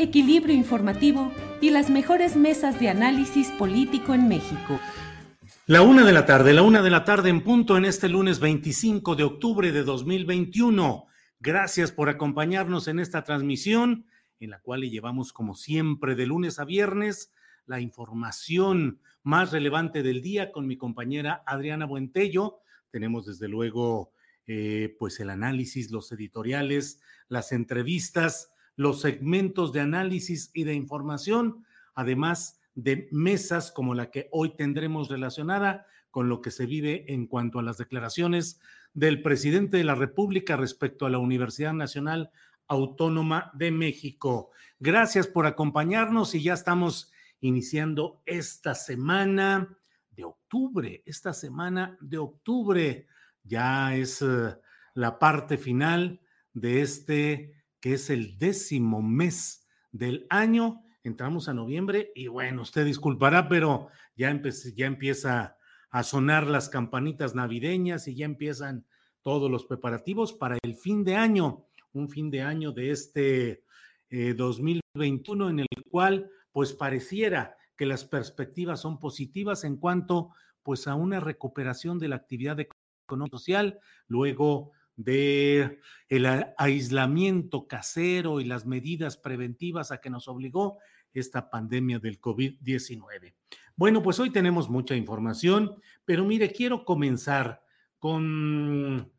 [0.00, 4.80] equilibrio informativo y las mejores mesas de análisis político en México.
[5.66, 8.40] La una de la tarde, la una de la tarde en punto en este lunes
[8.40, 11.04] 25 de octubre de 2021.
[11.38, 14.06] Gracias por acompañarnos en esta transmisión
[14.40, 17.32] en la cual le llevamos como siempre de lunes a viernes
[17.66, 22.60] la información más relevante del día con mi compañera Adriana Buentello.
[22.90, 24.12] Tenemos desde luego
[24.46, 31.66] eh, pues el análisis, los editoriales, las entrevistas, los segmentos de análisis y de información,
[31.94, 37.26] además de mesas como la que hoy tendremos relacionada con lo que se vive en
[37.26, 38.58] cuanto a las declaraciones
[38.94, 42.30] del presidente de la República respecto a la Universidad Nacional
[42.68, 44.50] Autónoma de México.
[44.78, 49.76] Gracias por acompañarnos y ya estamos iniciando esta semana
[50.10, 53.06] de octubre, esta semana de octubre
[53.42, 54.56] ya es eh,
[54.94, 56.22] la parte final
[56.54, 60.82] de este que es el décimo mes del año.
[61.02, 64.38] Entramos a noviembre y bueno, usted disculpará, pero ya,
[64.76, 65.56] ya empieza
[65.90, 68.86] a sonar las campanitas navideñas y ya empiezan
[69.22, 73.64] todos los preparativos para el fin de año, un fin de año de este
[74.10, 80.30] 2021 eh, en el cual pues pareciera que las perspectivas son positivas en cuanto
[80.62, 82.58] pues a una recuperación de la actividad
[83.30, 84.72] social, luego
[85.04, 86.26] de el
[86.58, 90.78] aislamiento casero y las medidas preventivas a que nos obligó
[91.12, 93.34] esta pandemia del COVID-19.
[93.76, 95.74] Bueno, pues hoy tenemos mucha información,
[96.04, 97.62] pero mire, quiero comenzar
[97.98, 99.10] con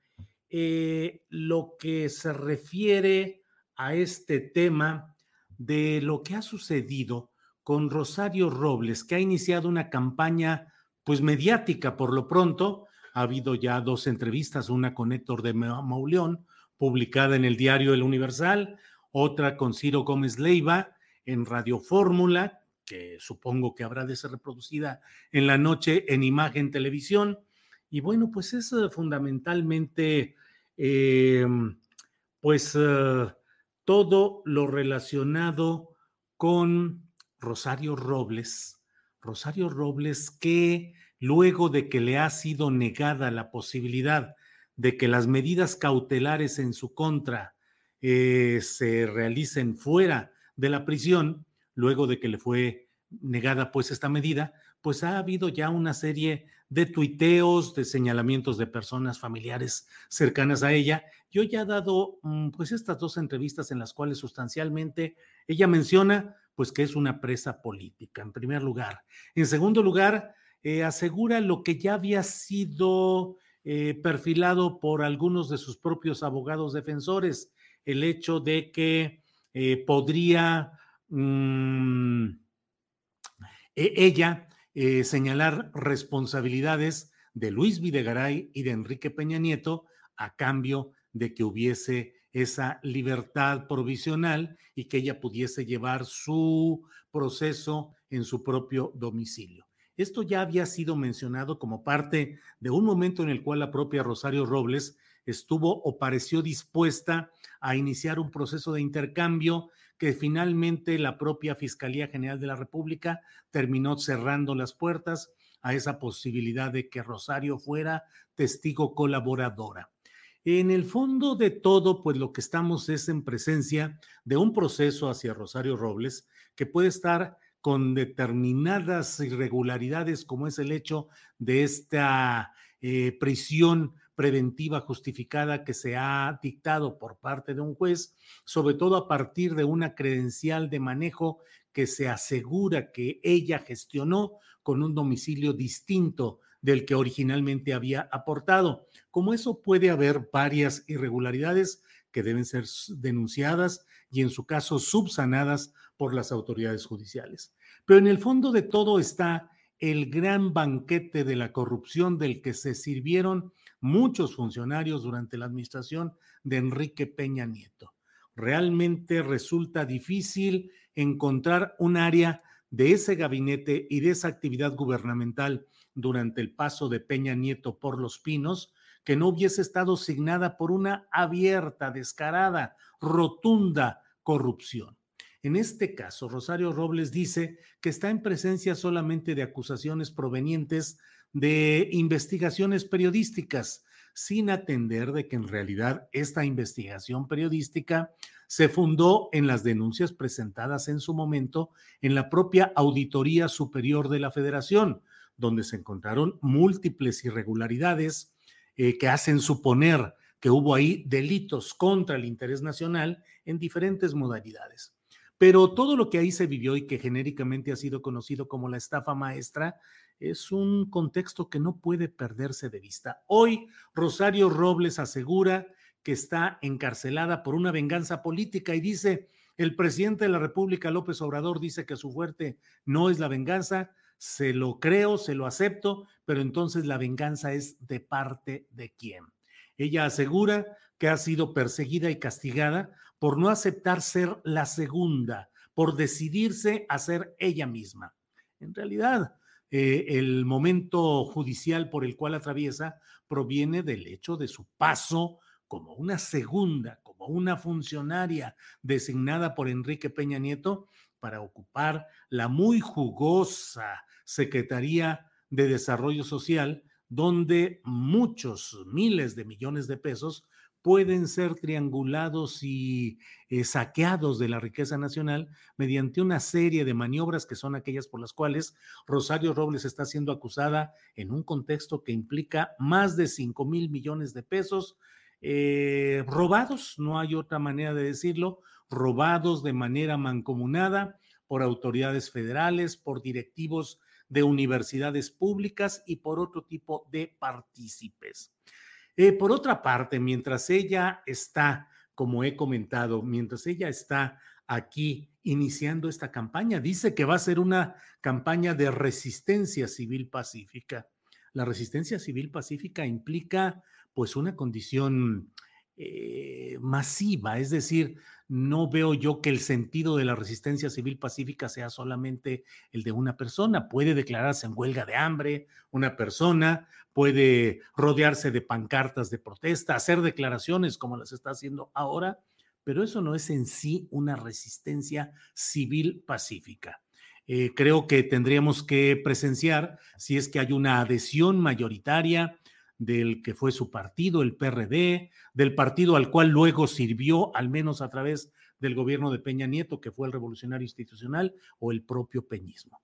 [0.49, 3.43] eh, lo que se refiere
[3.75, 5.15] a este tema
[5.57, 7.31] de lo que ha sucedido
[7.63, 13.55] con Rosario Robles, que ha iniciado una campaña pues mediática por lo pronto, ha habido
[13.55, 16.45] ya dos entrevistas, una con Héctor de Mauleón,
[16.77, 18.77] publicada en el diario El Universal,
[19.11, 20.95] otra con Ciro Gómez Leiva
[21.25, 25.01] en Radio Fórmula, que supongo que habrá de ser reproducida
[25.31, 27.39] en la noche en imagen televisión.
[27.89, 30.35] Y bueno, pues es eh, fundamentalmente,
[30.77, 31.77] em,
[32.39, 33.27] pues, eh,
[33.85, 35.93] todo lo relacionado
[36.37, 38.81] con Rosario Robles.
[39.21, 44.35] Rosario Robles que luego de que le ha sido negada la posibilidad
[44.75, 47.55] de que las medidas cautelares en su contra
[48.01, 51.45] eh, se realicen fuera de la prisión,
[51.75, 52.89] luego de que le fue
[53.21, 58.65] negada pues esta medida, pues ha habido ya una serie de tuiteos, de señalamientos de
[58.65, 61.03] personas familiares cercanas a ella.
[61.29, 65.17] Yo ya he dado mm, pues estas dos entrevistas en las cuales sustancialmente
[65.47, 69.03] ella menciona pues que es una presa política, en primer lugar.
[69.35, 70.33] En segundo lugar,
[70.63, 76.73] eh, asegura lo que ya había sido eh, perfilado por algunos de sus propios abogados
[76.73, 77.51] defensores,
[77.85, 79.23] el hecho de que
[79.53, 80.71] eh, podría
[81.09, 82.27] mm,
[83.75, 84.47] e, ella
[85.03, 89.83] señalar responsabilidades de Luis Videgaray y de Enrique Peña Nieto
[90.15, 97.93] a cambio de que hubiese esa libertad provisional y que ella pudiese llevar su proceso
[98.09, 99.65] en su propio domicilio.
[100.01, 104.01] Esto ya había sido mencionado como parte de un momento en el cual la propia
[104.01, 109.69] Rosario Robles estuvo o pareció dispuesta a iniciar un proceso de intercambio
[109.99, 113.21] que finalmente la propia Fiscalía General de la República
[113.51, 115.31] terminó cerrando las puertas
[115.61, 118.03] a esa posibilidad de que Rosario fuera
[118.33, 119.91] testigo colaboradora.
[120.43, 125.11] En el fondo de todo, pues lo que estamos es en presencia de un proceso
[125.11, 132.51] hacia Rosario Robles que puede estar con determinadas irregularidades, como es el hecho de esta
[132.81, 138.95] eh, prisión preventiva justificada que se ha dictado por parte de un juez, sobre todo
[138.95, 141.39] a partir de una credencial de manejo
[141.71, 148.87] que se asegura que ella gestionó con un domicilio distinto del que originalmente había aportado.
[149.09, 155.73] Como eso puede haber varias irregularidades que deben ser denunciadas y en su caso subsanadas
[155.97, 157.53] por las autoridades judiciales.
[157.85, 159.49] Pero en el fondo de todo está
[159.79, 166.13] el gran banquete de la corrupción del que se sirvieron muchos funcionarios durante la administración
[166.43, 167.93] de Enrique Peña Nieto.
[168.35, 176.41] Realmente resulta difícil encontrar un área de ese gabinete y de esa actividad gubernamental durante
[176.41, 181.07] el paso de Peña Nieto por los pinos que no hubiese estado signada por una
[181.11, 184.97] abierta, descarada, rotunda corrupción.
[185.43, 190.99] En este caso, Rosario Robles dice que está en presencia solamente de acusaciones provenientes
[191.33, 193.83] de investigaciones periodísticas,
[194.13, 198.11] sin atender de que en realidad esta investigación periodística
[198.47, 201.71] se fundó en las denuncias presentadas en su momento
[202.01, 205.01] en la propia Auditoría Superior de la Federación,
[205.37, 208.33] donde se encontraron múltiples irregularidades
[208.83, 214.95] eh, que hacen suponer que hubo ahí delitos contra el interés nacional en diferentes modalidades.
[215.37, 218.77] Pero todo lo que ahí se vivió y que genéricamente ha sido conocido como la
[218.77, 219.75] estafa maestra
[220.19, 223.21] es un contexto que no puede perderse de vista.
[223.27, 225.67] Hoy Rosario Robles asegura
[226.01, 231.21] que está encarcelada por una venganza política y dice, el presidente de la República, López
[231.21, 233.91] Obrador, dice que su fuerte no es la venganza,
[234.21, 239.25] se lo creo, se lo acepto, pero entonces la venganza es de parte de quién.
[239.77, 245.95] Ella asegura que ha sido perseguida y castigada por no aceptar ser la segunda, por
[245.95, 248.13] decidirse a ser ella misma.
[248.59, 249.37] En realidad,
[249.71, 255.95] eh, el momento judicial por el cual atraviesa proviene del hecho de su paso como
[255.95, 260.89] una segunda, como una funcionaria designada por Enrique Peña Nieto
[261.19, 269.97] para ocupar la muy jugosa Secretaría de Desarrollo Social, donde muchos miles de millones de
[269.97, 270.47] pesos
[270.81, 273.19] pueden ser triangulados y
[273.49, 278.19] eh, saqueados de la riqueza nacional mediante una serie de maniobras que son aquellas por
[278.19, 278.75] las cuales
[279.05, 284.33] Rosario Robles está siendo acusada en un contexto que implica más de 5 mil millones
[284.33, 284.97] de pesos
[285.41, 288.59] eh, robados, no hay otra manera de decirlo,
[288.89, 293.99] robados de manera mancomunada por autoridades federales, por directivos
[294.31, 298.53] de universidades públicas y por otro tipo de partícipes.
[299.17, 306.07] Eh, por otra parte, mientras ella está, como he comentado, mientras ella está aquí iniciando
[306.07, 311.09] esta campaña, dice que va a ser una campaña de resistencia civil pacífica.
[311.51, 315.51] La resistencia civil pacífica implica pues una condición
[316.03, 318.17] eh, masiva, es decir,
[318.47, 323.11] no veo yo que el sentido de la resistencia civil pacífica sea solamente el de
[323.11, 323.87] una persona.
[323.87, 330.21] Puede declararse en huelga de hambre una persona, puede rodearse de pancartas de protesta, hacer
[330.21, 332.39] declaraciones como las está haciendo ahora,
[332.83, 336.99] pero eso no es en sí una resistencia civil pacífica.
[337.45, 342.57] Eh, creo que tendríamos que presenciar si es que hay una adhesión mayoritaria
[343.01, 347.99] del que fue su partido, el PRD, del partido al cual luego sirvió, al menos
[347.99, 352.47] a través del gobierno de Peña Nieto, que fue el revolucionario institucional, o el propio
[352.47, 353.01] peñismo.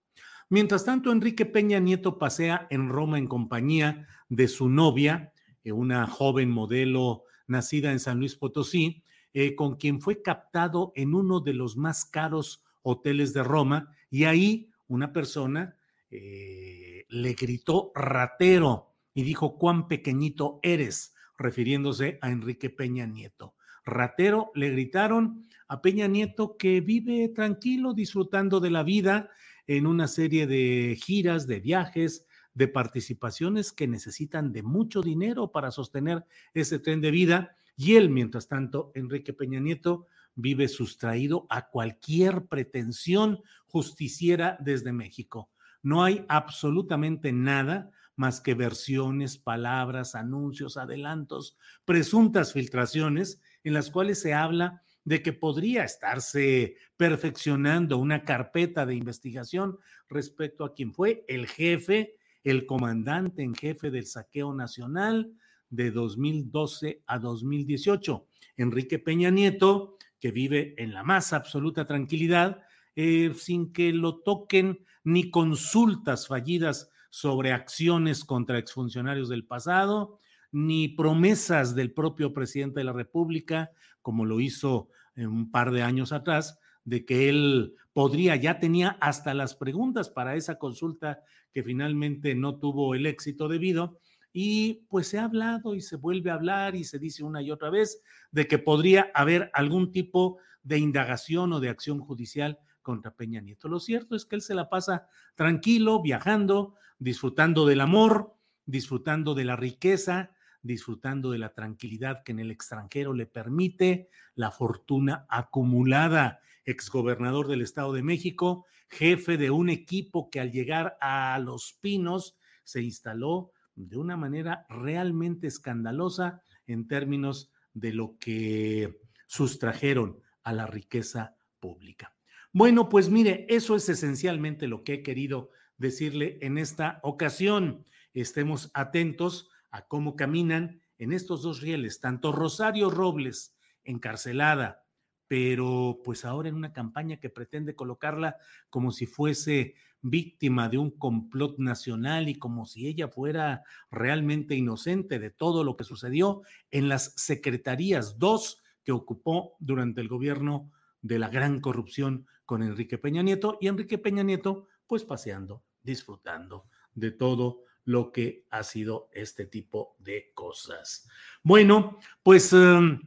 [0.49, 6.05] Mientras tanto, Enrique Peña Nieto pasea en Roma en compañía de su novia, eh, una
[6.05, 11.53] joven modelo nacida en San Luis Potosí, eh, con quien fue captado en uno de
[11.53, 15.75] los más caros hoteles de Roma, y ahí una persona
[16.11, 23.55] eh, le gritó ratero y dijo cuán pequeñito eres, refiriéndose a Enrique Peña Nieto.
[23.83, 29.31] Ratero le gritaron a Peña Nieto que vive tranquilo, disfrutando de la vida
[29.65, 35.71] en una serie de giras, de viajes, de participaciones que necesitan de mucho dinero para
[35.71, 37.55] sostener ese tren de vida.
[37.75, 40.05] Y él, mientras tanto, Enrique Peña Nieto,
[40.35, 45.49] vive sustraído a cualquier pretensión justiciera desde México.
[45.81, 54.19] No hay absolutamente nada más que versiones, palabras, anuncios, adelantos, presuntas filtraciones en las cuales
[54.19, 59.77] se habla de que podría estarse perfeccionando una carpeta de investigación
[60.09, 65.31] respecto a quien fue el jefe, el comandante en jefe del saqueo nacional,
[65.69, 68.27] de 2012 a 2018.
[68.57, 72.63] Enrique Peña Nieto, que vive en la más absoluta tranquilidad,
[72.95, 80.19] eh, sin que lo toquen ni consultas fallidas sobre acciones contra exfuncionarios del pasado,
[80.51, 83.71] ni promesas del propio presidente de la República,
[84.01, 89.33] como lo hizo un par de años atrás, de que él podría, ya tenía hasta
[89.33, 93.99] las preguntas para esa consulta que finalmente no tuvo el éxito debido.
[94.31, 97.49] Y pues se ha hablado y se vuelve a hablar y se dice una y
[97.49, 103.13] otra vez de que podría haber algún tipo de indagación o de acción judicial contra
[103.13, 103.67] Peña Nieto.
[103.67, 108.33] Lo cierto es que él se la pasa tranquilo, viajando, disfrutando del amor,
[108.65, 114.51] disfrutando de la riqueza, disfrutando de la tranquilidad que en el extranjero le permite la
[114.51, 116.39] fortuna acumulada.
[116.63, 122.37] Exgobernador del Estado de México, jefe de un equipo que al llegar a Los Pinos
[122.63, 130.67] se instaló de una manera realmente escandalosa en términos de lo que sustrajeron a la
[130.67, 132.16] riqueza pública.
[132.57, 137.85] Bueno, pues mire, eso es esencialmente lo que he querido decirle en esta ocasión.
[138.15, 144.83] Estemos atentos a cómo caminan en estos dos rieles, tanto Rosario Robles, encarcelada,
[145.27, 148.37] pero pues ahora en una campaña que pretende colocarla
[148.71, 153.61] como si fuese víctima de un complot nacional y como si ella fuera
[153.91, 160.07] realmente inocente de todo lo que sucedió en las secretarías, dos que ocupó durante el
[160.07, 160.71] gobierno
[161.03, 166.65] de la gran corrupción con Enrique Peña Nieto y Enrique Peña Nieto pues paseando, disfrutando
[166.95, 171.07] de todo lo que ha sido este tipo de cosas.
[171.43, 173.01] Bueno, pues em,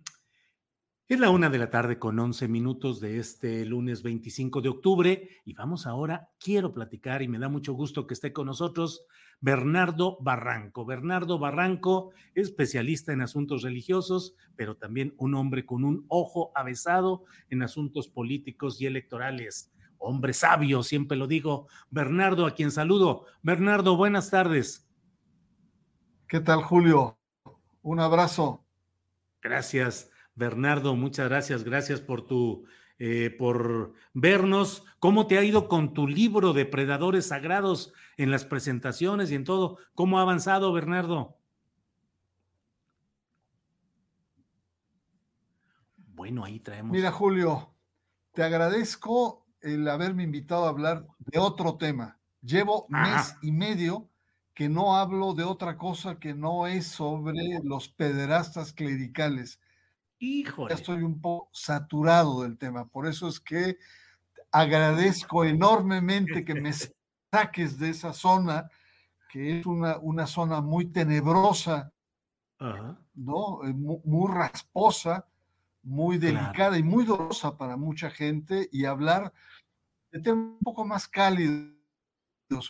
[1.08, 5.28] es la una de la tarde con 11 minutos de este lunes 25 de octubre
[5.44, 9.06] y vamos ahora, quiero platicar y me da mucho gusto que esté con nosotros
[9.40, 10.84] Bernardo Barranco.
[10.84, 17.62] Bernardo Barranco, especialista en asuntos religiosos, pero también un hombre con un ojo avesado en
[17.62, 23.26] asuntos políticos y electorales hombre sabio, siempre lo digo, Bernardo, a quien saludo.
[23.42, 24.88] Bernardo, buenas tardes.
[26.26, 27.18] ¿Qué tal, Julio?
[27.82, 28.64] Un abrazo.
[29.42, 32.64] Gracias, Bernardo, muchas gracias, gracias por tu,
[33.02, 34.84] eh, por vernos.
[34.98, 39.44] ¿Cómo te ha ido con tu libro de Predadores Sagrados en las presentaciones y en
[39.44, 39.78] todo?
[39.94, 41.38] ¿Cómo ha avanzado, Bernardo?
[45.96, 46.92] Bueno, ahí traemos.
[46.92, 47.72] Mira, Julio,
[48.34, 52.18] te agradezco el haberme invitado a hablar de otro tema.
[52.42, 54.10] Llevo mes y medio
[54.52, 59.58] que no hablo de otra cosa que no es sobre los pederastas clericales.
[60.20, 60.68] Híjole.
[60.70, 63.78] Ya estoy un poco saturado del tema, por eso es que
[64.52, 66.72] agradezco enormemente que me
[67.32, 68.70] saques de esa zona,
[69.30, 71.92] que es una, una zona muy tenebrosa,
[73.14, 73.64] ¿no?
[73.64, 75.26] Eh, muy rasposa,
[75.82, 79.32] muy delicada y muy dolorosa para mucha gente y hablar
[80.10, 81.72] de temas un poco más cálidos,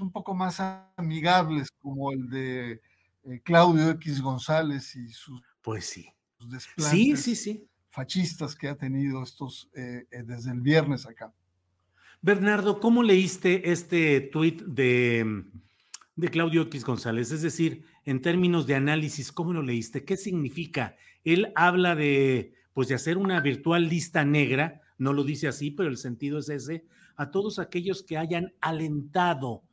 [0.01, 0.61] un poco más
[0.97, 2.81] amigables, como el de
[3.25, 6.13] eh, Claudio X González y sus, pues sí.
[6.49, 7.69] Desplantes sí, sí, sí.
[7.91, 11.33] fascistas que ha tenido estos eh, eh, desde el viernes acá.
[12.23, 15.45] Bernardo, ¿cómo leíste este tuit de,
[16.17, 17.33] de Claudio X González?
[17.33, 20.05] Es decir, en términos de análisis, ¿cómo lo leíste?
[20.05, 20.97] ¿Qué significa?
[21.25, 25.89] Él habla de pues de hacer una virtual lista negra, no lo dice así, pero
[25.89, 29.65] el sentido es ese, a todos aquellos que hayan alentado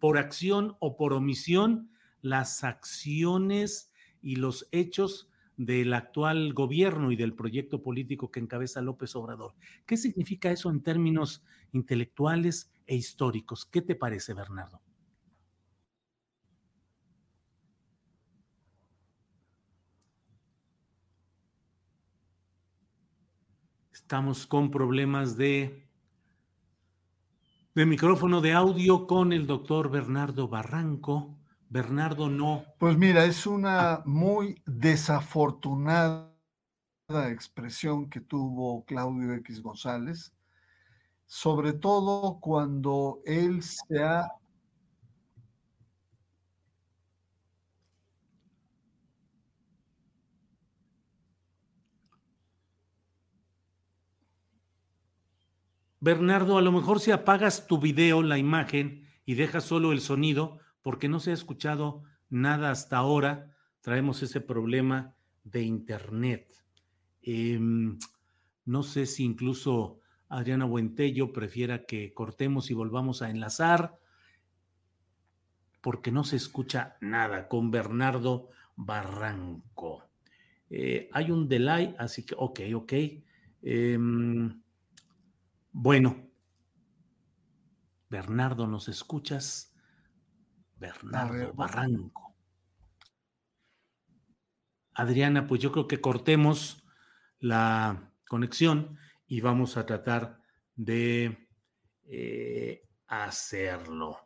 [0.00, 1.90] por acción o por omisión
[2.20, 3.90] las acciones
[4.20, 5.28] y los hechos
[5.64, 9.54] del actual gobierno y del proyecto político que encabeza López Obrador.
[9.86, 13.64] ¿Qué significa eso en términos intelectuales e históricos?
[13.64, 14.80] ¿Qué te parece, Bernardo?
[23.92, 25.86] Estamos con problemas de,
[27.74, 31.41] de micrófono de audio con el doctor Bernardo Barranco.
[31.72, 32.66] Bernardo no.
[32.78, 36.30] Pues mira, es una muy desafortunada
[37.30, 40.34] expresión que tuvo Claudio X González,
[41.24, 44.30] sobre todo cuando él se ha
[56.00, 60.58] Bernardo, a lo mejor si apagas tu video, la imagen, y dejas solo el sonido,
[60.82, 66.52] porque no se ha escuchado nada hasta ahora, traemos ese problema de internet.
[67.22, 67.98] Em,
[68.64, 73.98] no sé si incluso Adriana Buentello prefiera que cortemos y volvamos a enlazar,
[75.80, 80.08] porque no se escucha nada con Bernardo Barranco.
[80.70, 82.92] Eh, hay un delay, así que, ok, ok.
[83.62, 84.62] Em,
[85.72, 86.30] bueno,
[88.08, 89.71] Bernardo, ¿nos escuchas?
[90.82, 92.34] Bernardo Barranco.
[94.94, 96.84] Adriana, pues yo creo que cortemos
[97.38, 100.40] la conexión y vamos a tratar
[100.74, 101.48] de
[102.04, 104.18] eh, hacerlo.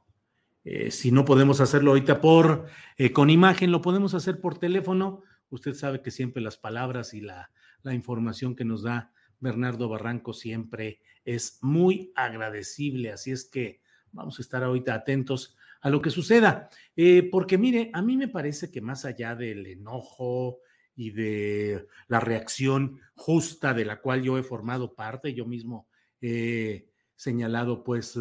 [0.64, 5.22] Eh, si no podemos hacerlo ahorita por eh, con imagen, lo podemos hacer por teléfono.
[5.50, 7.50] Usted sabe que siempre las palabras y la,
[7.82, 13.12] la información que nos da Bernardo Barranco siempre es muy agradecible.
[13.12, 15.56] Así es que vamos a estar ahorita atentos
[15.86, 16.68] a lo que suceda.
[17.30, 20.58] porque mire, a mí me parece que más allá del enojo
[20.96, 25.86] y de la reacción justa de la cual yo he formado parte, yo mismo
[26.20, 28.18] he señalado pues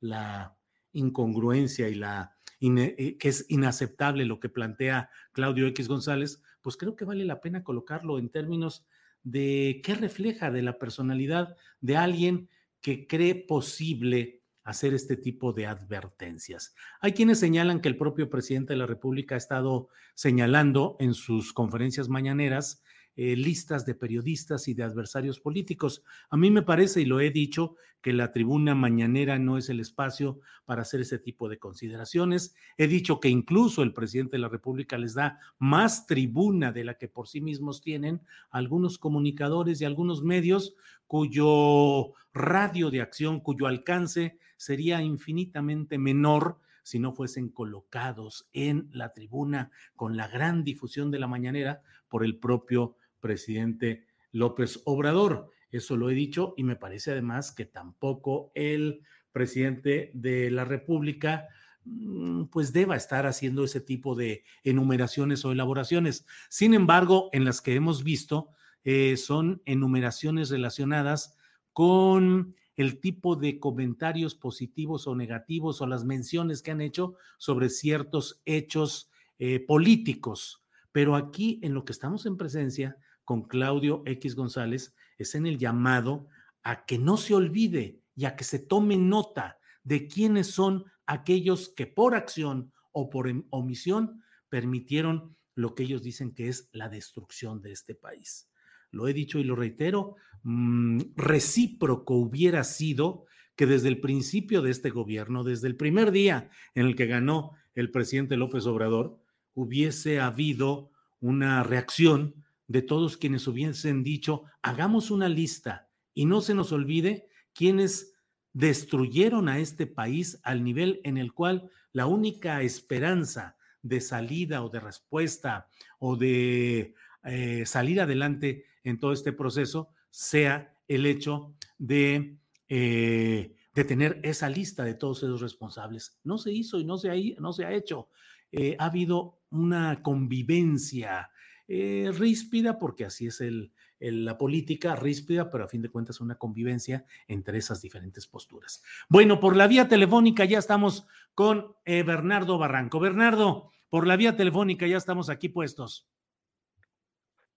[0.00, 0.58] la
[0.92, 6.96] incongruencia y la eh, que es inaceptable lo que plantea Claudio X González, pues creo
[6.96, 8.84] que vale la pena colocarlo en términos
[9.22, 12.50] de qué refleja de la personalidad de alguien
[12.82, 14.35] que cree posible
[14.66, 16.74] hacer este tipo de advertencias.
[17.00, 21.52] Hay quienes señalan que el propio presidente de la República ha estado señalando en sus
[21.52, 22.82] conferencias mañaneras
[23.14, 26.02] eh, listas de periodistas y de adversarios políticos.
[26.30, 29.78] A mí me parece, y lo he dicho, que la tribuna mañanera no es el
[29.78, 32.54] espacio para hacer ese tipo de consideraciones.
[32.76, 36.98] He dicho que incluso el presidente de la República les da más tribuna de la
[36.98, 38.20] que por sí mismos tienen
[38.50, 40.74] algunos comunicadores y algunos medios
[41.06, 49.12] cuyo radio de acción, cuyo alcance sería infinitamente menor si no fuesen colocados en la
[49.12, 55.50] tribuna con la gran difusión de la mañanera por el propio presidente López Obrador.
[55.70, 61.48] Eso lo he dicho y me parece además que tampoco el presidente de la República
[61.84, 66.24] mm, pues deba estar haciendo ese tipo de enumeraciones o elaboraciones.
[66.48, 68.50] Sin embargo, en las que hemos visto
[68.84, 71.36] eh, son enumeraciones relacionadas
[71.72, 77.70] con el tipo de comentarios positivos o negativos o las menciones que han hecho sobre
[77.70, 80.62] ciertos hechos eh, políticos.
[80.92, 85.58] Pero aquí en lo que estamos en presencia con Claudio X González es en el
[85.58, 86.28] llamado
[86.62, 91.68] a que no se olvide y a que se tome nota de quiénes son aquellos
[91.68, 96.88] que por acción o por em, omisión permitieron lo que ellos dicen que es la
[96.88, 98.48] destrucción de este país.
[98.96, 104.70] Lo he dicho y lo reitero, mm, recíproco hubiera sido que desde el principio de
[104.70, 109.18] este gobierno, desde el primer día en el que ganó el presidente López Obrador,
[109.54, 116.54] hubiese habido una reacción de todos quienes hubiesen dicho, hagamos una lista y no se
[116.54, 118.14] nos olvide quienes
[118.52, 124.68] destruyeron a este país al nivel en el cual la única esperanza de salida o
[124.68, 132.38] de respuesta o de eh, salir adelante en todo este proceso sea el hecho de,
[132.68, 136.18] eh, de tener esa lista de todos esos responsables.
[136.22, 138.08] No se hizo y no se ha, no se ha hecho.
[138.52, 141.30] Eh, ha habido una convivencia
[141.66, 146.36] eh, ríspida, porque así es el, la política, ríspida, pero a fin de cuentas una
[146.36, 148.84] convivencia entre esas diferentes posturas.
[149.08, 153.00] Bueno, por la vía telefónica ya estamos con Bernardo Barranco.
[153.00, 156.08] Bernardo, por la vía telefónica ya estamos aquí puestos.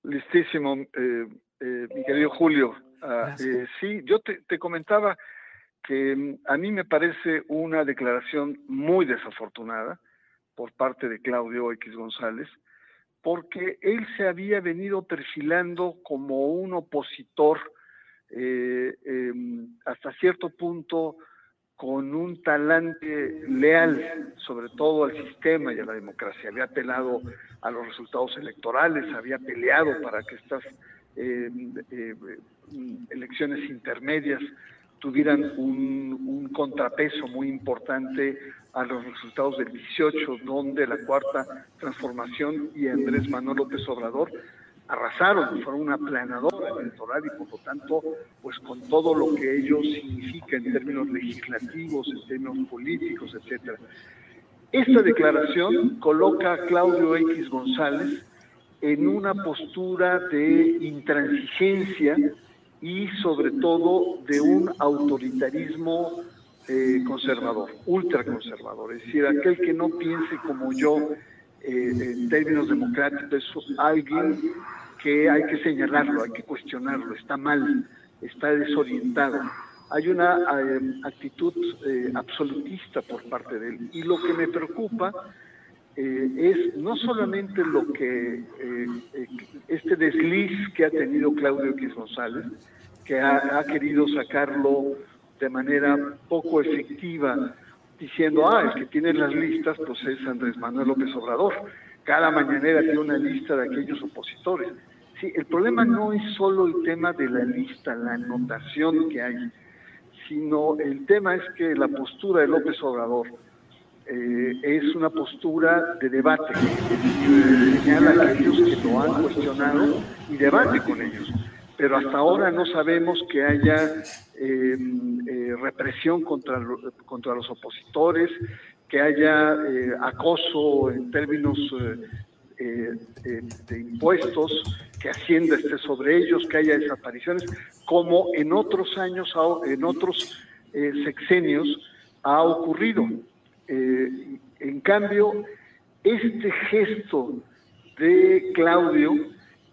[0.04, 1.28] Listísimo, eh,
[1.94, 2.76] mi querido Julio.
[3.02, 5.18] Ah, sí, yo te, te comentaba
[5.84, 10.00] que mm, a mí me parece una declaración muy desafortunada
[10.56, 12.48] por parte de Claudio X González,
[13.22, 17.60] porque él se había venido perfilando como un opositor
[18.30, 21.18] eh, em, hasta cierto punto
[21.80, 26.50] con un talante leal, sobre todo al sistema y a la democracia.
[26.50, 27.22] Había apelado
[27.62, 30.62] a los resultados electorales, había peleado para que estas
[31.16, 32.16] em, eh,
[33.12, 34.42] elecciones intermedias
[35.00, 38.38] tuvieran un, un, contrapeso muy importante
[38.74, 44.30] a los resultados del 18, donde la cuarta transformación y Andrés Manuel López Obrador
[44.90, 48.04] arrasaron, fueron una planadora electoral y por lo tanto,
[48.42, 53.78] pues con todo lo que ello significa en términos legislativos, en términos políticos, etcétera.
[54.72, 58.26] Esta declaración coloca a Claudio X González
[58.82, 62.16] en una postura de intransigencia
[62.82, 66.22] y sobre todo de un autoritarismo
[66.68, 71.10] eh, conservador, ultraconservador, es decir, aquel que no piense como yo
[71.64, 74.40] eh, en términos democráticos es alguien
[75.02, 77.88] que hay que señalarlo, hay que cuestionarlo, está mal,
[78.22, 79.40] está desorientado.
[79.92, 81.54] Hay una eh, actitud
[82.14, 83.90] absolutista por parte de él.
[83.94, 85.12] Y lo que me preocupa
[86.02, 89.28] eh, es no solamente lo que eh, eh,
[89.68, 92.46] este desliz que ha tenido Claudio X González,
[93.04, 94.96] que ha, querido sacarlo
[95.42, 95.98] de manera
[96.30, 97.54] poco efectiva,
[98.00, 101.54] diciendo, ah, es que tiene las listas, pues es Andrés Manuel López Obrador.
[102.04, 104.70] Cada mañanera tiene una lista de aquellos opositores.
[105.20, 109.36] Sí, el problema no es solo el tema de la lista, la anotación que hay,
[110.28, 113.28] sino el tema es que la postura de López Obrador,
[114.06, 116.54] eh, es una postura de debate,
[117.84, 119.96] señala a aquellos que lo han cuestionado
[120.30, 121.30] y debate con ellos.
[121.80, 124.04] Pero hasta ahora no sabemos que haya
[124.38, 126.62] em, eh, represión contra,
[127.06, 128.30] contra los opositores,
[128.88, 131.58] que haya eh, acoso en términos
[132.60, 134.52] de impuestos,
[135.02, 137.46] que Hacienda esté sobre ellos, que haya desapariciones,
[137.86, 139.34] como en otros años,
[139.66, 140.38] en otros
[141.06, 141.68] sexenios
[142.24, 143.08] ha ocurrido.
[143.68, 145.46] Eh, en cambio,
[146.04, 147.36] este gesto
[147.98, 149.14] de Claudio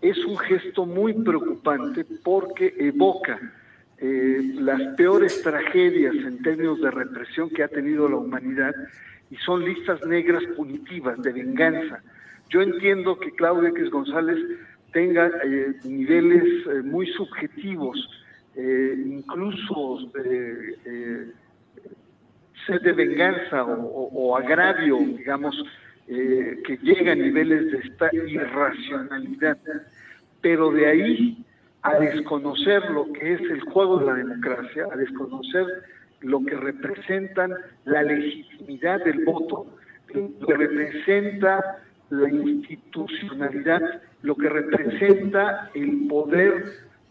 [0.01, 3.39] es un gesto muy preocupante porque evoca
[3.99, 8.75] eh, las peores tragedias en términos de represión que ha tenido la humanidad
[9.31, 12.03] y son listas negras punitivas de venganza.
[12.51, 14.39] Yo entiendo que Claudio X González
[14.93, 16.45] tenga eh, niveles
[16.85, 18.09] muy subjetivos,
[18.57, 20.11] incluso
[22.67, 25.55] sed de venganza o, agravio, digamos,
[26.09, 29.59] eh, que llega a niveles de esta irracionalidad.
[30.41, 31.45] Pero de ahí
[31.83, 35.67] a desconocer lo que es el juego de la democracia, a desconocer
[36.21, 39.67] lo que representan la legitimidad del voto,
[40.15, 41.79] lo que representa
[42.11, 46.65] la institucionalidad, lo que representa el poder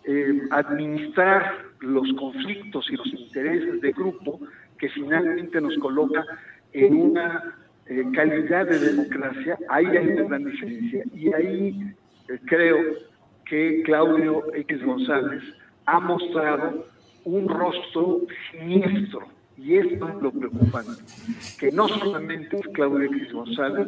[0.04, 4.40] eh, administrar los conflictos y los intereses de grupo,
[4.78, 6.24] que finalmente nos coloca
[6.74, 7.56] en una
[7.88, 11.04] eh, calidad de democracia, ahí hay una diferencia.
[11.14, 11.94] Y ahí
[12.30, 12.78] eh, creo
[13.46, 15.44] que Claudio X González
[15.86, 16.86] ha mostrado
[17.26, 18.22] un rostro
[18.52, 19.28] siniestro.
[19.58, 21.02] Y esto es lo preocupante,
[21.60, 23.88] que no solamente es Claudio X González,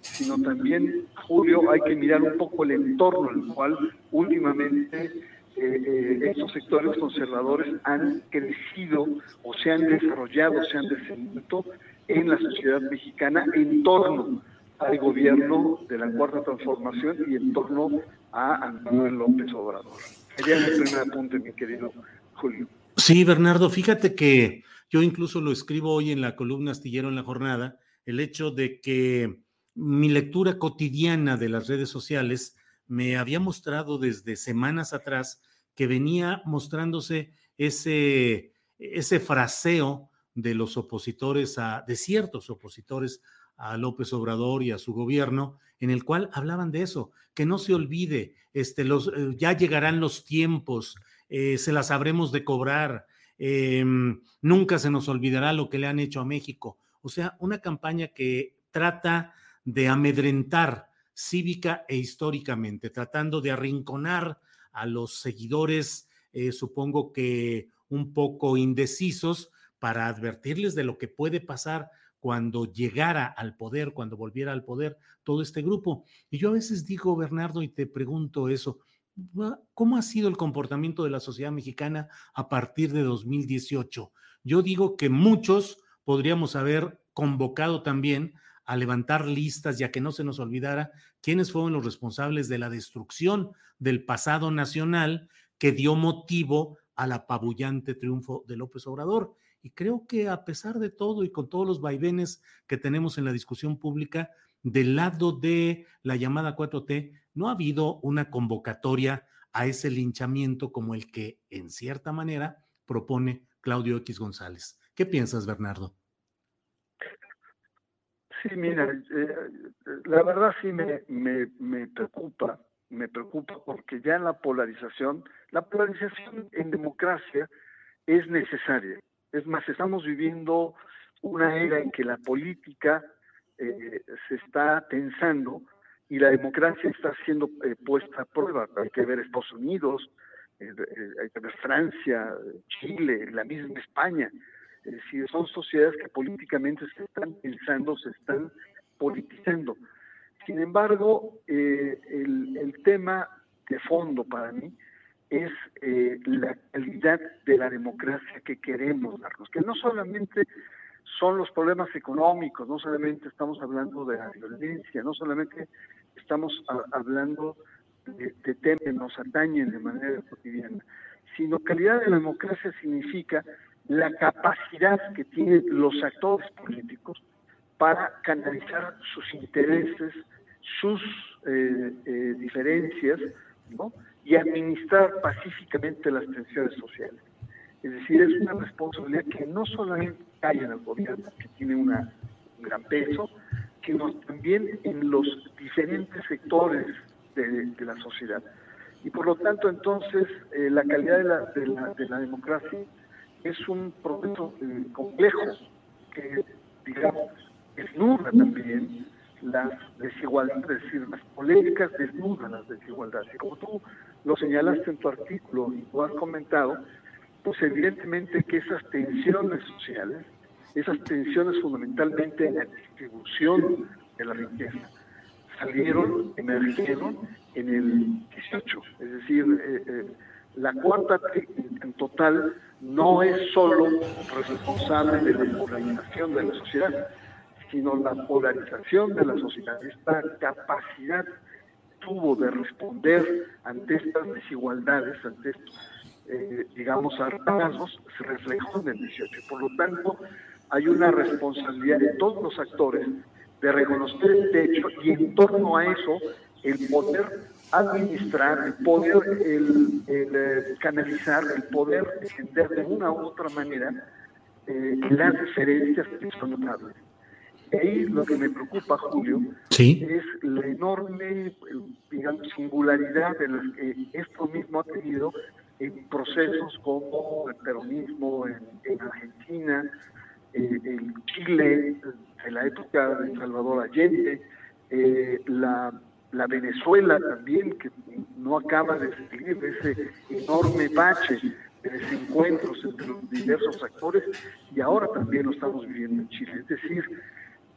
[0.00, 3.78] sino también, Julio, hay que mirar un poco el entorno en el cual
[4.10, 5.12] últimamente
[5.56, 9.06] eh, estos sectores conservadores han crecido
[9.44, 11.64] o se han desarrollado, se han desenvuelto
[12.08, 14.42] en la sociedad mexicana en torno
[14.78, 18.00] al gobierno de la Cuarta Transformación y en torno
[18.32, 19.92] a Manuel López Obrador.
[20.36, 21.92] Sería mi primer apunte, mi querido
[22.34, 22.66] Julio.
[22.96, 27.22] Sí, Bernardo, fíjate que yo incluso lo escribo hoy en la columna Astillero en la
[27.22, 29.40] Jornada, el hecho de que
[29.74, 35.42] mi lectura cotidiana de las redes sociales me había mostrado desde semanas atrás
[35.74, 43.22] que venía mostrándose ese, ese fraseo de los opositores a, de ciertos opositores
[43.56, 47.58] a López Obrador y a su gobierno, en el cual hablaban de eso, que no
[47.58, 50.96] se olvide, este, los, eh, ya llegarán los tiempos,
[51.28, 53.06] eh, se las habremos de cobrar,
[53.38, 56.78] em, nunca se nos olvidará lo que le han hecho a México.
[57.02, 64.40] O sea, una campaña que trata de amedrentar cívica e históricamente, tratando de arrinconar
[64.72, 69.50] a los seguidores, eh, supongo que un poco indecisos,
[69.84, 74.96] para advertirles de lo que puede pasar cuando llegara al poder, cuando volviera al poder
[75.24, 76.06] todo este grupo.
[76.30, 78.78] Y yo a veces digo, Bernardo, y te pregunto eso,
[79.74, 84.10] ¿cómo ha sido el comportamiento de la sociedad mexicana a partir de 2018?
[84.42, 88.32] Yo digo que muchos podríamos haber convocado también
[88.64, 92.70] a levantar listas ya que no se nos olvidara quiénes fueron los responsables de la
[92.70, 99.36] destrucción del pasado nacional que dio motivo al apabullante triunfo de López Obrador.
[99.64, 103.24] Y creo que a pesar de todo y con todos los vaivenes que tenemos en
[103.24, 104.30] la discusión pública,
[104.62, 110.94] del lado de la llamada 4T, no ha habido una convocatoria a ese linchamiento como
[110.94, 114.78] el que, en cierta manera, propone Claudio X González.
[114.94, 115.94] ¿Qué piensas, Bernardo?
[118.42, 119.34] Sí, mira, eh,
[120.04, 126.50] la verdad sí me, me, me preocupa, me preocupa porque ya la polarización, la polarización
[126.52, 127.48] en democracia
[128.06, 129.00] es necesaria.
[129.34, 130.76] Es más, estamos viviendo
[131.22, 133.04] una era en que la política
[133.58, 135.60] eh, se está tensando
[136.08, 138.68] y la democracia está siendo eh, puesta a prueba.
[138.76, 140.08] Hay que ver Estados Unidos,
[140.60, 142.32] hay que ver Francia,
[142.68, 144.30] Chile, la misma España.
[144.84, 148.52] Es decir, son sociedades que políticamente se están pensando, se están
[148.98, 149.76] politizando.
[150.46, 153.28] Sin embargo, eh, el, tema
[153.68, 154.72] de fondo para mí
[155.36, 160.46] es eh, la calidad de la democracia que queremos darnos, que no solamente
[161.18, 165.68] son los problemas económicos, no solamente estamos hablando de la violencia, no solamente
[166.16, 166.52] estamos
[166.92, 167.56] hablando
[168.06, 170.84] de, temas que nos atañen de manera cotidiana,
[171.36, 173.44] sino calidad de la democracia significa
[173.88, 177.22] la capacidad que tienen los actores políticos
[177.78, 180.14] para canalizar sus intereses,
[180.80, 181.00] sus
[181.46, 183.20] eh, eh, diferencias,
[183.70, 183.92] ¿no?
[184.24, 187.20] Y administrar pacíficamente las tensiones sociales.
[187.82, 192.10] Es decir, es una responsabilidad que no solamente cae en el gobierno, que tiene una,
[192.58, 193.28] un gran peso,
[193.84, 195.26] sino también en los
[195.58, 196.86] diferentes sectores
[197.34, 198.42] de, la sociedad.
[199.02, 202.78] Y por lo tanto, entonces, eh, la calidad de la, de la, de la democracia
[203.42, 205.42] es un proceso eh, complejo
[206.14, 206.42] que,
[206.86, 207.30] digamos,
[207.76, 209.06] desnuda también
[209.42, 213.28] las desigualdades, es decir, las polémicas desnudan las desigualdades.
[213.34, 213.82] Y como tú
[214.24, 216.78] lo señalaste en tu artículo y lo has comentado,
[217.42, 220.24] pues evidentemente que esas tensiones sociales,
[220.74, 224.90] esas tensiones fundamentalmente en la distribución de la riqueza,
[225.58, 227.18] salieron, emergieron
[227.54, 228.82] en el 18.
[229.00, 230.12] Es decir, eh, eh,
[230.56, 231.20] la cuarta
[231.82, 233.86] en total no es solo
[234.34, 237.08] responsable de la polarización de la sociedad,
[237.70, 241.24] sino la polarización de la sociedad, esta capacidad
[242.04, 245.80] tuvo de responder ante estas desigualdades, ante estos,
[246.28, 249.40] eh, digamos, hartazgos, se reflejó en el 18.
[249.48, 250.18] Por lo tanto,
[250.70, 253.06] hay una responsabilidad de todos los actores
[253.60, 256.18] de reconocer este hecho y en torno a eso
[256.62, 257.40] el poder
[257.72, 264.06] administrar, el poder el, eh, canalizar, el poder entender de una u otra manera
[264.66, 266.94] eh, las diferencias que son notables.
[267.72, 271.56] Ahí lo que me preocupa, Julio, es la enorme
[272.10, 275.32] digamos, singularidad de las que esto mismo ha tenido
[275.78, 279.90] en procesos como el peronismo en, Argentina,
[280.52, 281.96] eh, en Chile,
[282.46, 284.40] en la época de Salvador Allende,
[284.90, 285.92] eh, la,
[286.32, 287.90] la, Venezuela también, que
[288.36, 291.38] no acaba de salir de ese enorme bache
[291.82, 294.22] de desencuentros entre los diversos actores,
[294.74, 296.52] y ahora también lo estamos viviendo en Chile.
[296.60, 297.04] Es decir,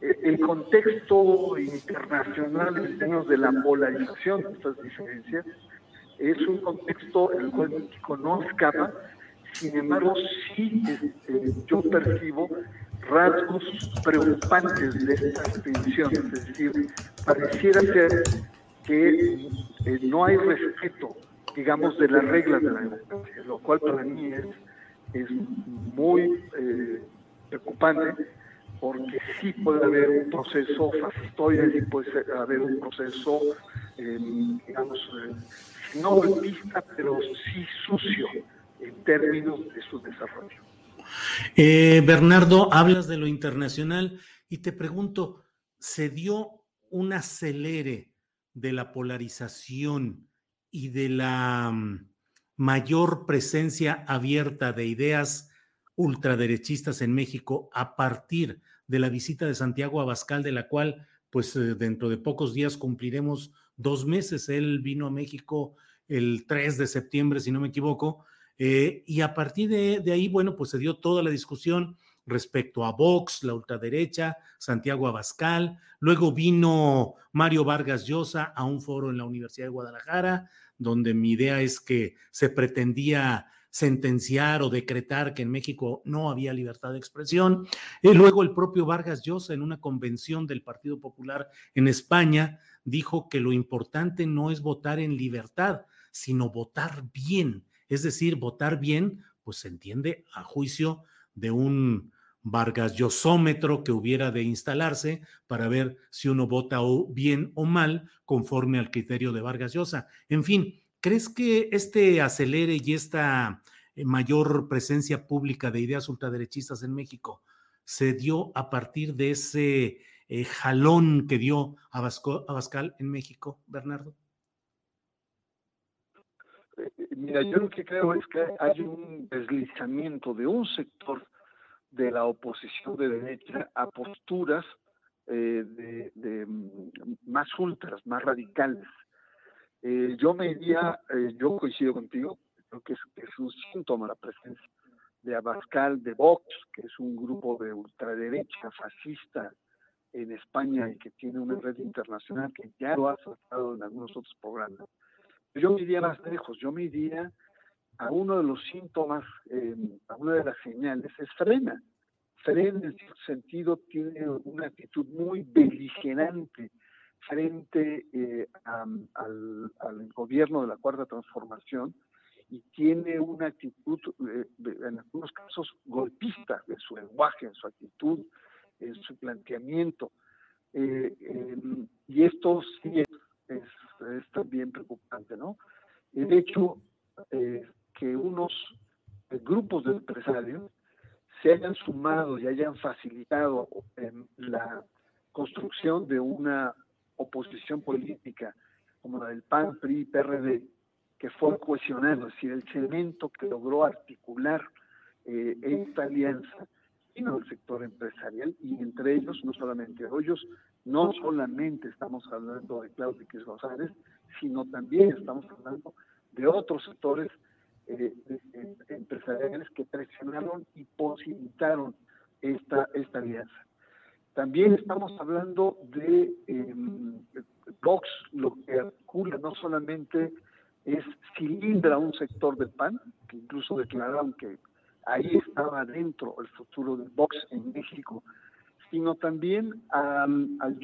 [0.00, 5.44] el contexto internacional en términos de la polarización de estas diferencias
[6.18, 8.92] es un contexto en el cual México no escapa,
[9.52, 10.14] sin embargo
[10.54, 12.48] sí este, yo percibo
[13.08, 13.64] rasgos
[14.04, 16.72] preocupantes de estas tensiones, es decir,
[17.24, 18.22] pareciera ser
[18.84, 19.48] que
[19.84, 21.16] eh, no hay respeto,
[21.56, 24.46] digamos, de las reglas de la democracia, lo cual para mí es,
[25.14, 25.30] es
[25.94, 27.02] muy eh,
[27.48, 28.26] preocupante
[28.80, 33.40] porque sí puede haber un proceso fascistoide, sí puede haber un proceso,
[33.96, 34.18] eh,
[34.66, 38.26] digamos, eh, no golpista, pero sí sucio
[38.80, 40.62] en términos de su desarrollo.
[41.56, 45.44] Eh, Bernardo, hablas de lo internacional y te pregunto,
[45.78, 48.12] ¿se dio un acelere
[48.54, 50.28] de la polarización
[50.70, 52.08] y de la mm,
[52.56, 55.50] mayor presencia abierta de ideas
[55.96, 61.54] ultraderechistas en México a partir de la visita de Santiago Abascal, de la cual, pues
[61.54, 64.48] eh, dentro de pocos días cumpliremos dos meses.
[64.48, 65.76] Él vino a México
[66.08, 68.24] el 3 de septiembre, si no me equivoco,
[68.58, 71.96] eh, y a partir de, de, ahí, bueno, pues se dio toda la discusión
[72.26, 79.10] respecto a Vox, la ultraderecha, Santiago Abascal, luego vino Mario Vargas Llosa a un foro
[79.10, 85.34] en la Universidad de Guadalajara, donde mi idea es que se pretendía sentenciar o decretar
[85.34, 87.66] que en México no había libertad de expresión.
[88.02, 93.28] Y luego el propio Vargas Llosa en una convención del Partido Popular en España dijo
[93.28, 97.64] que lo importante no es votar en libertad, sino votar bien.
[97.88, 101.04] Es decir, votar bien, pues se entiende a juicio
[101.34, 106.78] de un Vargas Llosómetro que hubiera de instalarse para ver si uno vota
[107.10, 110.08] bien o mal conforme al criterio de Vargas Llosa.
[110.28, 113.62] En fin, ¿Crees que este acelere y esta
[113.94, 117.42] eh, mayor presencia pública de ideas ultraderechistas en México
[117.84, 124.12] se dio a partir de ese eh, jalón que dio Abascal en México, Bernardo?
[126.76, 131.28] Eh, mira, yo lo que creo es que hay un deslizamiento de un sector
[131.92, 134.64] de la oposición de derecha a posturas
[135.26, 136.10] de,
[136.46, 138.86] mm, más ultras, más radicales.
[139.82, 142.38] Eh, yo me diría, eh, yo coincido contigo,
[142.68, 144.68] creo que es, un síntoma la presencia
[145.22, 149.52] de Abascal, de Vox, que es un grupo de ultraderecha fascista
[150.12, 154.10] en España y que tiene una red internacional que ya lo ha tratado en algunos
[154.10, 154.88] otros programas.
[155.54, 157.30] Yo me iría más lejos, yo me iría
[157.98, 159.74] a uno de los síntomas, eh,
[160.08, 161.80] a una de las señales, es frena.
[162.36, 166.70] Frena en cierto sentido tiene una actitud muy beligerante
[167.20, 171.94] frente eh, al, gobierno de la Cuarta Transformación
[172.50, 178.20] y tiene una actitud, eh, en algunos casos, golpista en su lenguaje, en su actitud,
[178.80, 180.12] en su planteamiento.
[180.72, 183.58] Eh, em, y esto sí es,
[184.32, 185.58] también preocupante, ¿no?
[186.14, 186.78] El hecho
[187.30, 188.52] que unos
[189.42, 190.70] grupos de empresarios
[191.42, 193.68] se hayan sumado y hayan facilitado
[194.36, 194.84] la
[195.32, 196.74] construcción de una
[197.18, 198.54] oposición política
[199.00, 200.62] como la del PAN, PRI, PRD,
[201.18, 204.62] que fue cohesionado, es decir, el cemento que logró articular
[205.24, 206.66] eh, esta alianza
[207.14, 210.46] vino del sector empresarial y entre ellos, no solamente ellos,
[210.84, 213.90] no solamente estamos hablando de Claudio X González,
[214.40, 215.94] sino también estamos hablando
[216.32, 217.30] de otros sectores
[217.88, 218.12] eh,
[218.88, 221.94] empresariales que presionaron y posibilitaron
[222.40, 223.67] esta, esta alianza.
[224.38, 226.74] También estamos hablando de eh,
[227.82, 230.32] Vox, lo que articula no solamente
[230.84, 231.04] es
[231.36, 234.58] cilindra un sector del PAN, que incluso declararon que
[235.06, 238.22] ahí estaba dentro el futuro de Vox en México,
[238.92, 240.78] sino también al, al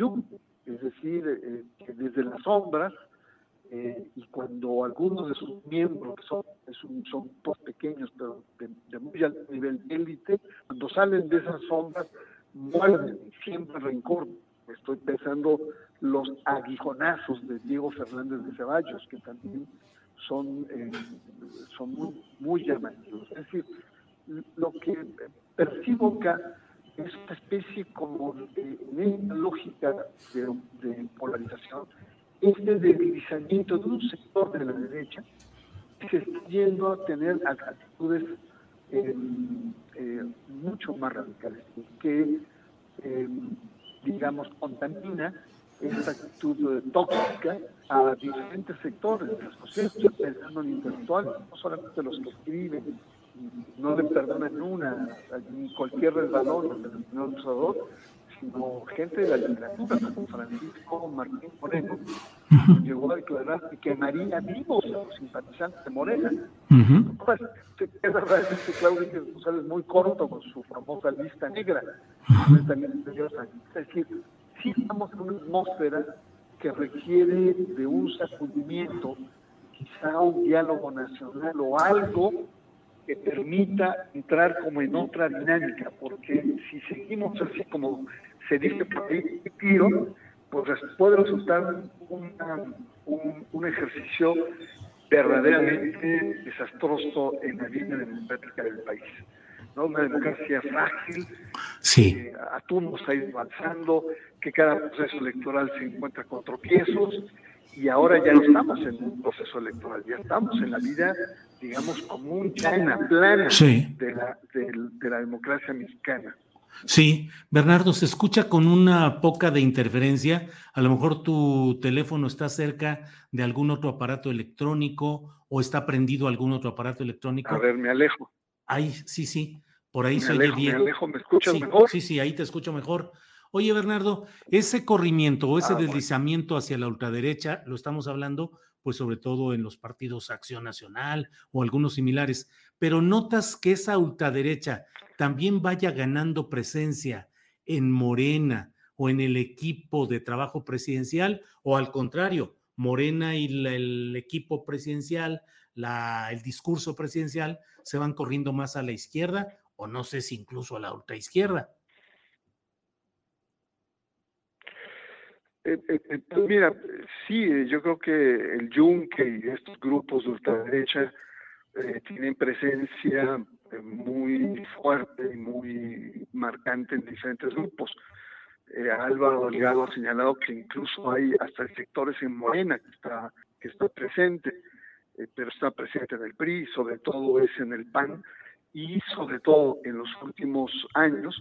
[0.66, 2.92] es decir, eh, que desde las sombras,
[3.70, 7.30] eh, y cuando algunos de sus miembros, son, son, son
[7.64, 12.08] pequeños, pero de, de muy alto nivel élite, cuando salen de esas sombras,
[12.54, 14.26] muerden siempre rencor.
[14.68, 15.60] Estoy pensando
[16.00, 19.66] los aguijonazos de Diego Fernández de Ceballos, que también
[20.26, 20.90] son, eh,
[21.76, 23.30] son muy, muy llamativos.
[23.32, 23.64] Es decir,
[24.56, 24.96] lo que
[25.56, 26.40] percibo acá
[26.96, 29.94] es una especie como de, una lógica
[30.32, 31.86] de, polarización,
[32.40, 35.22] este deslizamiento de un sector de la derecha
[35.98, 38.24] que se está yendo a tener actitudes
[38.90, 39.14] eh,
[39.96, 40.24] eh,
[40.62, 41.62] mucho más radicales,
[42.00, 42.38] que,
[43.02, 43.28] eh,
[44.04, 45.34] digamos, contamina
[45.80, 50.12] esta actitud tóxica a diferentes sectores de la sociedad.
[50.16, 52.98] Pensando en intelectuales, no solamente los que escriben,
[53.78, 55.08] no le perdonan una,
[55.50, 57.88] ni cualquier resbalón usador,
[58.44, 61.98] sino gente de la literatura, como Francisco Martín Moreno,
[62.82, 66.32] llegó a declarar que quemaría vivos a los simpatizantes de Morena.
[67.24, 67.40] Pues,
[67.80, 71.82] es verdad que Claudio González muy corto con su famosa lista negra.
[72.58, 74.06] Es decir,
[74.62, 76.04] sí estamos en una atmósfera
[76.58, 79.16] que requiere de un sacudimiento,
[79.72, 82.32] quizá un diálogo nacional o algo
[83.06, 88.06] que permita entrar como en otra dinámica, porque si seguimos así como
[88.48, 90.14] se dice por ahí, tiro,
[90.50, 94.34] pues puede resultar un, un ejercicio
[95.10, 99.02] verdaderamente desastroso en la vida democrática del país.
[99.76, 99.86] ¿no?
[99.86, 101.26] Una democracia frágil,
[101.80, 102.14] sí.
[102.14, 104.04] que a turnos ha ido avanzando,
[104.40, 107.24] que cada proceso electoral se encuentra con tropiezos,
[107.76, 111.12] y ahora ya no estamos en un proceso electoral, ya estamos en la vida,
[111.60, 116.36] digamos, común, plana, plana de, la, de la democracia mexicana.
[116.86, 120.48] Sí, Bernardo, se escucha con una poca de interferencia.
[120.72, 126.28] A lo mejor tu teléfono está cerca de algún otro aparato electrónico o está prendido
[126.28, 127.54] algún otro aparato electrónico.
[127.54, 128.32] A ver, me alejo.
[128.66, 130.76] Ahí, sí, sí, por ahí se oye bien.
[130.76, 131.88] Me alejo, ¿me escuchas sí, mejor?
[131.88, 133.12] Sí, sí, ahí te escucho mejor.
[133.50, 138.96] Oye, Bernardo, ese corrimiento o ese ah, deslizamiento hacia la ultraderecha, lo estamos hablando, pues
[138.96, 144.86] sobre todo en los partidos Acción Nacional o algunos similares, pero notas que esa ultraderecha
[145.16, 147.28] también vaya ganando presencia
[147.66, 154.16] en Morena o en el equipo de trabajo presidencial, o al contrario, Morena y el
[154.16, 155.42] equipo presidencial,
[155.74, 160.36] la, el discurso presidencial se van corriendo más a la izquierda o no sé si
[160.36, 161.70] incluso a la ultraizquierda.
[165.64, 166.72] Eh, eh, eh pues mira,
[167.26, 170.30] sí, yo creo que el Yunque y estos grupos de
[172.06, 173.44] tienen presencia
[173.82, 177.94] muy fuerte y muy marcante en diferentes grupos.
[178.74, 183.68] Eh, Álvaro Delgado ha señalado que incluso hay hasta sectores en Morena que está, que
[183.68, 184.52] está presente,
[185.34, 188.22] pero está presente en el PRI, sobre todo es en el PAN
[188.72, 191.40] y sobre todo en los últimos años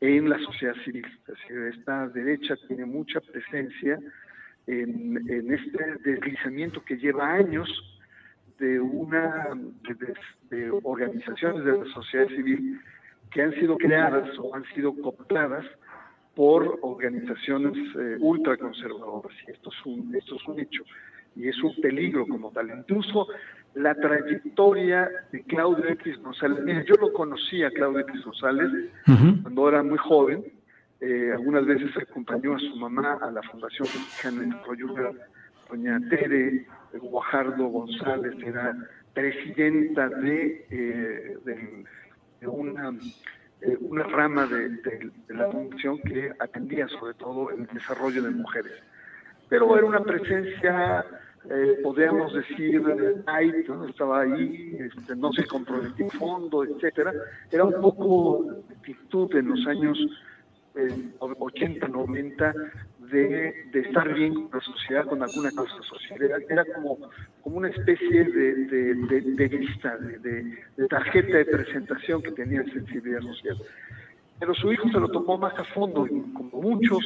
[0.00, 1.06] en la sociedad civil.
[1.74, 3.98] Esta derecha tiene mucha presencia
[4.66, 7.68] en, en este deslizamiento que lleva años
[8.58, 9.48] de una
[10.50, 12.80] de, organizaciones de la sociedad civil
[13.30, 15.64] que han sido creadas o han sido cooptadas
[16.34, 19.32] por organizaciones eh, ultraconservadoras.
[19.46, 20.84] Y esto es, un, esto es un hecho
[21.34, 22.70] y es un peligro como tal.
[22.70, 23.26] Incluso
[23.74, 26.58] la trayectoria de Claudio X González.
[26.64, 28.68] Mira, yo lo conocí a Claudio X González
[29.42, 30.44] cuando era muy joven.
[31.00, 35.14] Eh, algunas veces acompañó a su mamá a la Fundación Mexicana de Desarrollo,
[35.68, 38.74] doña Tere Guajardo González, era
[39.12, 41.84] presidenta de, eh,
[42.42, 42.90] una,
[43.60, 48.72] eh, rama de, la fundación que atendía sobre todo el desarrollo de mujeres.
[49.48, 51.04] Pero era una presencia
[51.48, 52.82] eh, podríamos decir,
[53.24, 53.86] light, ¿no?
[53.86, 57.12] estaba ahí, este, no se comprometió fondo, etcétera.
[57.52, 58.44] Era un poco
[58.76, 59.96] actitud en los años
[61.38, 62.54] 80, 90
[63.10, 66.44] de, de, estar bien con la sociedad, con alguna causa social.
[66.48, 66.98] Era, como,
[67.42, 73.56] como una especie de, de, de lista, de, tarjeta de presentación que tenía sensibilidad social.
[74.38, 77.02] Pero su hijo se lo tomó más a fondo, y como muchos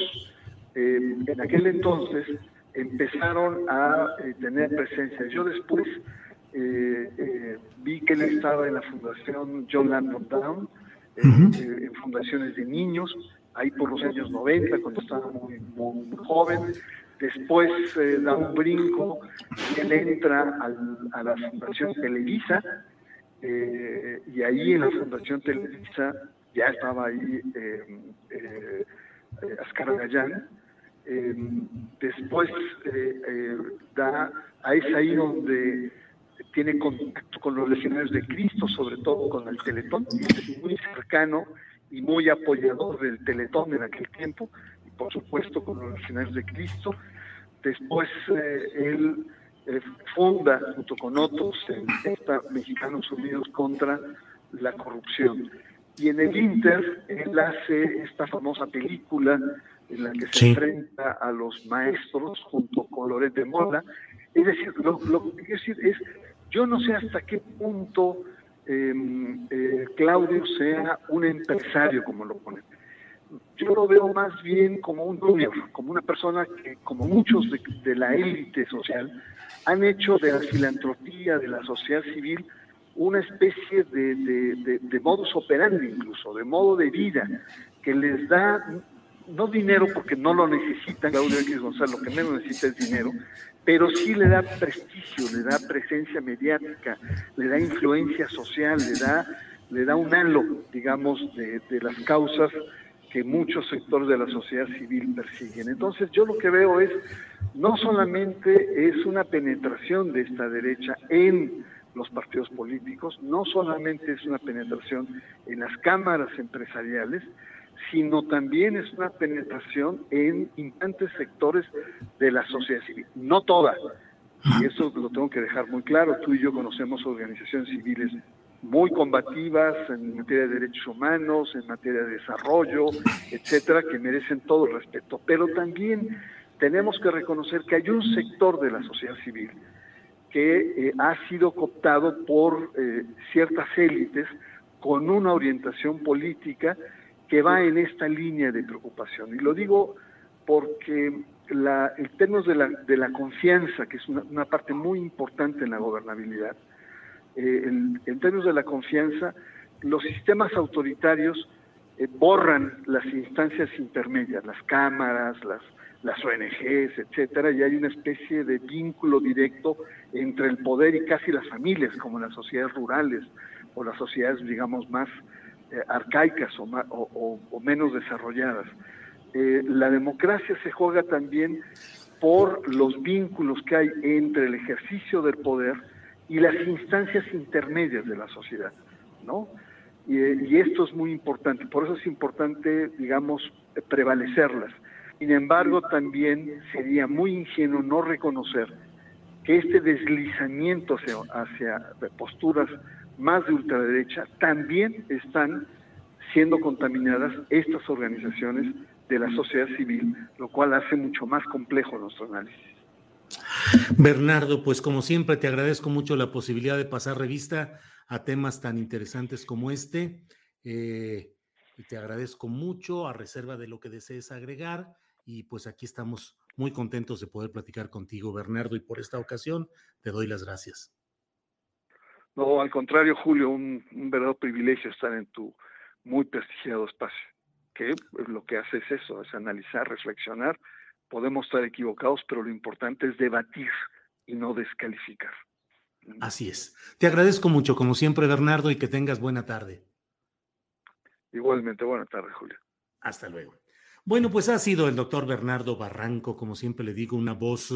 [0.74, 2.26] eh, en aquel entonces,
[2.74, 5.26] empezaron a eh, tener presencia.
[5.28, 5.86] Yo después
[6.52, 10.68] eh, eh, vi que él estaba en la fundación John Landon Down,
[11.16, 13.14] en fundaciones de niños,
[13.54, 16.72] ahí por los años 90, cuando estaba muy, muy, joven.
[17.18, 17.70] Después
[18.22, 19.20] da un brinco
[19.76, 20.58] él entra
[21.12, 22.62] a la Fundación Televisa,
[23.42, 26.14] y ahí en la Fundación Televisa
[26.54, 28.84] ya estaba ahí eh,
[31.10, 31.34] eh,
[32.00, 32.50] después
[32.84, 33.56] eh, eh,
[33.96, 34.30] da,
[34.62, 35.90] a es ahí donde
[36.54, 40.06] tiene contacto con los legionarios de Cristo, sobre todo con el Teletón,
[40.62, 41.46] muy cercano
[41.90, 44.48] y muy apoyador del Teletón en aquel tiempo,
[44.86, 46.94] y por supuesto con los legionarios de Cristo.
[47.62, 49.26] Después él
[50.14, 51.56] funda, junto con otros,
[52.04, 54.00] esta Mexicanos Unidos contra
[54.52, 55.50] la Corrupción.
[55.98, 59.38] Y en el Inter, él hace esta famosa película
[59.90, 63.84] en la que se enfrenta a los maestros junto con Loret de Mola.
[64.34, 65.96] Es decir, lo, que quiero decir es,
[66.50, 68.24] yo no sé hasta qué punto
[68.72, 72.62] eh, Claudio sea un empresario, como lo ponen.
[73.56, 77.46] Yo lo veo más bien como un junior, como una persona que, como muchos
[77.84, 79.22] de, la élite social,
[79.66, 82.44] han hecho de la filantropía, de la sociedad civil,
[82.96, 87.28] una especie de, de, de, modus operandi incluso, de modo de vida,
[87.82, 88.64] que les da
[89.28, 93.12] no dinero porque no lo necesita Claudio X González, lo que menos necesita es dinero,
[93.64, 96.98] pero sí le da prestigio, le da presencia mediática,
[97.36, 99.26] le da influencia social, le da,
[99.70, 102.50] le da un halo, digamos, de, las causas
[103.12, 105.68] que muchos sectores de la sociedad civil persiguen.
[105.68, 106.90] Entonces yo lo que veo es,
[107.54, 114.24] no solamente es una penetración de esta derecha en los partidos políticos, no solamente es
[114.24, 115.08] una penetración
[115.46, 117.22] en las cámaras empresariales,
[117.90, 121.64] sino también es una penetración en importantes sectores
[122.18, 123.74] de la sociedad civil, no toda.
[124.60, 126.16] Y eso lo tengo que dejar muy claro.
[126.24, 128.10] Tú y yo conocemos organizaciones civiles
[128.62, 132.86] muy combativas en materia de derechos humanos, en materia de desarrollo,
[133.30, 135.20] etcétera, que merecen todo el respeto.
[135.26, 136.18] Pero también
[136.58, 139.50] tenemos que reconocer que hay un sector de la sociedad civil
[140.30, 144.26] que eh, ha sido cooptado por eh, ciertas élites
[144.78, 146.76] con una orientación política
[147.30, 149.34] que va en esta línea de preocupación.
[149.34, 149.94] Y lo digo
[150.46, 155.64] porque la, en términos de la, de la confianza, que es una, parte muy importante
[155.64, 156.56] en la gobernabilidad,
[157.36, 159.32] eh, en, términos de la confianza,
[159.82, 161.48] los sistemas autoritarios
[161.98, 165.62] eh, borran las instancias intermedias, las cámaras, las,
[166.02, 169.76] las ONGs, etcétera, y hay una especie de vínculo directo
[170.12, 173.22] entre el poder y casi las familias, como las sociedades rurales
[173.76, 175.08] o las sociedades, digamos, más
[175.72, 178.66] eh, arcaicas o, menos desarrolladas.
[179.34, 181.60] Eh, la democracia se juega también
[182.20, 185.74] por los vínculos que hay entre el ejercicio del poder
[186.28, 188.72] y las instancias intermedias de la sociedad,
[189.24, 189.48] ¿no?
[190.06, 193.42] Y, y, esto es muy importante, por eso es importante, digamos,
[193.88, 194.72] prevalecerlas.
[195.18, 198.72] Sin embargo, también sería muy ingenuo no reconocer
[199.44, 201.82] que este deslizamiento hacia, hacia
[202.16, 202.68] posturas
[203.20, 205.66] más de ultraderecha, también están
[206.32, 208.74] siendo contaminadas estas organizaciones
[209.08, 212.60] de la sociedad civil, lo cual hace mucho más complejo nuestro análisis.
[213.96, 218.78] Bernardo, pues como siempre te agradezco mucho la posibilidad de pasar revista a temas tan
[218.78, 220.24] interesantes como este.
[220.64, 221.34] Eh,
[221.88, 224.94] te agradezco mucho a reserva de lo que desees agregar.
[225.24, 229.68] Y pues aquí estamos muy contentos de poder platicar contigo, Bernardo, y por esta ocasión
[230.00, 230.92] te doy las gracias.
[232.36, 235.54] No, al contrario, Julio, un, verdadero privilegio estar en tu
[236.04, 237.28] muy prestigiado espacio,
[237.74, 237.94] que
[238.28, 240.58] lo que hace es eso, es analizar, reflexionar.
[241.08, 243.70] Podemos estar equivocados, pero lo importante es debatir
[244.26, 245.34] y no descalificar.
[246.20, 246.76] Así es.
[246.98, 249.84] Te agradezco mucho, como siempre, Bernardo, y que tengas buena tarde.
[251.32, 252.58] Igualmente, buena tarde, Julio.
[253.00, 253.59] Hasta luego.
[254.10, 257.72] Bueno, pues ha sido el doctor Bernardo Barranco, como siempre le digo, una voz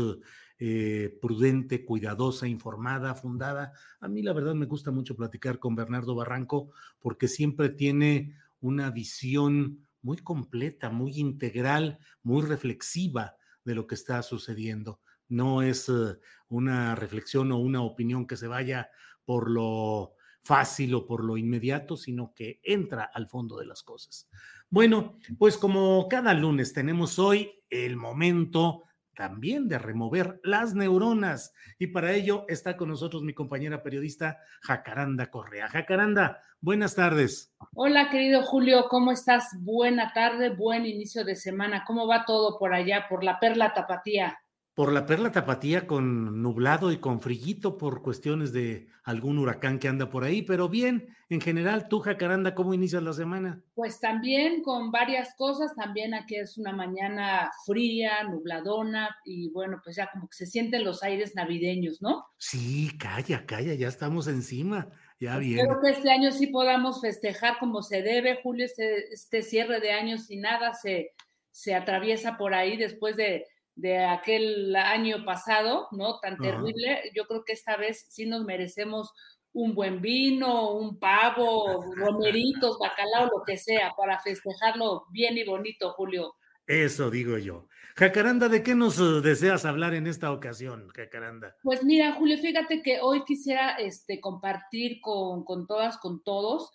[0.59, 3.73] eh, prudente, cuidadosa, informada, fundada.
[4.01, 8.91] A mí la verdad me gusta mucho platicar con Bernardo Barranco porque siempre tiene una
[8.91, 15.03] visión muy completa, muy integral, muy reflexiva de lo que está sucediendo.
[15.29, 16.19] No es eh,
[16.49, 18.91] una reflexión o una opinión que se vaya
[19.25, 24.29] por lo fácil o por lo inmediato, sino que entra al fondo de las cosas.
[24.71, 28.85] Bueno, pues como cada lunes tenemos hoy el momento
[29.15, 31.55] también de remover las neuronas.
[31.79, 35.69] Y para ello está con nosotros mi compañera periodista Jacaranda Correa.
[35.69, 37.55] Jacaranda, buenas tardes.
[37.75, 39.49] Hola, querido Julio, ¿cómo estás?
[39.61, 41.85] Buena tarde, buen inicio de semana.
[41.87, 44.39] ¿Cómo va todo por allá, por la Perla Tapatía?
[44.75, 49.87] Por la perla tapatía con nublado y con frillito por cuestiones de algún huracán que
[49.87, 53.63] anda por ahí, pero bien, en general, tú, Jacaranda, ¿cómo inicias la semana?
[53.75, 59.95] Pues también con varias cosas, también aquí es una mañana fría, nubladona, y bueno, pues
[59.95, 62.25] ya como que se sienten los aires navideños, ¿no?
[62.37, 64.89] Sí, calla, calla, ya estamos encima,
[65.21, 65.61] ya bien.
[65.61, 69.93] Espero que este año sí podamos festejar como se debe, Julio, este, este cierre de
[69.93, 71.13] año sin nada se,
[71.53, 76.21] se atraviesa por ahí después de de aquel año pasado, ¿no?
[76.21, 77.11] Tan terrible.
[77.15, 79.13] Yo creo que esta vez sí nos merecemos
[79.53, 85.93] un buen vino, un pavo, romeritos, bacalao, lo que sea, para festejarlo bien y bonito,
[85.93, 86.35] Julio.
[86.67, 87.69] Eso digo yo.
[87.97, 91.55] Jacaranda, ¿de qué nos uh, deseas hablar en esta ocasión, Jacaranda?
[91.63, 96.73] Pues mira, Julio, fíjate que hoy quisiera este, compartir con, con todas, con todos,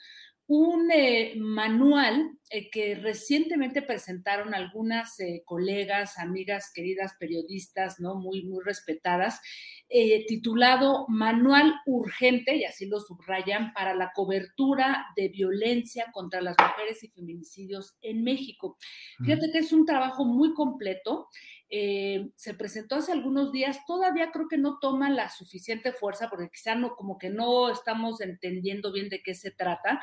[0.50, 8.16] un eh, manual eh, que recientemente presentaron algunas eh, colegas, amigas, queridas periodistas, ¿no?
[8.16, 9.40] Muy, muy respetadas,
[10.28, 17.04] titulado Manual Urgente, y así lo subrayan, para la cobertura de violencia contra las mujeres
[17.04, 18.78] y feminicidios en México.
[19.24, 21.28] Fíjate que es un trabajo muy completo
[21.72, 26.50] eh, se presentó hace algunos días, todavía creo que no toma la suficiente fuerza porque
[26.50, 30.02] quizá no, como que no estamos entendiendo bien de qué se trata.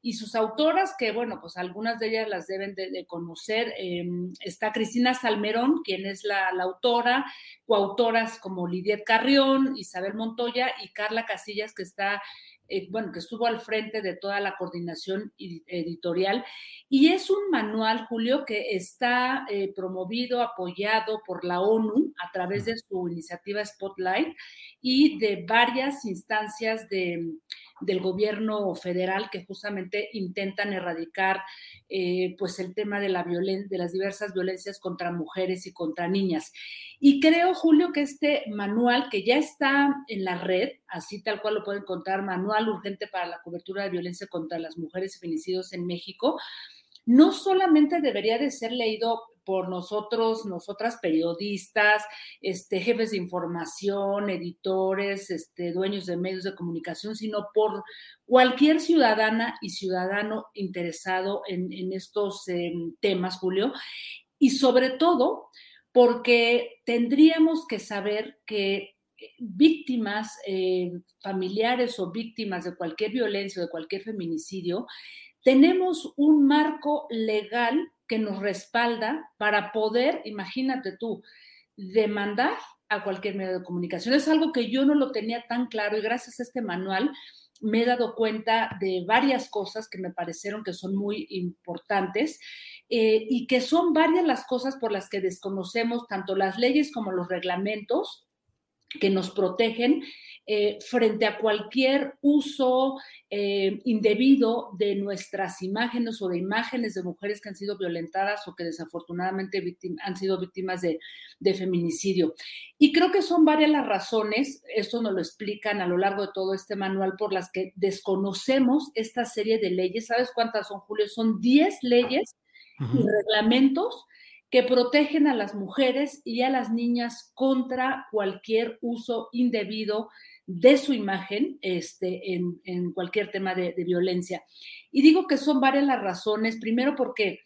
[0.00, 4.72] Y sus autoras, que bueno, pues algunas de ellas las deben de, conocer, em, está
[4.72, 7.24] Cristina Salmerón, quien es la, la autora,
[7.66, 12.22] coautoras como Lidiet Carrión, Isabel Montoya y Carla Casillas, que está
[12.68, 16.44] eh, bueno, que estuvo al frente de toda la coordinación editorial.
[16.88, 22.66] Y es un manual, Julio, que está eh, promovido, apoyado por la ONU a través
[22.66, 24.36] de su iniciativa Spotlight
[24.80, 27.32] y de varias instancias de,
[27.80, 31.42] del gobierno federal que justamente intentan erradicar
[31.88, 36.52] eh, pues el tema de, la de las diversas violencias contra mujeres y contra niñas.
[37.00, 41.54] Y creo, Julio, que este manual que ya está en la red, así tal cual
[41.54, 45.72] lo pueden encontrar, Manual Urgente para la Cobertura de Violencia contra las Mujeres y Feminicidios
[45.72, 46.38] en México,
[47.06, 52.02] no solamente debería de ser leído por nosotros, nosotras periodistas,
[52.42, 57.82] este, jefes de información, editores, este, dueños de medios de comunicación, sino por
[58.26, 63.72] cualquier ciudadana y ciudadano interesado en, estos em, temas, Julio,
[64.38, 65.46] y sobre todo
[65.92, 68.96] porque tendríamos que saber que
[69.38, 70.92] víctimas eh,
[71.22, 74.86] familiares o víctimas de cualquier violencia o de cualquier feminicidio,
[75.42, 81.22] tenemos un marco legal que nos respalda para poder, imagínate tú,
[81.76, 82.56] demandar
[82.88, 84.14] a cualquier medio de comunicación.
[84.14, 87.12] Es algo que yo no lo tenía tan claro y gracias a este manual
[87.60, 92.38] me he dado cuenta de varias cosas que me parecieron que son muy importantes
[92.88, 97.10] eh, y que son varias las cosas por las que desconocemos tanto las leyes como
[97.10, 98.27] los reglamentos
[99.00, 100.02] que nos protegen
[100.50, 102.96] eh, frente a cualquier uso
[103.28, 108.54] eh, indebido de nuestras imágenes o de imágenes de mujeres que han sido violentadas o
[108.54, 109.62] que desafortunadamente
[110.02, 111.00] han sido víctimas de,
[111.38, 112.34] de, feminicidio.
[112.78, 116.32] Y creo que son varias las razones, esto nos lo explican a lo largo de
[116.32, 120.06] todo este manual, por las que desconocemos esta serie de leyes.
[120.06, 121.08] ¿Sabes cuántas son, Julio?
[121.08, 122.36] Son 10 leyes
[122.80, 124.06] y reglamentos
[124.50, 130.08] que protegen a las mujeres y a las niñas contra cualquier uso indebido
[130.46, 134.42] de su imagen este, en, cualquier tema de, violencia.
[134.90, 137.40] Y digo que son varias las razones, primero porque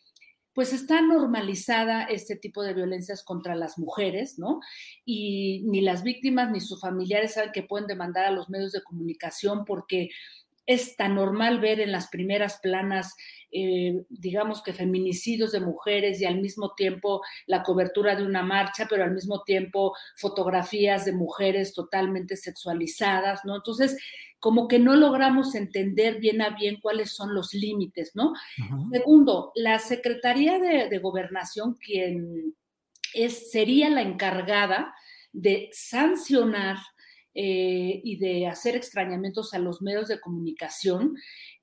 [0.55, 4.61] pues está normalizada este tipo de violencias contra las mujeres, ¿no?
[5.05, 8.83] Y ni las víctimas ni sus familiares saben que pueden demandar a los medios de
[8.83, 10.11] comunicación porque
[10.67, 13.15] es tan normal ver en las primeras planas,
[13.51, 18.87] eh, digamos que feminicidios de mujeres y al mismo tiempo la cobertura de una marcha,
[18.89, 23.57] pero al mismo tiempo fotografías de mujeres totalmente sexualizadas, ¿no?
[23.57, 23.97] Entonces,
[24.39, 28.33] como que no logramos entender bien a bien cuáles son los límites, ¿no?
[28.91, 32.57] Segundo, la Secretaría de, Gobernación, quien
[33.15, 34.93] es, sería la encargada
[35.33, 36.79] de sancionar
[37.35, 41.17] eh, y de hacer extrañamientos a los medios de comunicación,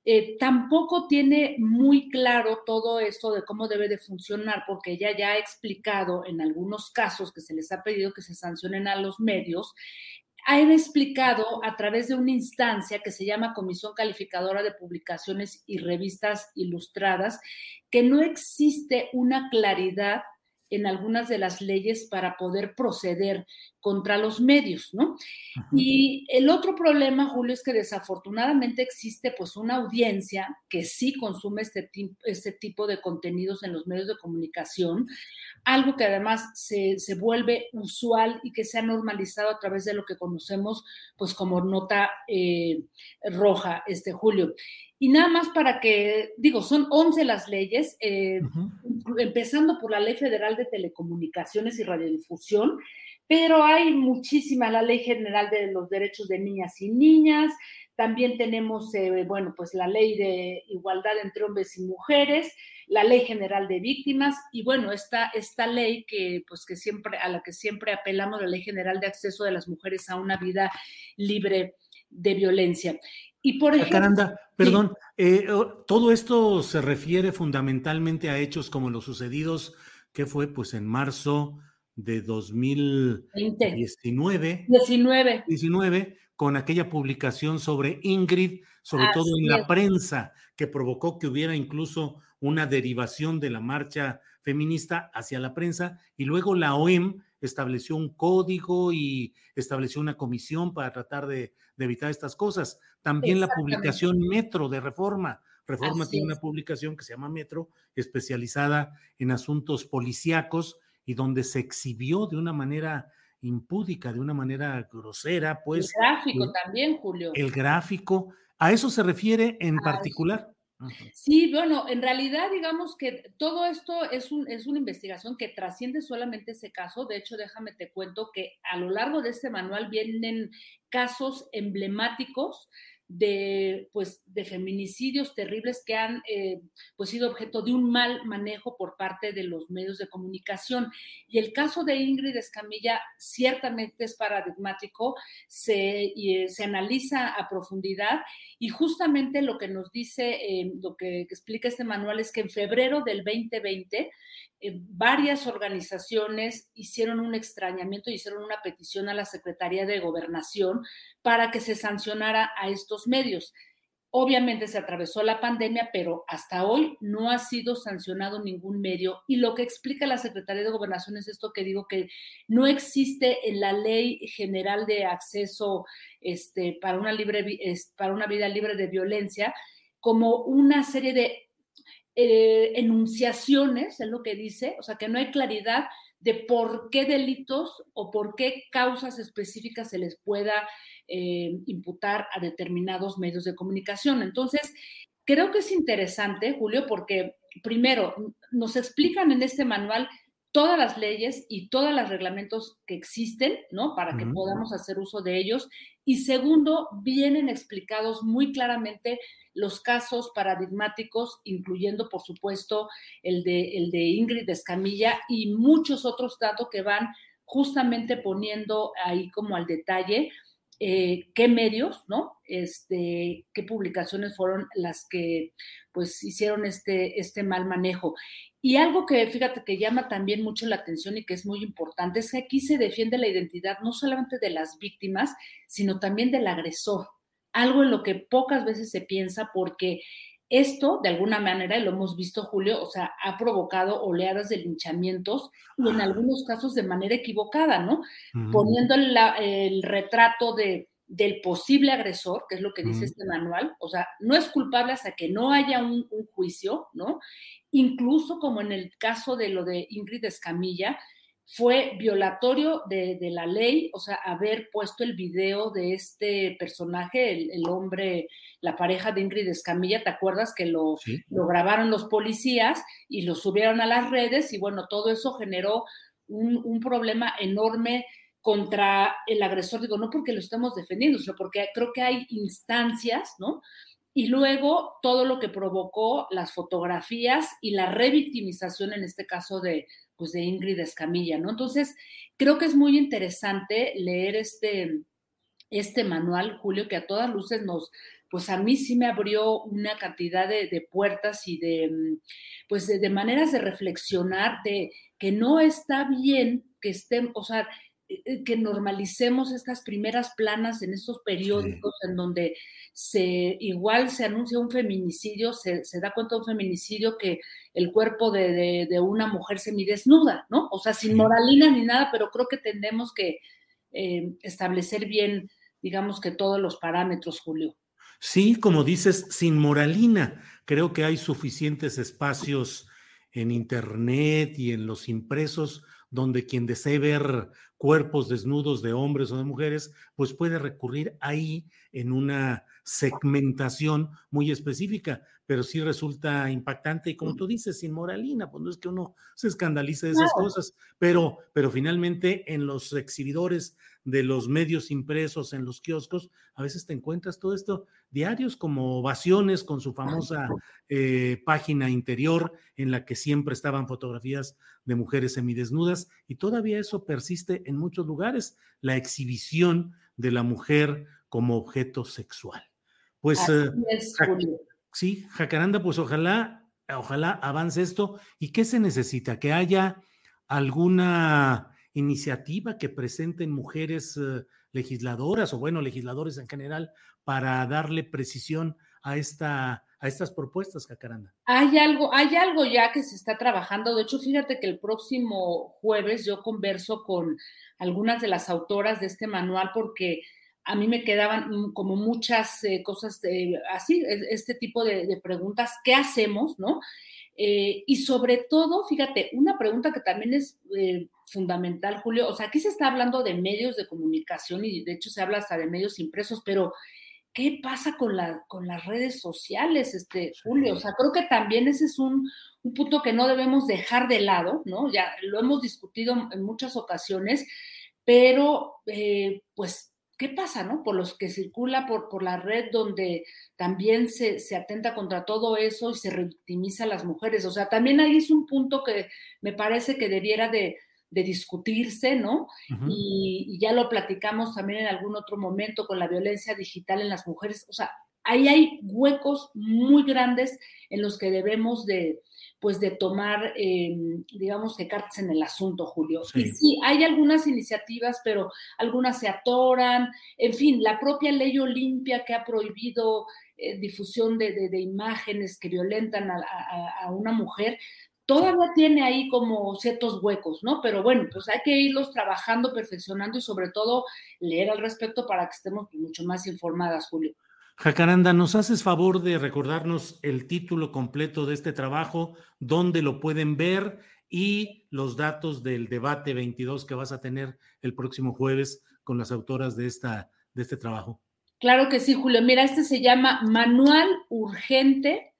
[0.04, 5.32] eh, tampoco tiene muy claro todo esto de cómo debe de funcionar, porque ella ya
[5.32, 9.20] ha explicado en algunos casos que se les ha pedido que se sancionen a los
[9.20, 9.74] medios,
[10.46, 15.78] han explicado a través de una instancia que se llama Comisión Calificadora de Publicaciones y
[15.78, 17.40] Revistas Ilustradas,
[17.90, 20.22] que no existe una claridad
[20.70, 23.46] en algunas de las leyes para poder proceder
[23.80, 25.16] contra los medios, ¿no?
[25.72, 31.62] Y el otro problema, Julio, es que desafortunadamente existe pues una audiencia que sí consume
[31.62, 31.90] este,
[32.24, 35.06] este tipo de contenidos en los medios de comunicación,
[35.64, 39.94] algo que además se, se, vuelve usual y que se ha normalizado a través de
[39.94, 40.84] lo que conocemos
[41.16, 42.82] pues como nota eh,
[43.30, 44.54] roja, este Julio.
[45.02, 48.42] Y nada más para que, digo, son 11 las leyes, eh,
[49.16, 52.78] empezando por la Ley Federal de Telecomunicaciones y Radiodifusión,
[53.26, 57.50] pero hay muchísimas, la Ley General de los Derechos de Niñas y Niñas,
[57.96, 62.52] también tenemos, eh, bueno, pues la Ley de Igualdad entre Hombres y Mujeres,
[62.86, 67.28] la Ley General de Víctimas y bueno, esta, esta ley que pues que siempre, a
[67.28, 70.70] la que siempre apelamos, la Ley General de Acceso de las Mujeres a una vida
[71.16, 71.76] libre
[72.10, 72.98] de violencia.
[73.42, 73.92] Y por ejemplo.
[73.92, 75.46] Caranda, perdón, eh,
[75.86, 79.74] todo esto se refiere fundamentalmente a hechos como los sucedidos,
[80.12, 81.58] que fue pues en marzo
[81.96, 84.66] de 2019.
[84.68, 85.44] 19.
[85.46, 91.54] 19, con aquella publicación sobre Ingrid, sobre todo en la prensa, que provocó que hubiera
[91.54, 97.96] incluso una derivación de la marcha feminista hacia la prensa, y luego la OEM estableció
[97.96, 102.78] un código y estableció una comisión para tratar de, evitar estas cosas.
[103.02, 105.40] También la publicación Metro de Reforma.
[105.66, 111.60] Reforma tiene una publicación que se llama Metro, especializada en asuntos policíacos y donde se
[111.60, 113.10] exhibió de una manera
[113.40, 115.94] impúdica, de una manera grosera, pues.
[115.94, 117.32] El gráfico también, Julio.
[117.34, 118.34] El gráfico.
[118.58, 120.52] ¿A eso se refiere en particular?
[121.12, 126.00] Sí, bueno, en realidad digamos que todo esto es, un, es una investigación que trasciende
[126.00, 127.04] solamente ese caso.
[127.04, 130.50] De hecho, déjame te cuento que a lo largo de este manual vienen
[130.88, 132.68] casos emblemáticos
[133.12, 136.60] de, pues, de feminicidios terribles que han eh,
[136.96, 140.92] pues, sido objeto de un mal manejo por parte de los medios de comunicación.
[141.26, 145.16] Y el caso de Ingrid Escamilla ciertamente es paradigmático,
[145.48, 148.20] se, eh, se analiza a profundidad
[148.60, 152.50] y justamente lo que nos dice, eh, lo que explica este manual es que en
[152.50, 154.12] febrero del 2020
[154.62, 160.84] eh, varias organizaciones hicieron un extrañamiento, hicieron una petición a la Secretaría de Gobernación
[161.22, 163.54] para que se sancionara a estos medios.
[164.12, 169.22] Obviamente se atravesó la pandemia, pero hasta hoy no ha sido sancionado ningún medio.
[169.28, 172.08] Y lo que explica la Secretaría de Gobernación es esto que digo que
[172.48, 175.86] no existe en la Ley General de Acceso
[176.20, 177.44] este, para, una libre,
[177.96, 179.54] para una vida libre de violencia
[180.00, 181.49] como una serie de
[182.22, 185.86] eh, enunciaciones, es lo que dice, o sea, que no hay claridad
[186.18, 190.68] de por qué delitos o por qué causas específicas se les pueda
[191.08, 194.20] eh, imputar a determinados medios de comunicación.
[194.20, 194.74] Entonces,
[195.24, 198.14] creo que es interesante, Julio, porque primero
[198.50, 200.06] nos explican en este manual
[200.52, 203.94] todas las leyes y todos los reglamentos que existen, ¿no?
[203.94, 205.70] Para que podamos hacer uso de ellos.
[206.10, 209.20] Y segundo, vienen explicados muy claramente
[209.54, 212.88] los casos paradigmáticos, incluyendo, por supuesto,
[213.22, 217.10] el de, el de Ingrid Escamilla y muchos otros datos que van
[217.44, 220.32] justamente poniendo ahí como al detalle
[220.82, 222.38] eh, qué medios, ¿no?
[222.46, 225.52] Este, qué publicaciones fueron las que
[225.92, 228.14] pues hicieron este, este mal manejo.
[228.62, 232.20] Y algo que fíjate que llama también mucho la atención y que es muy importante
[232.20, 235.34] es que aquí se defiende la identidad no solamente de las víctimas,
[235.68, 237.08] sino también del agresor.
[237.52, 240.00] Algo en lo que pocas veces se piensa porque
[240.50, 244.58] esto, de alguna manera, y lo hemos visto, Julio, o sea, ha provocado oleadas de
[244.58, 248.02] linchamientos y en algunos casos de manera equivocada, ¿no?
[248.52, 253.88] Poniendo el retrato de del posible agresor, que es lo que dice este manual, o
[253.88, 257.18] sea, no es culpable hasta que no haya un, juicio, ¿no?
[257.72, 260.96] Incluso como en el caso de lo de Ingrid Escamilla,
[261.52, 267.68] fue violatorio de, la ley, o sea, haber puesto el video de este personaje, el,
[267.68, 268.28] hombre,
[268.60, 270.96] la pareja de Ingrid Escamilla, ¿te acuerdas que lo,
[271.28, 274.52] lo, grabaron los policías y lo subieron a las redes?
[274.52, 275.86] Y bueno, todo eso generó
[276.28, 278.06] un, un problema enorme
[278.40, 283.34] contra el agresor, digo, no porque lo estemos defendiendo, sino porque creo que hay instancias,
[283.40, 283.60] ¿no?
[284.14, 289.88] Y luego todo lo que provocó las fotografías y la revictimización, en este caso de,
[290.20, 291.48] pues de Ingrid Escamilla, ¿no?
[291.48, 291.96] Entonces,
[292.36, 295.00] creo que es muy interesante leer este,
[295.70, 297.90] este manual, Julio, que a todas luces nos,
[298.30, 302.20] pues a mí sí me abrió una cantidad de, puertas y de, mm,
[302.68, 307.66] pues de, maneras de reflexionar de que no está bien que estén, o sea,
[308.44, 312.56] que normalicemos estas primeras planas en estos periódicos en donde
[312.92, 317.40] se igual se anuncia un feminicidio, se, da cuenta de un feminicidio que
[317.72, 320.68] el cuerpo de, una mujer semidesnuda, ¿no?
[320.72, 323.38] O sea, sin moralina ni nada, pero creo que tendemos que
[323.92, 325.48] eh, establecer bien,
[325.80, 327.76] digamos que todos los parámetros, Julio.
[328.18, 330.42] Sí, como dices, sin moralina.
[330.64, 332.88] Creo que hay suficientes espacios
[333.32, 337.50] en Internet y en los impresos donde quien desee ver
[337.80, 344.50] cuerpos desnudos de hombres o de mujeres, pues puede recurrir ahí en una segmentación muy
[344.50, 348.88] específica, pero sí resulta impactante y como tú dices, sin moralina, pues no es que
[348.88, 354.90] uno se escandalice de esas cosas, pero, pero finalmente en los exhibidores de los medios
[354.90, 359.94] impresos, en los kioscos, a veces te encuentras todo esto, diarios como Ovaciones con su
[359.94, 360.48] famosa
[360.88, 367.04] eh, página interior en la que siempre estaban fotografías de mujeres semidesnudas y todavía eso
[367.04, 372.69] persiste en muchos lugares, la exhibición de la mujer como objeto sexual.
[373.20, 373.70] Pues eh,
[374.92, 378.18] sí, Jacaranda, pues ojalá, ojalá avance esto.
[378.38, 379.38] ¿Y qué se necesita?
[379.38, 380.00] Que haya
[380.48, 386.92] alguna iniciativa que presenten mujeres eh, legisladoras o bueno, legisladores en general
[387.24, 391.34] para darle precisión a esta a estas propuestas, Jacaranda.
[391.44, 393.94] Hay algo, hay algo ya que se está trabajando.
[393.94, 397.36] De hecho, fíjate que el próximo jueves yo converso con
[397.78, 400.22] algunas de las autoras de este manual porque
[400.70, 403.20] a mí me quedaban como muchas eh, cosas
[403.72, 406.80] así, este tipo de, preguntas, ¿qué hacemos, no?
[407.36, 412.46] Eh, y sobre todo, fíjate, una pregunta que también es eh, fundamental, Julio, o sea,
[412.46, 415.66] aquí se está hablando de medios de comunicación y de hecho se habla hasta de
[415.66, 416.72] medios impresos, pero
[417.32, 420.74] ¿qué pasa con, la, con las redes sociales, este, Julio?
[420.74, 422.30] O sea, creo que también ese es un,
[422.62, 424.92] un punto que no debemos dejar de lado, ¿no?
[424.92, 427.44] Ya lo hemos discutido en muchas ocasiones,
[428.04, 428.76] pero
[429.54, 429.89] pues,
[430.20, 430.82] ¿qué pasa, no?
[430.82, 433.24] Por los que circula por, por la red donde
[433.56, 437.46] también se, se, atenta contra todo eso y se revictimiza a las mujeres.
[437.46, 439.08] O sea, también ahí es un punto que
[439.40, 440.76] me parece que debiera de,
[441.08, 442.48] de discutirse, ¿no?
[442.86, 447.26] y, ya lo platicamos también en algún otro momento con la violencia digital en las
[447.26, 447.64] mujeres.
[447.70, 447.90] O sea,
[448.22, 450.58] ahí hay huecos muy grandes
[450.90, 452.20] en los que debemos de,
[452.60, 456.22] pues de tomar, em, digamos, que cartas en el asunto, Julio.
[456.34, 460.10] Y sí, hay algunas iniciativas, pero algunas se atoran.
[460.36, 466.30] En fin, la propia ley Olimpia que ha prohibido eh, difusión de, imágenes que violentan
[466.30, 467.78] a, una mujer,
[468.26, 470.80] todavía tiene ahí como ciertos huecos, ¿no?
[470.82, 474.04] Pero bueno, pues hay que irlos trabajando, perfeccionando y sobre todo
[474.38, 477.34] leer al respecto para que estemos mucho más informadas, Julio.
[477.82, 483.56] Jacaranda, ¿nos haces favor de recordarnos el título completo de este trabajo, dónde lo pueden
[483.56, 489.16] ver y los datos del debate 22 que vas a tener el próximo jueves con
[489.16, 491.22] las autoras de, esta, de este trabajo?
[491.58, 492.42] Claro que sí, Julio.
[492.42, 495.30] Mira, este se llama Manual Urgente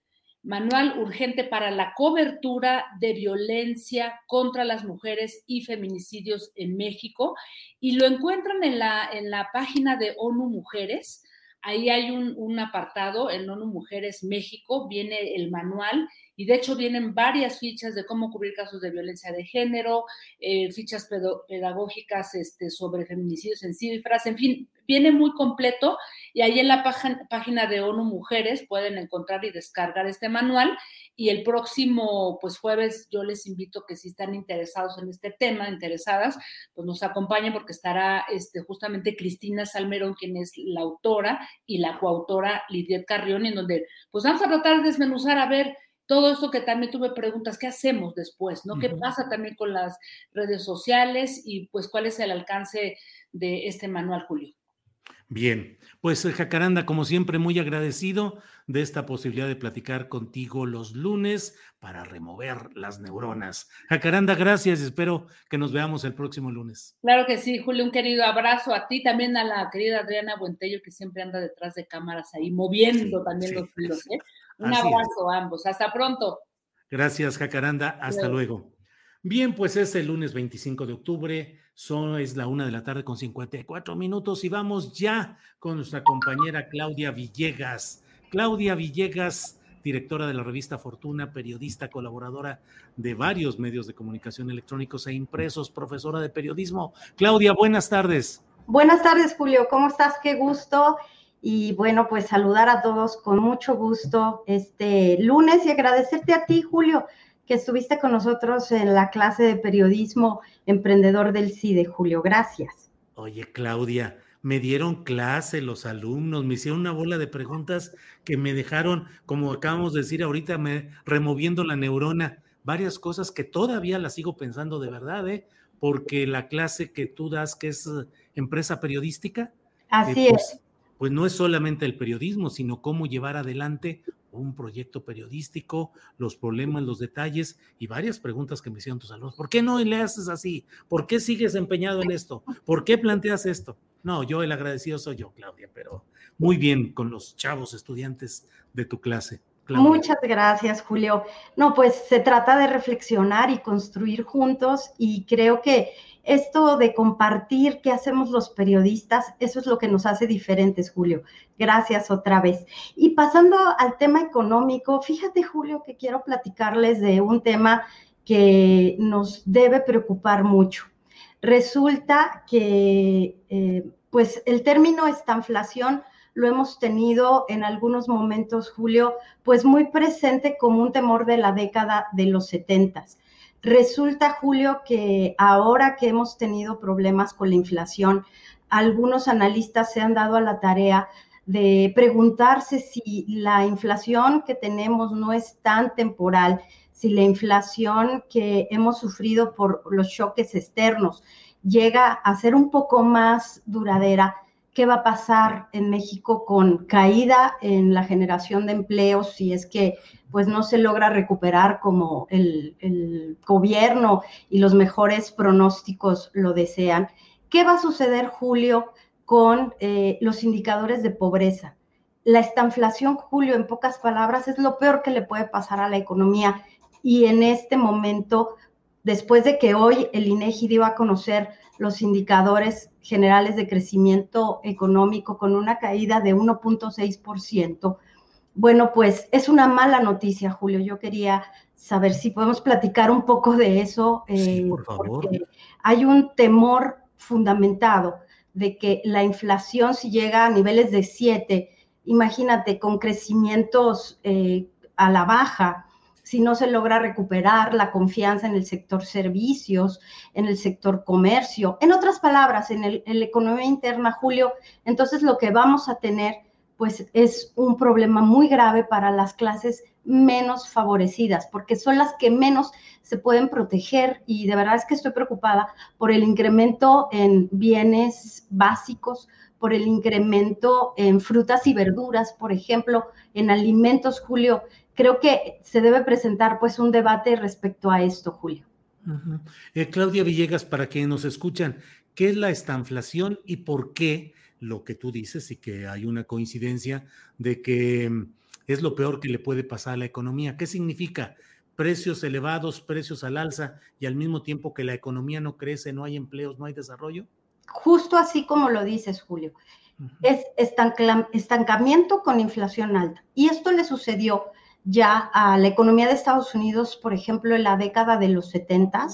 [0.43, 7.37] Manual urgente para la cobertura de violencia contra las mujeres y feminicidios en México.
[7.79, 11.23] Y lo encuentran en la, en la página de ONU Mujeres.
[11.63, 16.75] Ahí hay un, un apartado en ONU Mujeres México, viene el manual y de hecho
[16.75, 20.05] vienen varias fichas de cómo cubrir casos de violencia de género,
[20.39, 21.07] eh, fichas
[21.49, 25.99] pedagógicas este, sobre feminicidios en cifras, en fin, viene muy completo
[26.35, 26.83] y ahí en la
[27.29, 30.77] página de ONU Mujeres pueden encontrar y descargar este manual
[31.15, 35.69] y el próximo pues jueves yo les invito que si están interesados en este tema,
[35.69, 36.39] interesadas,
[36.75, 42.01] pues nos acompañen porque estará este, justamente Cristina Salmerón, quien es la autora, y la
[42.01, 45.77] coautora Lidia Carrión, en donde pues vamos a tratar de desmenuzar a ver
[46.07, 48.67] todo esto que también tuve preguntas, ¿qué hacemos después?
[48.67, 48.81] ¿no?
[48.81, 49.97] ¿Qué pasa también con las
[50.33, 52.99] redes sociales y pues cuál es el alcance
[53.31, 54.60] de este manual, Julio?
[55.33, 61.57] Bien, pues Jacaranda, como siempre, muy agradecido de esta posibilidad de platicar contigo los lunes
[61.79, 63.69] para remover las neuronas.
[63.89, 64.81] Jacaranda, gracias.
[64.81, 66.97] Espero que nos veamos el próximo lunes.
[67.01, 70.81] Claro que sí, Julio, un querido abrazo a ti, también a la querida Adriana Buentello,
[70.83, 74.05] que siempre anda detrás de cámaras ahí, moviendo también los hilos.
[74.11, 74.19] ¿eh?
[74.59, 75.65] Un abrazo a ambos.
[75.65, 76.41] Hasta pronto.
[76.91, 77.91] Gracias, Jacaranda.
[78.03, 78.73] Hasta luego.
[79.23, 83.05] Bien, pues es el lunes 25 de octubre, son, es la una de la tarde
[83.05, 88.05] con 54 minutos y vamos ya con nuestra compañera Claudia Villegas.
[88.29, 92.61] Claudia Villegas, directora de la revista Fortuna, periodista, colaboradora
[92.97, 96.93] de varios medios de comunicación electrónicos e impresos, profesora de periodismo.
[97.17, 98.45] Claudia, buenas tardes.
[98.67, 99.67] Buenas tardes, Julio.
[99.71, 100.17] ¿Cómo estás?
[100.23, 100.99] Qué gusto.
[101.41, 106.61] Y bueno, pues saludar a todos con mucho gusto este lunes y agradecerte a ti,
[106.61, 107.07] Julio,
[107.51, 112.23] que estuviste con nosotros en la clase de periodismo emprendedor del CIDE, Julio.
[112.23, 112.93] Gracias.
[113.17, 117.93] Oye, Claudia, me dieron clase los alumnos, me hicieron una bola de preguntas
[118.23, 123.43] que me dejaron, como acabamos de decir ahorita, me, removiendo la neurona, varias cosas que
[123.43, 125.49] todavía las sigo pensando de verdad, ¿eh?
[125.81, 129.53] porque la clase que tú das, que es eh, empresa periodística,
[129.89, 130.61] así eh, pues, es.
[131.01, 136.83] Pues no es solamente el periodismo, sino cómo llevar adelante un proyecto periodístico, los problemas,
[136.83, 139.35] los detalles y varias preguntas que me hicieron tus alumnos.
[139.35, 140.67] ¿Por qué no le haces así?
[140.91, 142.45] ¿Por qué sigues empeñado en esto?
[142.67, 143.79] ¿Por qué planteas esto?
[144.03, 146.05] No, yo el agradecido soy yo, Claudia, pero
[146.37, 149.41] muy bien con los chavos estudiantes de tu clase.
[149.79, 151.25] Muchas gracias, Julio.
[151.57, 155.91] No, pues se trata de reflexionar y construir juntos y creo que
[156.23, 161.23] esto de compartir qué hacemos los periodistas, eso es lo que nos hace diferentes, Julio.
[161.59, 162.67] Gracias otra vez.
[162.95, 167.85] Y pasando al tema económico, fíjate, Julio, que quiero platicarles de un tema
[168.25, 170.85] que nos debe preocupar mucho.
[171.43, 176.03] Resulta que, eh, pues, el término estanflación
[176.41, 179.15] lo hemos tenido en algunos momentos, Julio,
[179.45, 183.19] pues muy presente como un temor de la década de los setentas.
[183.63, 188.25] Resulta, Julio, que ahora que hemos tenido problemas con la inflación,
[188.71, 191.09] algunos analistas se han dado a la tarea
[191.45, 198.67] de preguntarse si la inflación que tenemos no es tan temporal, si la inflación que
[198.71, 201.23] hemos sufrido por los choques externos
[201.63, 204.37] llega a ser un poco más duradera
[204.75, 209.67] qué va a pasar en México con caída en la generación de empleos si es
[209.67, 209.99] que
[210.31, 217.09] pues no se logra recuperar como el, gobierno y los mejores pronósticos lo desean.
[217.49, 218.93] ¿Qué va a suceder, Julio,
[219.25, 221.77] con eh, los indicadores de pobreza?
[222.23, 225.97] La estanflación, Julio, en pocas palabras, es lo peor que le puede pasar a la
[225.97, 226.63] economía
[227.03, 228.57] y en este momento,
[229.03, 235.39] después de que hoy el INEGI dio a conocer los indicadores generales de crecimiento económico
[235.39, 237.97] con una caída de 1.6%.
[238.55, 240.81] Bueno, pues es una mala noticia, Julio.
[240.81, 241.45] Yo quería
[241.75, 244.25] saber si podemos platicar un poco de eso.
[244.29, 245.29] Eh, sí, por favor.
[245.83, 248.19] Hay un temor fundamentado
[248.53, 251.71] de que la inflación, si llega a niveles de 7,
[252.05, 255.87] imagínate, con crecimientos eh, a la baja,
[256.31, 259.99] si no se logra recuperar la confianza en el sector servicios,
[260.33, 264.53] en el sector comercio, en otras palabras, en, el, en la economía interna, Julio,
[264.85, 266.37] entonces lo que vamos a tener
[266.77, 272.31] pues es un problema muy grave para las clases menos favorecidas, porque son las que
[272.31, 272.71] menos
[273.03, 278.47] se pueden proteger y de verdad es que estoy preocupada por el incremento en bienes
[278.51, 279.27] básicos,
[279.59, 284.63] por el incremento en frutas y verduras, por ejemplo, en alimentos, Julio,
[285.01, 288.67] creo que se debe presentar pues un debate respecto a esto, Julio.
[289.07, 289.41] Uh -huh.
[289.73, 291.79] eh, Claudia Villegas, para quienes nos escuchan,
[292.15, 296.25] ¿qué es la estanflación y por qué lo que tú dices y que hay una
[296.25, 297.07] coincidencia
[297.39, 298.33] de que mm,
[298.67, 300.59] es lo peor que le puede pasar a la economía?
[300.59, 301.35] ¿Qué significa?
[301.77, 306.05] Precios elevados, precios al alza y al mismo tiempo que la economía no crece, no
[306.05, 307.25] hay empleos, no hay desarrollo.
[307.69, 309.55] Justo así como lo dices, Julio.
[309.99, 310.19] Uh -huh.
[310.21, 310.45] Es
[311.33, 313.25] estancamiento con inflación alta.
[313.35, 314.53] Y esto le sucedió
[314.85, 319.09] ya a la economía de Estados Unidos, por ejemplo, en la década de los 70,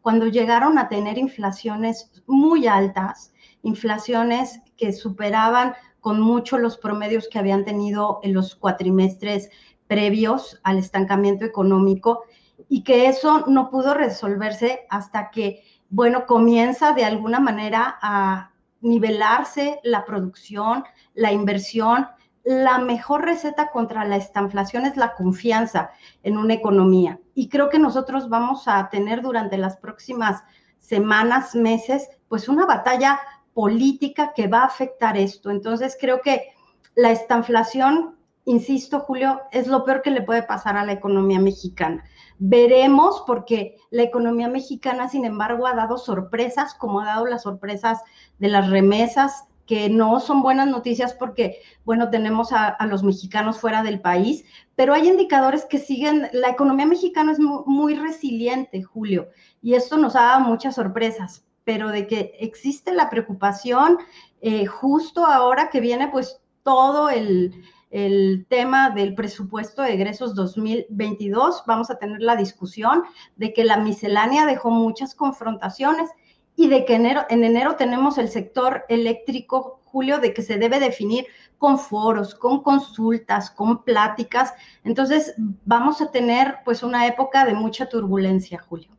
[0.00, 7.38] cuando llegaron a tener inflaciones muy altas, inflaciones que superaban con mucho los promedios que
[7.38, 9.50] habían tenido en los cuatrimestres
[9.86, 12.24] previos al estancamiento económico
[12.68, 18.50] y que eso no pudo resolverse hasta que, bueno, comienza de alguna manera a
[18.80, 22.08] nivelarse la producción, la inversión,
[22.44, 25.90] la mejor receta contra la estanflación es la confianza
[26.22, 27.20] en una economía.
[27.34, 30.42] Y creo que nosotros vamos a tener durante las próximas
[30.78, 33.20] semanas, meses, pues una batalla
[33.54, 35.50] política que va a afectar esto.
[35.50, 36.48] Entonces creo que
[36.94, 42.04] la estanflación, insisto, Julio, es lo peor que le puede pasar a la economía mexicana.
[42.38, 48.02] Veremos porque la economía mexicana, sin embargo, ha dado sorpresas, como ha dado las sorpresas
[48.38, 53.82] de las remesas, que no son buenas noticias porque, bueno, tenemos a, los mexicanos fuera
[53.82, 54.44] del país,
[54.76, 59.30] pero hay indicadores que siguen, la economía mexicana es muy, resiliente, Julio,
[59.62, 63.96] y esto nos ha dado muchas sorpresas, pero de que existe la preocupación
[64.42, 67.54] eh, justo ahora que viene pues todo el,
[67.88, 73.04] el tema del presupuesto de egresos 2022, vamos a tener la discusión
[73.36, 76.10] de que la miscelánea dejó muchas confrontaciones
[76.56, 80.80] y de que enero, en enero tenemos el sector eléctrico, Julio, de que se debe
[80.80, 81.26] definir
[81.58, 84.52] con foros, con consultas, con pláticas.
[84.84, 85.34] Entonces,
[85.64, 88.90] vamos a tener pues una época de mucha turbulencia, Julio.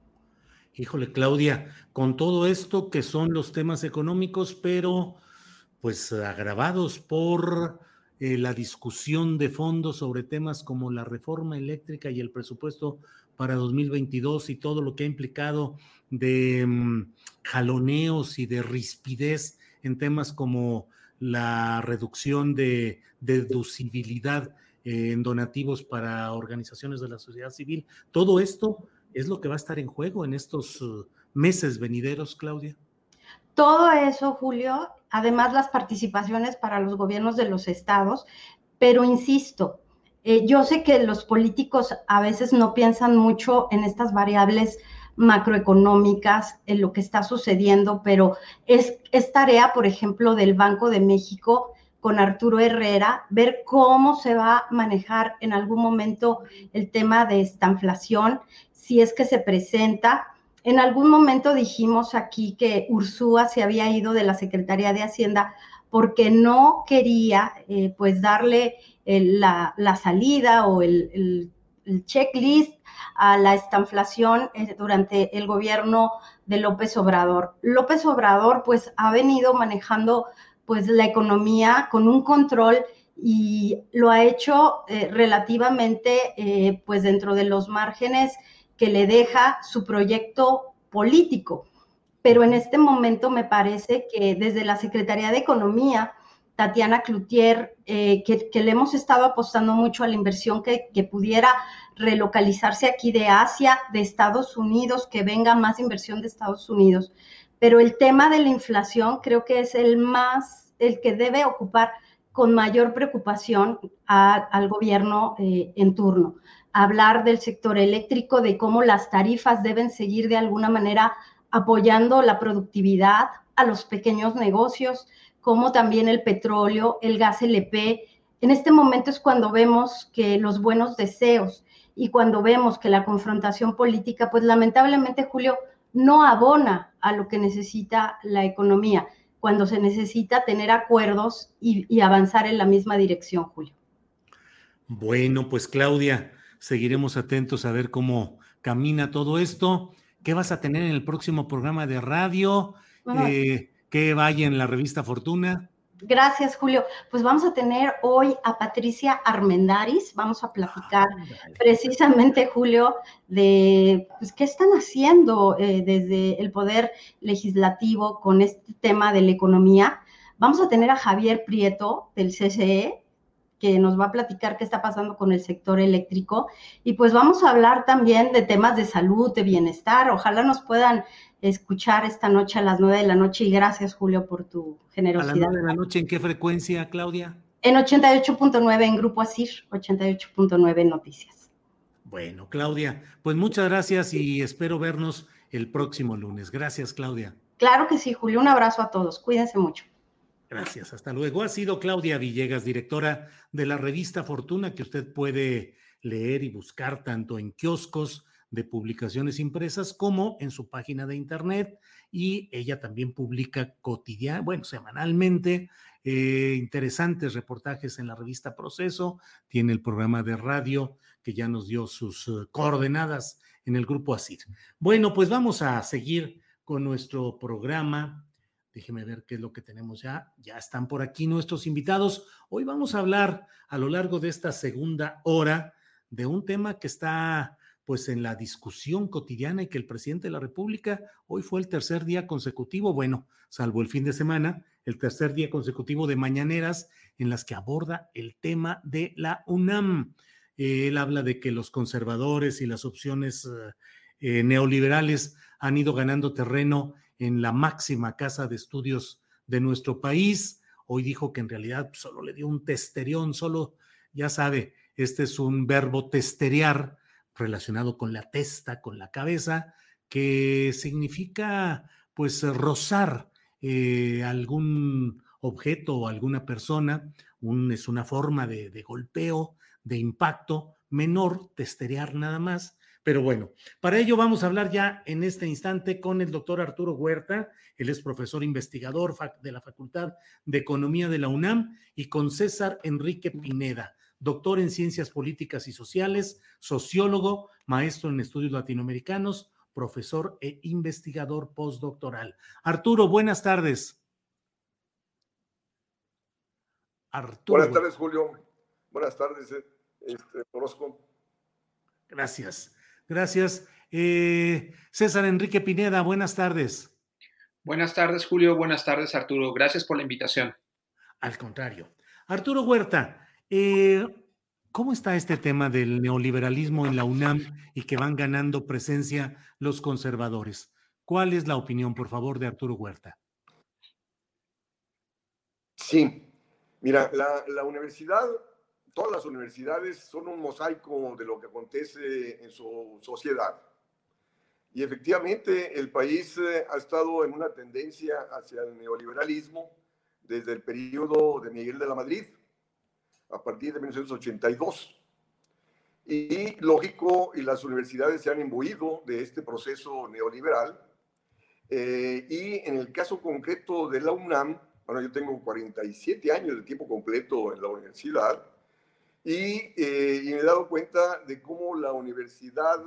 [0.75, 5.15] Híjole, Claudia, con todo esto que son los temas económicos, pero
[5.81, 7.79] pues agravados por
[8.19, 12.99] eh, la discusión de fondo sobre temas como la reforma eléctrica y el presupuesto
[13.35, 15.75] para 2022 y todo lo que ha implicado
[16.09, 17.13] de mm,
[17.43, 20.87] jaloneos y de rispidez en temas como
[21.19, 27.85] la reducción de deducibilidad en donativos para organizaciones de la sociedad civil.
[28.11, 32.35] Todo esto es lo que va a estar en juego en estos uh, meses venideros,
[32.35, 32.75] Claudia.
[33.53, 38.25] Todo eso, Julio, además las participaciones para los gobiernos de los estados,
[38.79, 39.79] pero insisto,
[40.23, 44.77] eh, yo sé que los políticos a veces no piensan mucho en estas variables
[45.15, 50.99] macroeconómicas, en lo que está sucediendo, pero es, es tarea, por ejemplo, del Banco de
[50.99, 56.39] México con Arturo Herrera, ver cómo se va a manejar en algún momento
[56.73, 60.27] el tema de esta inflación, si es que se presenta.
[60.65, 65.53] En algún momento dijimos aquí que Ursúa se había ido de la Secretaría de Hacienda
[65.93, 71.51] porque no quería eh, pues darle la, salida o el,
[72.07, 72.79] checklist
[73.13, 76.13] a la estanflación eh, durante el gobierno
[76.47, 77.57] de López Obrador.
[77.61, 80.25] López Obrador pues ha venido manejando
[80.65, 82.83] pues la economía con un control
[83.15, 88.33] y lo ha hecho eh, relativamente eh, pues dentro de los márgenes
[88.77, 91.65] que le deja su proyecto político.
[92.23, 96.13] Pero en este momento me parece que desde la Secretaría de Economía
[96.55, 101.49] Tatiana Cloutier, eh, que, le hemos estado apostando mucho a la inversión que, pudiera
[101.95, 107.11] relocalizarse aquí de Asia, de Estados Unidos, que venga más inversión de Estados Unidos.
[107.59, 111.91] Pero el tema de la inflación creo que es el más, el que debe ocupar
[112.31, 116.35] con mayor preocupación al gobierno eh, en turno.
[116.71, 121.13] Hablar del sector eléctrico, de cómo las tarifas deben seguir de alguna manera
[121.53, 125.07] apoyando la productividad a los pequeños negocios,
[125.39, 128.07] como también el petróleo, el gas LP.
[128.41, 131.63] En este momento es cuando vemos que los buenos deseos
[131.95, 135.55] y cuando vemos que la confrontación política, pues lamentablemente, Julio,
[135.93, 139.07] no abona a lo que necesita la economía,
[139.39, 143.73] cuando se necesita tener acuerdos y, avanzar en la misma dirección, Julio.
[144.87, 149.93] Bueno, pues Claudia, seguiremos atentos a ver cómo camina todo esto.
[150.23, 152.75] ¿Qué vas a tener en el próximo programa de radio?
[153.89, 155.69] que vaya en la revista Fortuna.
[156.05, 156.83] Gracias, Julio.
[157.11, 160.15] Pues vamos a tener hoy a Patricia Armendaris.
[160.15, 161.07] Vamos a platicar
[161.59, 162.95] precisamente, Julio,
[163.27, 169.31] de pues, qué están haciendo eh, desde el Poder Legislativo con este tema de la
[169.31, 170.01] economía.
[170.39, 173.02] Vamos a tener a Javier Prieto del CCE,
[173.63, 176.49] que nos va a platicar qué está pasando con el sector eléctrico.
[176.83, 180.09] Y pues vamos a hablar también de temas de salud, de bienestar.
[180.09, 181.05] Ojalá nos puedan
[181.41, 185.31] escuchar esta noche a las nueve de la noche y gracias Julio por tu generosidad.
[185.31, 187.37] ¿A las nueve de la noche en qué frecuencia, Claudia?
[187.61, 191.49] En 88.9 en Grupo Asir, 88.9 Noticias.
[192.03, 196.51] Bueno, Claudia, pues muchas gracias y espero vernos el próximo lunes.
[196.51, 197.33] Gracias, Claudia.
[197.55, 198.41] Claro que sí, Julio.
[198.41, 199.19] Un abrazo a todos.
[199.19, 199.85] Cuídense mucho.
[200.53, 201.41] Gracias, hasta luego.
[201.43, 207.03] Ha sido Claudia Villegas, directora de la revista Fortuna, que usted puede leer y buscar
[207.03, 211.79] tanto en kioscos, de publicaciones impresas como en su página de internet
[212.11, 215.71] y ella también publica cotidiana, bueno, semanalmente
[216.03, 221.67] eh, interesantes reportajes en la revista Proceso, tiene el programa de radio que ya nos
[221.67, 224.37] dio sus eh, coordenadas en el grupo ASIR.
[224.77, 228.27] Bueno, pues vamos a seguir con nuestro programa.
[228.73, 230.33] Déjeme ver qué es lo que tenemos ya.
[230.37, 232.25] Ya están por aquí nuestros invitados.
[232.49, 235.75] Hoy vamos a hablar a lo largo de esta segunda hora
[236.09, 240.31] de un tema que está pues en la discusión cotidiana y que el presidente de
[240.31, 244.97] la República hoy fue el tercer día consecutivo, bueno, salvo el fin de semana, el
[244.97, 250.15] tercer día consecutivo de mañaneras en las que aborda el tema de la UNAM.
[250.57, 253.47] él habla de que los conservadores y las opciones
[254.19, 256.95] eh, neoliberales han ido ganando terreno
[257.25, 260.61] en la máxima casa de estudios de nuestro país.
[260.87, 263.75] Hoy dijo que en realidad solo le dio un testerión, solo,
[264.11, 266.97] ya sabe, este es un verbo testerear
[267.35, 269.73] relacionado con la testa, con la cabeza,
[270.09, 277.13] que significa pues rozar eh, algún objeto o alguna persona,
[277.71, 283.51] es una forma de, de golpeo, de impacto menor, testerear nada más, pero bueno,
[283.81, 287.89] para ello vamos a hablar ya en este instante con el doctor Arturo Huerta, él
[287.89, 290.13] es profesor investigador de la Facultad
[290.45, 295.73] de Economía de la UNAM, y con César Enrique Pineda, doctor en Ciencias Políticas y
[295.73, 302.37] Sociales, sociólogo, maestro en estudios latinoamericanos, profesor e investigador postdoctoral.
[302.63, 303.99] Arturo, buenas tardes.
[307.11, 307.59] Arturo.
[307.59, 308.31] Buenas tardes, Julio.
[308.91, 309.65] Buenas tardes, eh,
[310.01, 310.97] este, Orozco.
[312.07, 312.73] Gracias.
[313.07, 313.67] Gracias.
[313.91, 316.95] Eh, César Enrique Pineda, buenas tardes.
[317.63, 318.55] Buenas tardes, Julio.
[318.55, 319.53] Buenas tardes, Arturo.
[319.53, 320.53] Gracias por la invitación.
[321.21, 321.93] Al contrario.
[322.27, 324.05] Arturo Huerta, eh,
[324.71, 327.39] ¿cómo está este tema del neoliberalismo en la UNAM
[327.73, 330.73] y que van ganando presencia los conservadores?
[331.05, 333.17] ¿Cuál es la opinión, por favor, de Arturo Huerta?
[335.75, 336.29] Sí,
[336.81, 338.25] mira, la, la universidad
[338.93, 343.61] todas las universidades son un mosaico de lo que acontece en su sociedad.
[344.73, 349.71] Y efectivamente el país eh, ha estado en una tendencia hacia el neoliberalismo
[350.23, 352.25] desde el periodo de Miguel de la Madrid,
[353.29, 354.99] a partir de 1982.
[356.05, 360.79] Y lógico, y las universidades se han imbuido de este proceso neoliberal.
[361.69, 366.63] Eh, y en el caso concreto de la UNAM, bueno, yo tengo 47 años de
[366.63, 368.43] tiempo completo en la universidad,
[369.25, 372.83] eh, y, me he dado cuenta de cómo la universidad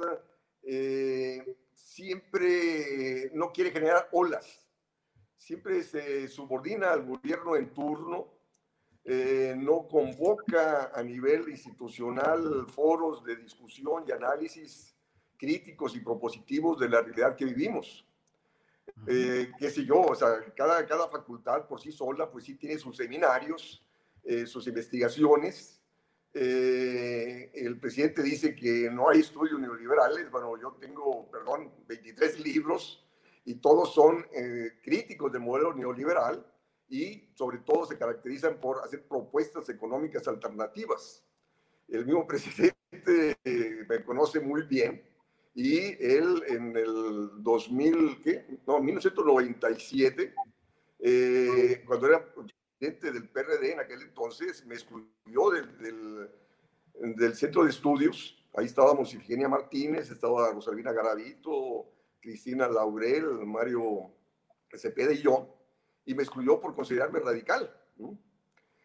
[0.63, 4.67] eh, siempre no quiere generar olas,
[5.37, 8.35] siempre se subordina al gobierno en turno,
[9.05, 14.95] eh, no convoca a nivel institucional foros de discusión y análisis
[15.39, 18.05] críticos y propositivos de la realidad que vivimos.
[19.07, 22.97] qué sé yo, o sea, cada, cada facultad por sí sola, pues sí tiene sus
[22.97, 23.85] seminarios,
[24.47, 25.76] sus investigaciones,
[26.39, 30.31] eh, el presidente dice que no hay estudios neoliberales.
[30.31, 33.03] Bueno, yo tengo, perdón, 23 libros
[33.47, 36.47] y todos son eh, críticos del modelo neoliberal
[36.91, 41.25] y sobre todo se caracterizan por hacer propuestas económicas alternativas.
[41.89, 45.03] El mismo presidente eh, me conoce muy bien
[45.55, 48.61] y él en el 2000, ¿qué?
[48.67, 50.35] No, 1997,
[51.87, 52.27] cuando era
[52.79, 56.29] del PRD en aquel entonces me excluyó del,
[57.17, 58.37] del, centro de estudios.
[58.55, 61.87] Ahí estábamos Ifigenia Martínez, estaba Rosalina Garavito,
[62.21, 64.15] Cristina Laurel, Mario
[64.75, 65.57] Cepeda y yo,
[66.05, 67.75] y me excluyó por considerarme radical.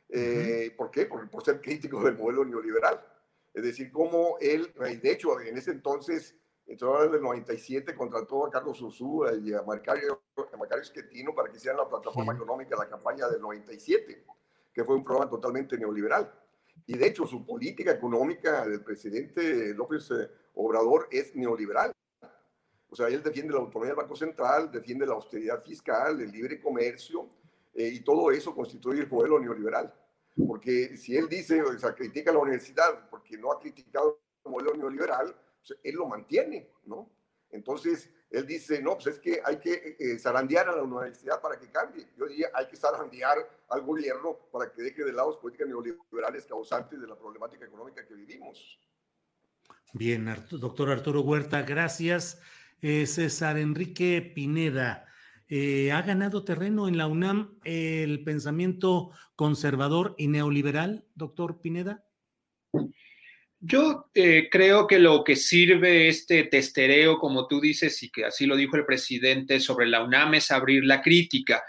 [0.09, 1.05] Eh, ¿Por qué?
[1.05, 3.05] Por, por, ser crítico del modelo neoliberal.
[3.53, 6.35] Es decir, como él, y de hecho, en ese entonces
[6.71, 10.21] entró en el 97, contrató a Carlos Ursúa y a Macario,
[10.53, 14.25] a Macario Schettino para que hicieran la plataforma económica de la campaña del 97,
[14.73, 16.31] que fue un programa totalmente neoliberal.
[16.85, 21.91] Y de hecho, su política económica del presidente López eh, Obrador es neoliberal.
[22.89, 26.59] O sea, él defiende la autonomía del Banco Central, defiende la austeridad fiscal, el libre
[26.59, 27.29] comercio,
[27.73, 29.93] eh, y todo eso constituye el modelo neoliberal.
[30.47, 34.51] Porque si él dice, o sea, critica a la universidad porque no ha criticado el
[34.51, 35.35] modelo neoliberal,
[35.83, 37.09] él lo mantiene, ¿no?
[37.51, 41.59] Entonces, él dice, no, pues es que hay que eh, zarandear a la universidad para
[41.59, 42.07] que cambie.
[42.17, 43.37] Yo diría, hay que zarandear
[43.69, 48.05] al gobierno para que deje de lado las políticas neoliberales causantes de la problemática económica
[48.07, 48.79] que vivimos.
[49.93, 52.41] Bien, doctor Arturo Huerta, gracias.
[52.81, 55.05] Eh, César Enrique Pineda,
[55.49, 62.05] eh, ¿ha ganado terreno en la UNAM el pensamiento conservador y neoliberal, doctor Pineda?
[63.63, 68.47] Yo eh, creo que lo que sirve este testereo, como tú dices, y que así
[68.47, 71.63] lo dijo el presidente sobre la UNAM, es abrir la crítica.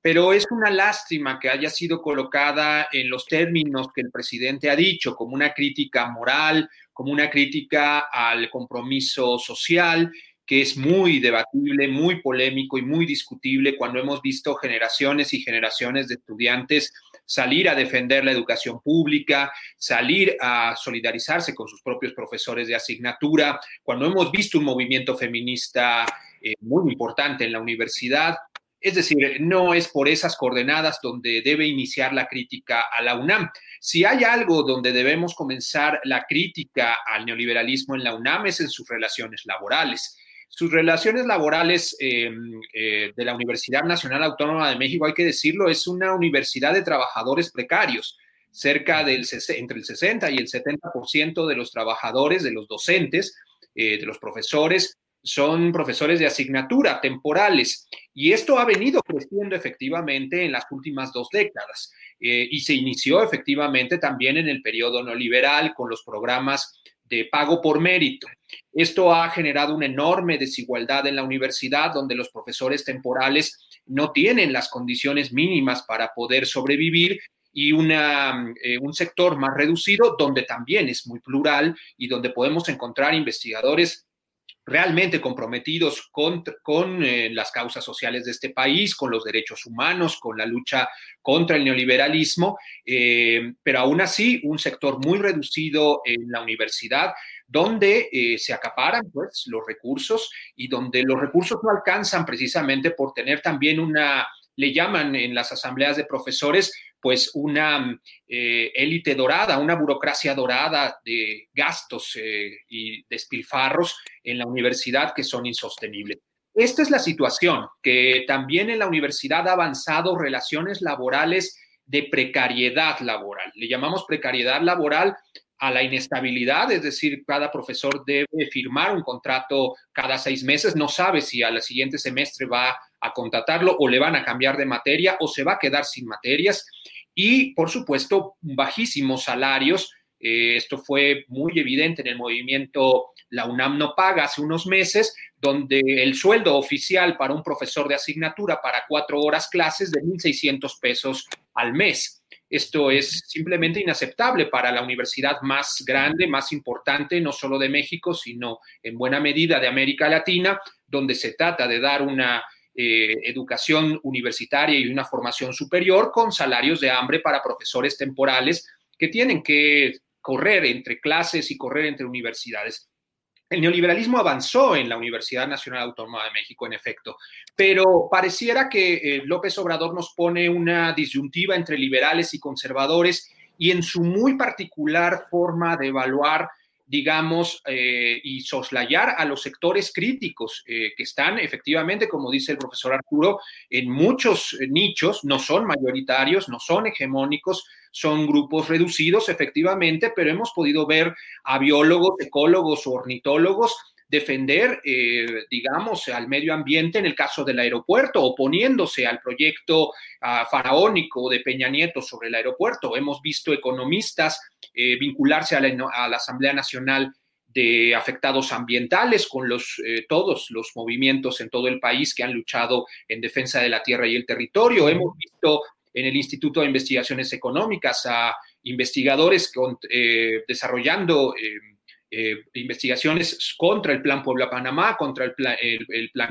[0.00, 4.76] Pero es una lástima que haya sido colocada en los términos que el presidente ha
[4.76, 10.12] dicho, como una crítica moral, como una crítica al compromiso social,
[10.46, 16.06] que es muy debatible, muy polémico y muy discutible cuando hemos visto generaciones y generaciones
[16.06, 16.92] de estudiantes
[17.24, 23.60] salir a defender la educación pública, salir a solidarizarse con sus propios profesores de asignatura,
[23.82, 26.04] cuando hemos visto un movimiento feminista
[26.40, 28.36] eh, muy importante en la universidad.
[28.80, 33.48] Es decir, no es por esas coordenadas donde debe iniciar la crítica a la UNAM.
[33.80, 38.68] Si hay algo donde debemos comenzar la crítica al neoliberalismo en la UNAM es en
[38.68, 40.18] sus relaciones laborales.
[40.54, 45.70] Sus relaciones laborales em, eh, de la Universidad Nacional Autónoma de México, hay que decirlo,
[45.70, 48.18] es una universidad de trabajadores precarios.
[48.50, 53.34] Cerca del entre el 60 y el 70% de los trabajadores, de los docentes,
[53.74, 60.44] eh, de los profesores, son profesores de asignatura temporales y esto ha venido creciendo efectivamente
[60.44, 65.72] en las últimas dos décadas eh, y se inició efectivamente también en el periodo neoliberal
[65.74, 66.82] con los programas
[67.12, 68.26] de pago por mérito.
[68.72, 74.50] Esto ha generado una enorme desigualdad en la universidad donde los profesores temporales no tienen
[74.52, 77.20] las condiciones mínimas para poder sobrevivir
[77.52, 82.66] y una, eh, un sector más reducido donde también es muy plural y donde podemos
[82.70, 84.06] encontrar investigadores
[84.64, 86.44] realmente comprometidos con,
[87.04, 90.88] eh, las causas sociales de este país, con los derechos humanos, con la lucha
[91.20, 97.12] contra el neoliberalismo, eh, pero aún así un sector muy reducido en la universidad
[97.46, 103.12] donde eh, se acaparan pues, los recursos y donde los recursos no alcanzan precisamente por
[103.12, 109.58] tener también una, le llaman en las asambleas de profesores, pues una eh, élite dorada,
[109.58, 116.20] una burocracia dorada de gastos eh, y despilfarros en la universidad que son insostenibles.
[116.54, 123.00] Esta es la situación, que también en la universidad ha avanzado relaciones laborales de precariedad
[123.00, 123.50] laboral.
[123.56, 125.16] Le llamamos precariedad laboral
[125.58, 130.88] a la inestabilidad, es decir, cada profesor debe firmar un contrato cada seis meses, no
[130.88, 135.16] sabe si al siguiente semestre va a contratarlo o le van a cambiar de materia
[135.20, 136.66] o se va a quedar sin materias
[137.14, 139.92] y, por supuesto, bajísimos salarios.
[140.18, 145.16] Eh, esto fue muy evidente en el movimiento La UNAM no paga hace unos meses,
[145.36, 150.78] donde el sueldo oficial para un profesor de asignatura para cuatro horas clases de 1.600
[150.80, 152.22] pesos al mes.
[152.48, 158.12] Esto es simplemente inaceptable para la universidad más grande, más importante, no solo de México,
[158.12, 162.44] sino en buena medida de América Latina, donde se trata de dar una
[162.74, 168.66] eh, educación universitaria y una formación superior con salarios de hambre para profesores temporales
[168.98, 172.88] que tienen que correr entre clases y correr entre universidades.
[173.50, 177.18] El neoliberalismo avanzó en la Universidad Nacional Autónoma de México, en efecto,
[177.54, 183.70] pero pareciera que eh, López Obrador nos pone una disyuntiva entre liberales y conservadores y
[183.70, 186.48] en su muy particular forma de evaluar
[186.86, 192.58] digamos, eh, y soslayar a los sectores críticos eh, que están efectivamente, como dice el
[192.58, 193.40] profesor Arturo,
[193.70, 200.30] en muchos eh, nichos, no son mayoritarios, no son hegemónicos, son grupos reducidos efectivamente, pero
[200.30, 201.14] hemos podido ver
[201.44, 208.22] a biólogos, ecólogos ornitólogos defender, eh, digamos, al medio ambiente en el caso del aeropuerto,
[208.22, 212.94] oponiéndose al proyecto ah, faraónico de Peña Nieto sobre el aeropuerto.
[212.94, 214.38] Hemos visto economistas
[214.74, 217.10] eh, vincularse a la, Asamblea Nacional
[217.46, 222.34] de afectados ambientales con los, eh, todos los movimientos en todo el país que han
[222.34, 224.90] luchado en defensa de la tierra y el territorio.
[224.90, 225.62] Hemos visto
[225.94, 229.50] en el Instituto de Investigaciones Económicas a investigadores
[230.46, 231.34] desarrollando
[232.14, 235.56] eh, investigaciones contra el Plan Puebla-Panamá, contra el plan,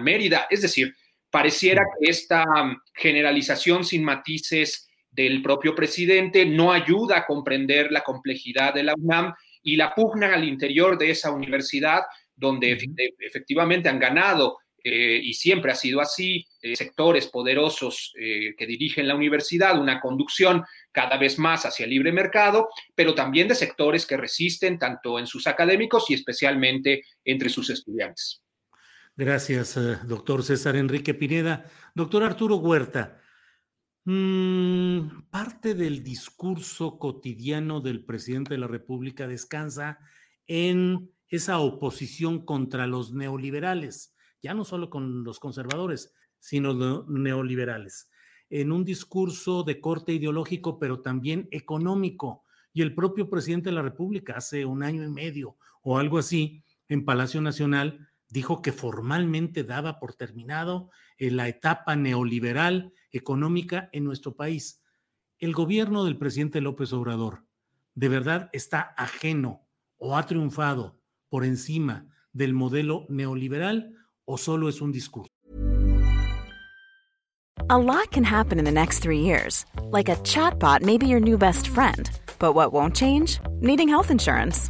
[0.04, 0.46] Mérida.
[0.48, 0.94] Es decir,
[1.32, 8.04] pareciera que esta um, generalización sin matices del propio presidente no ayuda a comprender la
[8.04, 9.34] complejidad de la UNAM
[9.64, 12.02] y la pugna al interior de esa universidad,
[12.36, 12.78] donde
[13.20, 19.08] efectivamente han ganado eh, y siempre ha sido así, eh, sectores poderosos eh, que dirigen
[19.08, 24.06] la universidad, una conducción cada vez más hacia el libre mercado, pero también de sectores
[24.06, 28.42] que resisten tanto en sus académicos y especialmente entre sus estudiantes.
[29.16, 29.78] Gracias,
[30.08, 31.70] doctor César Enrique Pineda.
[31.94, 33.22] Doctor Arturo Huerta,
[34.06, 40.00] mm, parte del discurso cotidiano del presidente de la República descansa
[40.48, 44.11] en esa oposición contra los neoliberales
[44.42, 48.10] ya no solo con los conservadores, sino los neoliberales,
[48.50, 52.44] en un discurso de corte ideológico, pero también económico.
[52.74, 56.64] Y el propio presidente de la República, hace un año y medio o algo así,
[56.88, 64.04] en Palacio Nacional, dijo que formalmente daba por terminado eh, la etapa neoliberal económica en
[64.04, 64.82] nuestro país.
[65.38, 67.46] El gobierno del presidente López Obrador
[67.94, 71.00] de verdad está ajeno o ha triunfado
[71.30, 73.96] por encima del modelo neoliberal
[74.32, 75.28] o solo es un discurso?
[77.70, 79.66] A lot can happen in the next three years.
[79.92, 82.10] Like a chatbot may be your new best friend.
[82.40, 83.40] But what won't change?
[83.62, 84.70] Needing health insurance.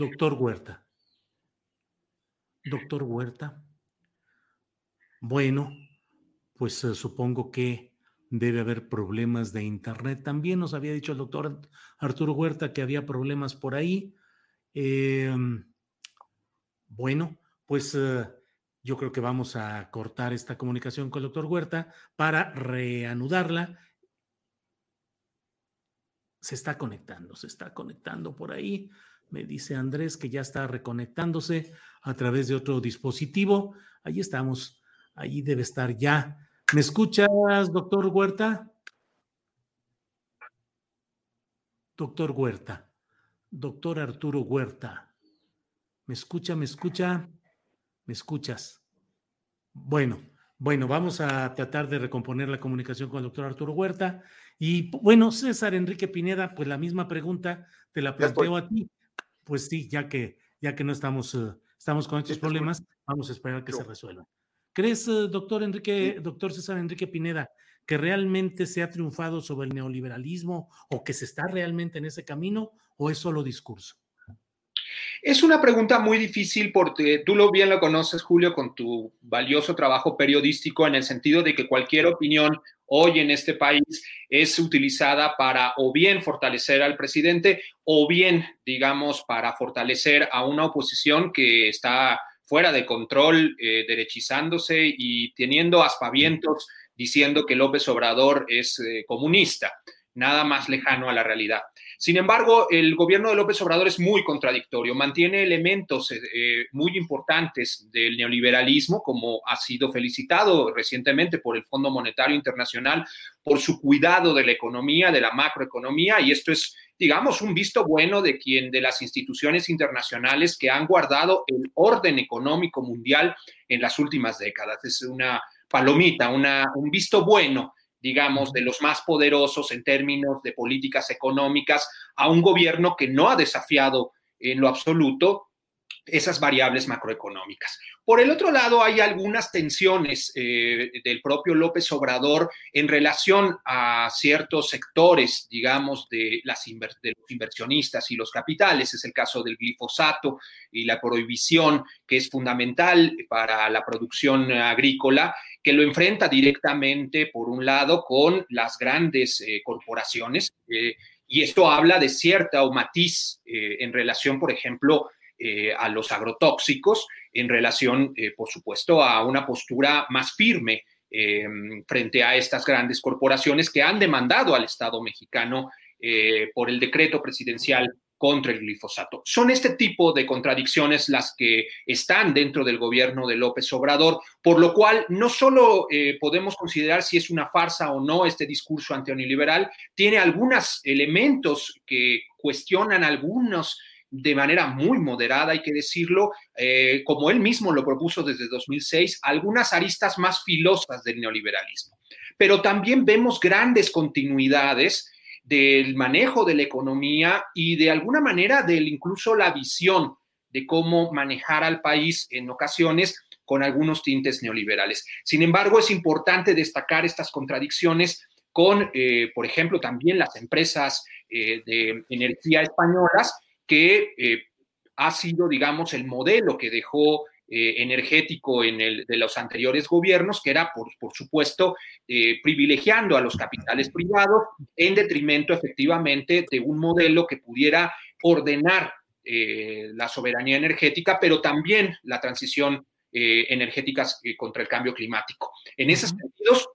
[0.00, 0.86] Doctor Huerta.
[2.64, 3.62] Doctor Huerta.
[5.20, 5.70] Bueno,
[6.56, 7.92] pues eh, supongo que
[8.30, 10.22] debe haber problemas de Internet.
[10.24, 11.60] También nos había dicho el doctor
[11.98, 14.16] Arturo Huerta que había problemas por ahí.
[14.72, 15.70] Em,
[16.88, 18.26] bueno, pues eh,
[18.82, 23.78] yo creo que vamos a cortar esta comunicación con el doctor Huerta para reanudarla.
[26.40, 28.90] Se está conectando, se está conectando por ahí.
[29.30, 33.74] Me dice Andrés que ya está reconectándose a través de otro dispositivo.
[34.02, 34.82] Ahí estamos,
[35.14, 36.36] ahí debe estar ya.
[36.74, 37.28] ¿Me escuchas,
[37.72, 38.70] doctor Huerta?
[41.96, 42.88] Doctor Huerta,
[43.50, 45.14] doctor Arturo Huerta.
[46.06, 47.28] ¿Me escucha, me escucha?
[48.06, 48.82] ¿Me escuchas?
[49.72, 50.20] Bueno,
[50.58, 54.22] bueno, vamos a tratar de recomponer la comunicación con el doctor Arturo Huerta.
[54.58, 58.90] Y bueno, César Enrique Pineda, pues la misma pregunta te la planteo a ti
[59.44, 63.32] pues sí, ya que, ya que no estamos, eh, estamos con estos problemas, vamos a
[63.32, 64.26] esperar que se resuelvan.
[64.72, 67.50] ¿Crees, eh, doctor Enrique, doctor César Enrique Pineda,
[67.86, 72.24] que realmente se ha triunfado sobre el neoliberalismo o que se está realmente en ese
[72.24, 73.96] camino o es solo discurso?
[75.22, 79.74] Es una pregunta muy difícil porque tú lo bien lo conoces, Julio, con tu valioso
[79.74, 83.82] trabajo periodístico en el sentido de que cualquier opinión hoy en este país
[84.28, 90.64] es utilizada para o bien fortalecer al presidente o bien, digamos, para fortalecer a una
[90.64, 96.66] oposición que está fuera de control, eh, derechizándose y teniendo aspavientos
[96.96, 99.72] diciendo que López Obrador es eh, comunista,
[100.14, 101.62] nada más lejano a la realidad.
[102.02, 106.96] Sin embargo, el gobierno de López Obrador es muy contradictorio, mantiene elementos eh, eh, muy
[106.96, 113.06] importantes del neoliberalismo, como ha sido felicitado recientemente por el Fondo Monetario Internacional
[113.42, 117.84] por su cuidado de la economía, de la macroeconomía, y esto es, digamos, un visto
[117.84, 123.36] bueno de quien de las instituciones internacionales que han guardado el orden económico mundial
[123.68, 124.82] en las últimas décadas.
[124.84, 130.52] Es una palomita, una, un visto bueno digamos, de los más poderosos en términos de
[130.52, 135.49] políticas económicas a un gobierno que no ha desafiado en lo absoluto
[136.06, 137.78] esas variables macroeconómicas.
[138.04, 144.10] Por el otro lado, hay algunas tensiones eh, del propio López Obrador en relación a
[144.10, 148.94] ciertos sectores, digamos, de, las los inversionistas y los capitales.
[148.94, 150.38] Es el caso del glifosato
[150.72, 157.48] y la prohibición, que es fundamental para la producción agrícola, que lo enfrenta directamente, por
[157.48, 160.52] un lado, con las grandes eh, corporaciones.
[160.68, 160.96] Eh,
[161.28, 165.10] y esto habla de cierta o matiz en relación, por ejemplo,
[165.42, 171.46] eh, a los agrotóxicos en relación, eh, por supuesto, a una postura más firme eh,
[171.88, 175.70] frente a estas grandes corporaciones que han demandado al Estado mexicano
[176.54, 177.86] por el decreto presidencial
[178.16, 179.20] contra el glifosato.
[179.26, 184.58] Son este tipo de contradicciones las que están dentro del gobierno de López Obrador, por
[184.58, 185.88] lo cual no solo
[186.18, 192.22] podemos considerar si es una farsa o no este discurso antineoliberal, tiene algunos elementos que
[192.38, 193.78] cuestionan algunos
[194.10, 199.20] de manera muy moderada, hay que decirlo, eh, como él mismo lo propuso desde 2006,
[199.22, 201.98] algunas aristas más filosas del neoliberalismo.
[202.36, 205.10] Pero también vemos grandes continuidades
[205.44, 210.14] del manejo de la economía y de alguna manera del incluso la visión
[210.52, 215.04] de cómo manejar al país en ocasiones con algunos tintes neoliberales.
[215.24, 221.62] Sin embargo, es importante destacar estas contradicciones con, eh, por ejemplo, también las empresas eh,
[221.64, 223.32] de energía españolas
[223.70, 224.42] que eh,
[224.96, 230.42] ha sido, digamos, el modelo que dejó eh, energético en el, de los anteriores gobiernos,
[230.42, 231.76] que era, por, por supuesto,
[232.08, 234.42] eh, privilegiando a los capitales privados
[234.74, 237.94] en detrimento efectivamente de un modelo que pudiera
[238.24, 238.92] ordenar
[239.24, 244.06] eh, la soberanía energética, pero también la transición energética
[244.36, 245.50] contra el cambio climático.
[245.76, 246.68] En esos sentidos,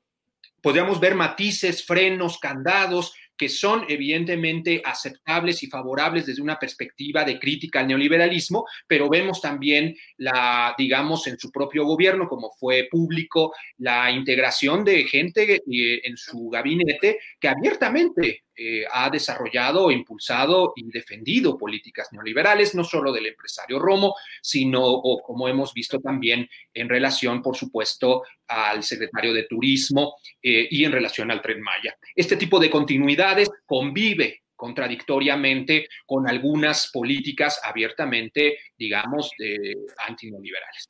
[0.62, 7.40] podríamos ver matices, frenos, candados, que son evidentemente aceptables y favorables desde una perspectiva de
[7.40, 13.54] crítica al neoliberalismo, pero vemos también la, digamos, en su propio gobierno, como fue público,
[13.78, 20.90] la integración de gente eh, en su gabinete que abiertamente eh, ha desarrollado, impulsado y
[20.90, 26.90] defendido políticas neoliberales, no solo del empresario Romo, sino, o como hemos visto también en
[26.90, 31.98] relación, por supuesto, al secretario de Turismo eh, y en relación al Tren Maya.
[32.16, 39.76] Este tipo de continuidades convive contradictoriamente con algunas políticas abiertamente, digamos, de
[40.08, 40.90] antineoliberales.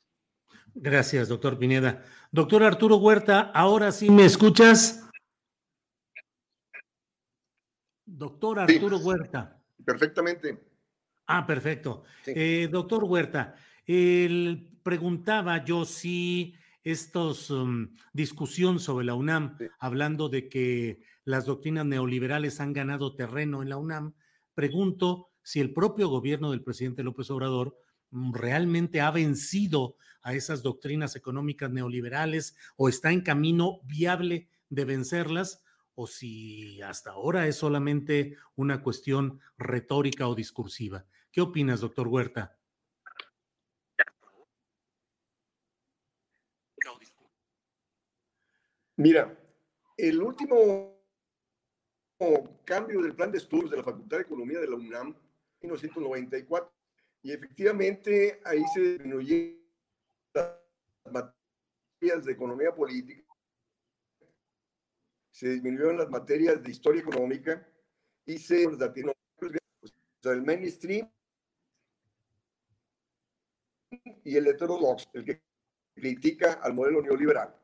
[0.74, 2.04] Gracias, doctor Pineda.
[2.30, 5.05] Doctor Arturo Huerta, ahora sí me escuchas.
[8.06, 9.60] Doctor Arturo Huerta.
[9.84, 10.64] Perfectamente.
[11.26, 12.04] Ah, perfecto.
[12.24, 16.54] Eh, doctor Huerta, él preguntaba yo si
[16.84, 23.60] estos um, discusión sobre la UNAM, hablando de que las doctrinas neoliberales han ganado terreno
[23.62, 24.14] en la UNAM,
[24.54, 27.76] pregunto si el propio gobierno del presidente López Obrador
[28.10, 34.84] mm, realmente ha vencido a esas doctrinas económicas neoliberales o está en camino viable de
[34.84, 35.64] vencerlas
[35.96, 41.06] o si hasta ahora es solamente una cuestión retórica o discursiva.
[41.32, 42.58] ¿Qué opinas, doctor Huerta?
[48.98, 49.38] Mira,
[49.96, 50.96] el último
[52.64, 55.08] cambio del plan de estudios de la Facultad de Economía de la UNAM,
[55.60, 56.72] en 1994,
[57.22, 59.60] y efectivamente ahí se disminuyeron
[60.34, 60.56] las
[61.10, 63.25] materias de economía política
[65.36, 67.68] se disminuyeron las materias de historia económica
[68.24, 71.10] y se o sea, el mainstream
[74.24, 75.42] y el heterodoxo, el que
[75.94, 77.54] critica al modelo neoliberal.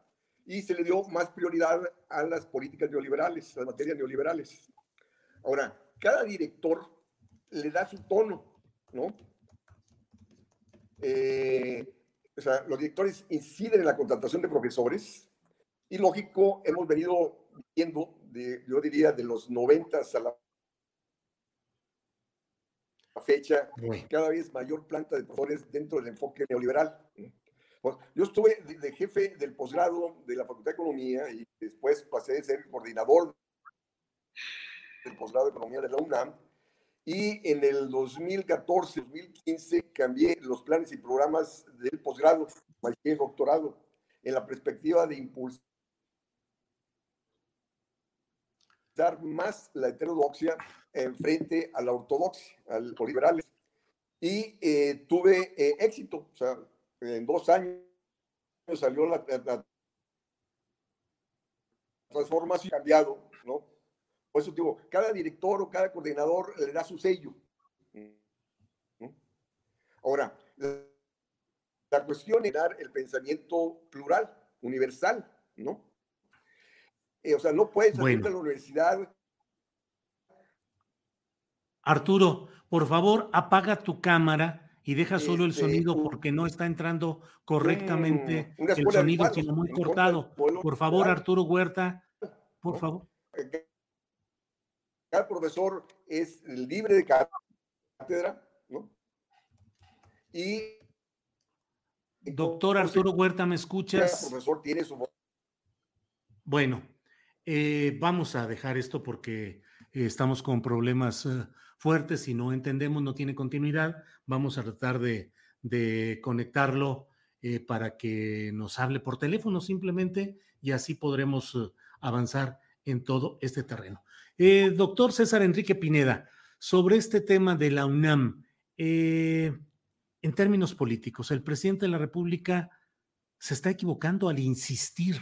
[0.44, 1.80] Y se le dio más prioridad
[2.10, 4.70] a las políticas neoliberales, a las materias neoliberales.
[5.42, 6.86] Ahora, cada director
[7.48, 8.60] le da su tono,
[8.92, 9.16] ¿no?
[11.00, 11.90] Eh,
[12.36, 15.26] o sea, los directores inciden en la contratación de profesores
[15.88, 17.41] y lógico, hemos venido
[17.74, 20.36] viendo, de, yo diría, de los 90 a la
[23.24, 23.70] fecha,
[24.08, 26.98] cada vez mayor planta de profesores dentro del enfoque neoliberal.
[27.80, 32.38] Pues, yo estuve de, jefe del posgrado de la Facultad de Economía y después pasé
[32.38, 33.34] a ser coordinador
[35.04, 36.34] del posgrado de Economía de la UNAM.
[37.04, 42.46] Y en el 2014-2015 cambié los planes y programas del posgrado,
[42.80, 43.76] maestría y doctorado,
[44.22, 45.71] en la perspectiva de impulsar
[48.94, 50.56] dar más la heterodoxia
[50.92, 53.46] en frente a la ortodoxia, al los liberales.
[54.20, 56.58] Y eh, tuve eh, éxito, o sea,
[57.00, 57.80] en dos años
[58.76, 59.24] salió la,
[62.08, 63.66] transformación cambiado, ¿no?
[64.30, 67.34] Por eso digo, cada director o cada coordinador le da su sello.
[70.04, 75.91] Ahora, la cuestión es dar el pensamiento plural, universal, ¿no?
[77.22, 79.14] Eh, o sea, no puedes salir de la universidad.
[81.82, 86.66] Arturo, por favor, apaga tu cámara y deja solo el este, sonido porque no está
[86.66, 90.34] entrando correctamente el sonido, sino muy cortado.
[90.34, 92.04] Por favor, Arturo Huerta,
[92.60, 93.06] por favor.
[95.10, 98.90] Cada profesor es libre de cátedra, ¿no?
[100.32, 100.78] Y.
[102.20, 104.12] Doctor Arturo Huerta, ¿me escuchas?
[104.12, 105.06] Cada profesor tiene su.
[106.44, 106.82] Bueno,
[107.44, 109.62] eh, vamos a dejar esto porque
[109.92, 111.46] eh, estamos con problemas eh,
[111.76, 114.02] fuertes y no entendemos, no tiene continuidad.
[114.26, 115.32] Vamos a tratar de,
[116.22, 117.08] conectarlo
[117.66, 121.56] para que nos hable por teléfono simplemente y así podremos
[122.00, 124.04] avanzar en todo este terreno.
[124.76, 126.28] doctor César Enrique Pineda,
[126.58, 128.44] sobre este tema de la UNAM,
[128.76, 132.70] en términos políticos, ¿el presidente de la República
[133.38, 135.20] se está equivocando al insistir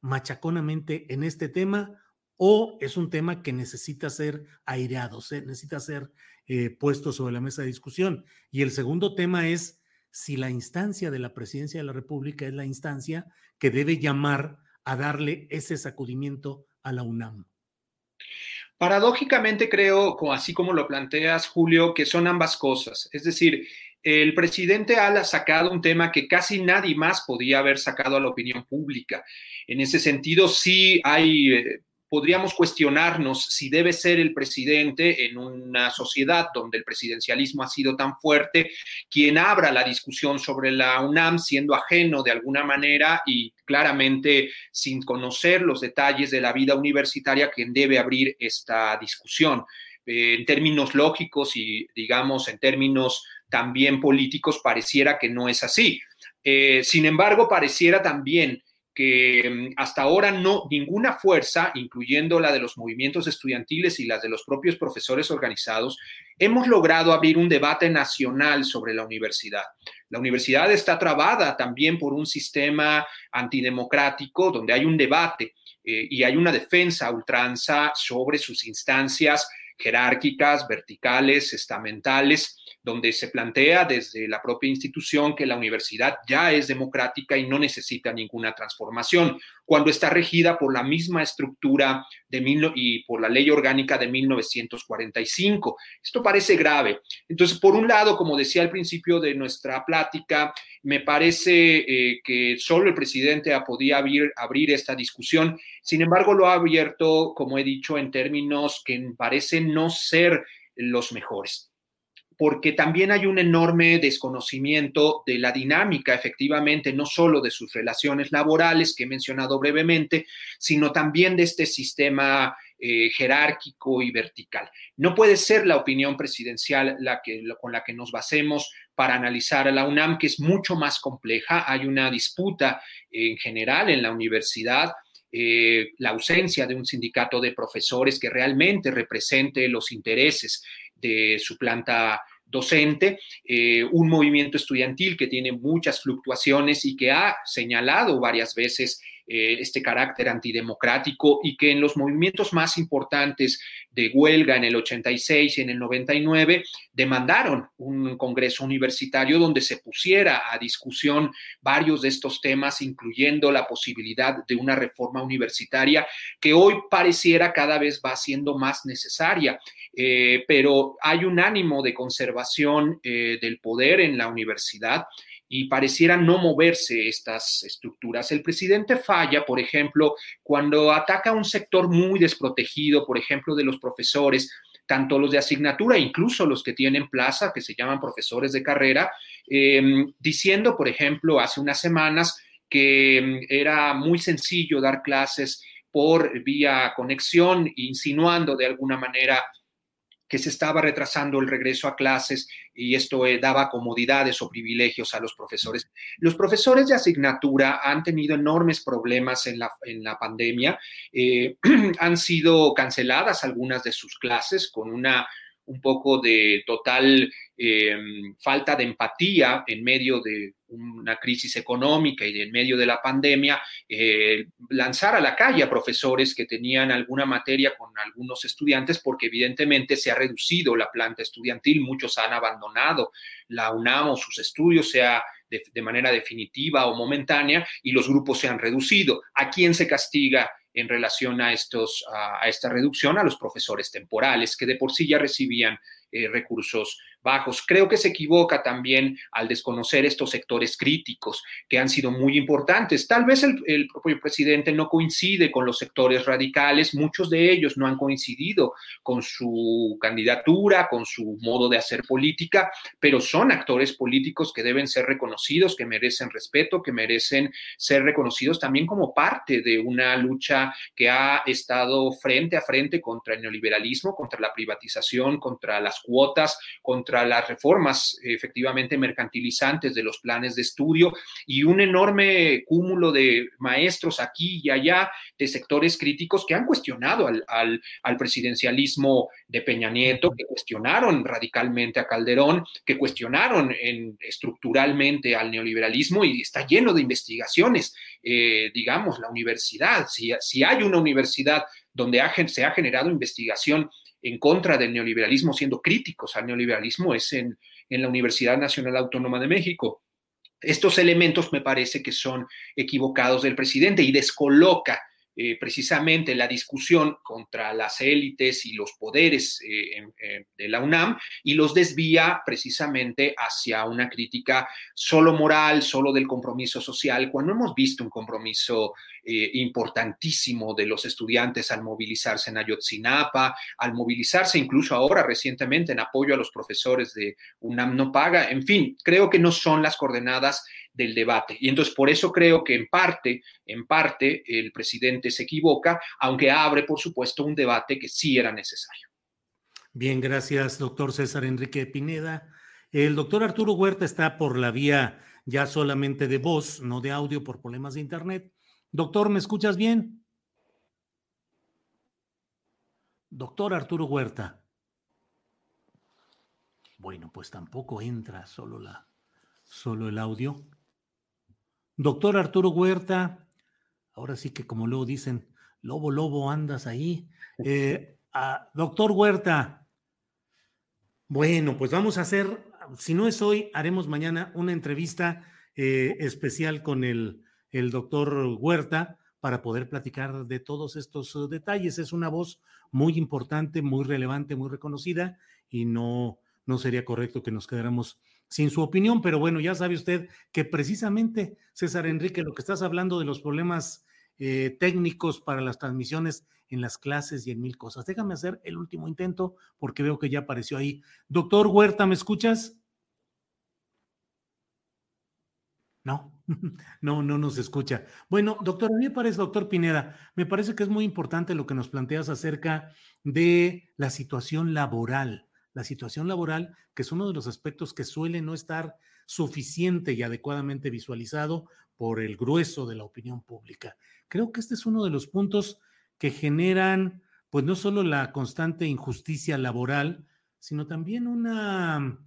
[0.00, 2.02] machaconamente en este tema
[2.36, 6.12] o es un tema que necesita ser aireado, necesita ser
[6.46, 8.24] eh, puesto sobre la mesa de discusión.
[8.50, 12.54] Y el segundo tema es si la instancia de la presidencia de la República es
[12.54, 13.26] la instancia
[13.58, 17.46] que debe llamar a darle ese sacudimiento a la UNAM.
[18.78, 23.08] Paradójicamente creo, así como lo planteas, Julio, que son ambas cosas.
[23.12, 23.66] Es decir,
[24.06, 28.28] el presidente ha sacado un tema que casi nadie más podía haber sacado a la
[28.28, 29.24] opinión pública.
[29.66, 35.90] En ese sentido, sí hay, eh, podríamos cuestionarnos si debe ser el presidente en una
[35.90, 38.70] sociedad donde el presidencialismo ha sido tan fuerte
[39.10, 45.02] quien abra la discusión sobre la UNAM siendo ajeno de alguna manera y claramente sin
[45.02, 49.64] conocer los detalles de la vida universitaria quien debe abrir esta discusión.
[50.08, 56.00] En términos lógicos y digamos en términos también políticos pareciera que no es así.
[56.42, 58.62] Eh, sin embargo, pareciera también
[58.96, 64.22] que mm, hasta ahora no ninguna fuerza, incluyendo la de los movimientos estudiantiles y las
[64.22, 65.98] de los propios profesores organizados,
[66.38, 69.64] hemos logrado abrir un debate nacional sobre la universidad.
[70.08, 75.54] La universidad está trabada también por un sistema antidemocrático donde hay un debate
[75.84, 79.46] eh, y hay una defensa ultranza sobre sus instancias
[79.78, 86.68] jerárquicas, verticales, estamentales donde se plantea desde la propia institución que la universidad ya es
[86.68, 92.72] democrática y no necesita ninguna transformación, cuando está regida por la misma estructura de mil,
[92.74, 95.76] y por la ley orgánica de 1945.
[96.02, 97.00] Esto parece grave.
[97.28, 102.56] Entonces, por un lado, como decía al principio de nuestra plática, me parece eh, que
[102.58, 105.58] solo el presidente podía abrir, abrir esta discusión.
[105.82, 110.44] Sin embargo, lo ha abierto, como he dicho, en términos que parecen no ser
[110.76, 111.72] los mejores
[112.36, 118.30] porque también hay un enorme desconocimiento de la dinámica, efectivamente, no solo de sus relaciones
[118.30, 120.26] laborales que he mencionado brevemente,
[120.58, 124.70] sino también de este sistema eh, jerárquico y vertical.
[124.96, 129.66] No puede ser la opinión presidencial la que, con la que nos basemos para analizar
[129.66, 131.64] a la UNAM, que es mucho más compleja.
[131.66, 134.92] Hay una disputa en general en la universidad
[135.32, 140.62] eh, la ausencia de un sindicato de profesores que realmente represente los intereses
[141.00, 147.36] de su planta docente, eh, un movimiento estudiantil que tiene muchas fluctuaciones y que ha
[147.44, 153.60] señalado varias veces eh, este carácter antidemocrático y que en los movimientos más importantes
[153.96, 156.62] de huelga en el 86 y en el 99
[156.92, 161.32] demandaron un congreso universitario donde se pusiera a discusión
[161.62, 166.06] varios de estos temas, incluyendo la posibilidad de una reforma universitaria
[166.38, 169.58] que hoy pareciera cada vez va siendo más necesaria.
[169.96, 175.06] Eh, pero hay un ánimo de conservación eh, del poder en la universidad
[175.48, 178.32] y pareciera no moverse estas estructuras.
[178.32, 183.64] El presidente falla, por ejemplo, cuando ataca a un sector muy desprotegido, por ejemplo, de
[183.64, 184.50] los profesores,
[184.86, 189.10] tanto los de asignatura, incluso los que tienen plaza, que se llaman profesores de carrera,
[189.48, 196.42] em, diciendo, por ejemplo, hace unas semanas que em, era muy sencillo dar clases por
[196.42, 199.42] vía conexión, insinuando de alguna manera
[200.28, 205.14] que se estaba retrasando el regreso a clases y esto eh, daba comodidades o privilegios
[205.14, 205.88] a los profesores.
[206.18, 210.78] Los profesores de asignatura han tenido enormes problemas en la, en la pandemia,
[211.12, 211.56] eh,
[211.98, 215.26] han sido canceladas algunas de sus clases con una
[215.66, 217.96] un poco de total eh,
[218.38, 223.60] falta de empatía en medio de una crisis económica y en medio de la pandemia,
[223.88, 229.26] eh, lanzar a la calle a profesores que tenían alguna materia con algunos estudiantes, porque
[229.26, 233.12] evidentemente se ha reducido la planta estudiantil, muchos han abandonado
[233.48, 238.40] la UNAM o sus estudios, sea de, de manera definitiva o momentánea, y los grupos
[238.40, 239.22] se han reducido.
[239.34, 240.50] ¿A quién se castiga?
[240.76, 245.08] en relación a, estos, a, esta reducción a los profesores temporales, que de por sí
[245.08, 245.78] ya recibían
[246.12, 247.62] eh, recursos bajos.
[247.66, 253.08] Creo que se equivoca también al desconocer estos sectores críticos que han sido muy importantes.
[253.08, 257.86] Tal vez el, propio presidente no coincide con los sectores radicales, muchos de ellos no
[257.86, 262.70] han coincidido con su candidatura, con su modo de hacer política,
[263.00, 268.60] pero son actores políticos que deben ser reconocidos, que merecen respeto, que merecen ser reconocidos
[268.60, 274.14] también como parte de una lucha que ha estado frente a frente contra el neoliberalismo,
[274.14, 280.62] contra la privatización, contra las cuotas, contra las reformas efectivamente mercantilizantes de los planes de
[280.62, 281.12] estudio
[281.46, 287.26] y un enorme cúmulo de maestros aquí y allá de sectores críticos que han cuestionado
[287.26, 287.44] al,
[288.02, 295.50] al, presidencialismo de Peña Nieto, que cuestionaron radicalmente a Calderón, que cuestionaron en, estructuralmente al
[295.50, 297.94] neoliberalismo y está lleno de investigaciones.
[298.22, 303.90] Eh, digamos, la universidad, si, si hay una universidad donde se ha generado investigación
[304.28, 307.56] en contra del neoliberalismo, siendo críticos al neoliberalismo, es en,
[307.88, 310.02] la Universidad Nacional Autónoma de México.
[310.60, 315.00] Estos elementos me parece que son equivocados del presidente y descoloca
[315.36, 321.54] eh, precisamente la discusión contra las élites y los poderes eh, de la UNAM y
[321.54, 328.02] los desvía precisamente hacia una crítica solo moral, solo del compromiso social, cuando hemos visto
[328.02, 328.94] un compromiso
[329.28, 335.98] eh, importantísimo de los estudiantes al movilizarse en Ayotzinapa, al movilizarse incluso ahora recientemente en
[335.98, 339.96] apoyo a los profesores de UNAM no paga, en fin, creo que no son las
[339.96, 340.64] coordenadas
[340.96, 341.56] del debate.
[341.60, 346.50] Y entonces por eso creo que en parte, en parte, el presidente se equivoca, aunque
[346.50, 349.08] abre, por supuesto, un debate que sí era necesario.
[349.92, 352.50] Bien, gracias, doctor César Enrique Pineda.
[352.90, 357.44] El doctor Arturo Huerta está por la vía ya solamente de voz, no de audio
[357.44, 358.52] por problemas de internet.
[358.90, 360.24] Doctor, ¿me escuchas bien?
[363.30, 364.62] Doctor Arturo Huerta.
[366.98, 369.06] Bueno, pues tampoco entra solo la
[369.64, 370.64] solo el audio.
[371.96, 373.46] Doctor Arturo Huerta,
[374.14, 375.48] ahora sí que como luego dicen,
[375.80, 377.28] lobo, lobo, andas ahí.
[377.58, 378.18] Eh,
[378.74, 379.86] doctor Huerta,
[381.28, 382.64] bueno, pues vamos a hacer,
[382.98, 385.42] si no es hoy, haremos mañana una entrevista
[385.74, 391.98] eh, especial con el, el doctor Huerta para poder platicar de todos estos uh, detalles.
[391.98, 392.60] Es una voz
[392.90, 398.18] muy importante, muy relevante, muy reconocida y no, no sería correcto que nos quedáramos
[398.48, 402.82] sin su opinión, pero bueno, ya sabe usted que precisamente, César Enrique, lo que estás
[402.82, 404.06] hablando de los problemas
[404.38, 408.06] eh, técnicos para las transmisiones en las clases y en mil cosas.
[408.06, 411.02] Déjame hacer el último intento porque veo que ya apareció ahí.
[411.28, 412.78] Doctor Huerta, ¿me escuchas?
[416.04, 416.32] No,
[417.00, 418.04] no, no nos escucha.
[418.28, 421.66] Bueno, doctor, a mí me parece, doctor Pineda, me parece que es muy importante lo
[421.66, 422.92] que nos planteas acerca
[423.24, 425.45] de la situación laboral
[425.76, 428.96] la situación laboral, que es uno de los aspectos que suele no estar
[429.26, 433.94] suficiente y adecuadamente visualizado por el grueso de la opinión pública.
[434.26, 435.78] Creo que este es uno de los puntos
[436.16, 440.24] que generan, pues no solo la constante injusticia laboral,
[440.58, 442.20] sino también una,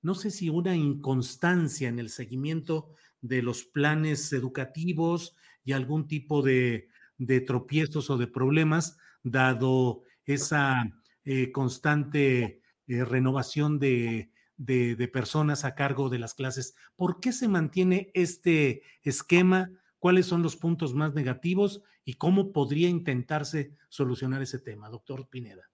[0.00, 5.36] no sé si una inconstancia en el seguimiento de los planes educativos
[5.66, 6.88] y algún tipo de,
[7.46, 10.82] tropiezos o de problemas, dado esa
[11.26, 14.30] eh, constante eh, renovación de,
[15.12, 16.74] personas a cargo de las clases.
[16.94, 19.70] ¿Por qué se mantiene este esquema?
[19.98, 25.68] ¿Cuáles son los puntos más negativos y cómo podría intentarse solucionar ese tema, doctor Pineda?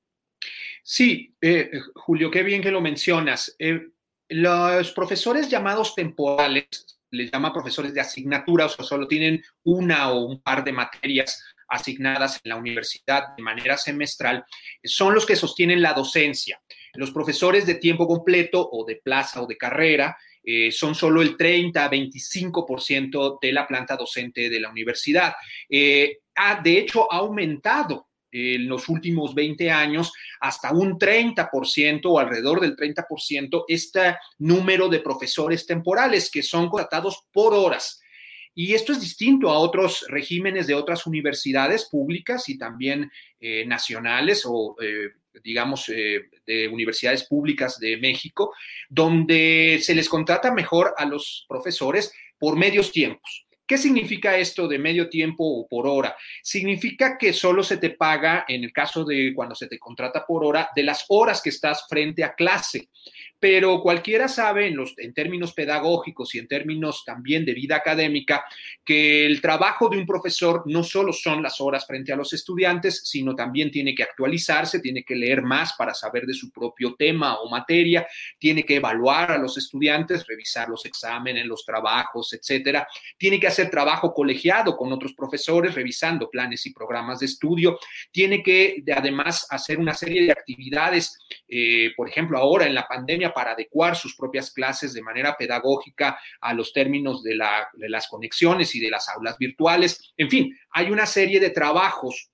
[0.83, 3.55] Sí, eh, Julio, qué bien que lo mencionas.
[3.59, 3.91] Eh,
[4.29, 10.25] los profesores llamados temporales, les llama profesores de asignatura, o sea, solo tienen una o
[10.25, 14.45] un par de materias asignadas en la universidad de manera semestral,
[14.83, 16.61] son los que sostienen la docencia.
[16.95, 21.37] Los profesores de tiempo completo o de plaza o de carrera eh, son solo el
[21.37, 25.35] 30 a 25% de la planta docente de la universidad.
[25.69, 32.19] Eh, ha, de hecho, ha aumentado en los últimos 20 años hasta un 30% o
[32.19, 38.01] alrededor del 30% este número de profesores temporales que son contratados por horas.
[38.55, 43.11] Y esto es distinto a otros regímenes de otras universidades públicas y también
[43.41, 44.77] eh, nacionales o
[45.43, 48.55] digamos, eh, de universidades públicas de México,
[48.89, 53.47] donde se les contrata mejor a los profesores por medios tiempos.
[53.67, 56.17] ¿Qué significa esto de medio tiempo o por hora?
[56.43, 60.45] Significa que solo se te paga, en el caso de cuando se te contrata por
[60.45, 62.89] hora, de las horas que estás frente a clase
[63.43, 68.45] pero cualquiera sabe en, los, en términos pedagógicos y en términos también de vida académica
[68.85, 73.03] que el trabajo de un profesor no solo son las horas frente a los estudiantes,
[73.05, 77.41] sino también tiene que actualizarse, tiene que leer más para saber de su propio tema
[77.41, 78.07] o materia,
[78.39, 82.87] tiene que evaluar a los estudiantes, revisar los exámenes, los trabajos, etcétera,
[83.19, 87.81] tiene que hacer trabajo colegiado con otros profesores, revisando planes y programas de estudio,
[88.13, 93.32] tiene que además hacer una serie de actividades, eh, por ejemplo, ahora en la pandemia
[93.33, 97.39] para adecuar sus propias clases de manera pedagógica a los términos de,
[97.75, 100.13] de las conexiones y de las aulas virtuales.
[100.17, 102.32] En fin, hay una serie de trabajos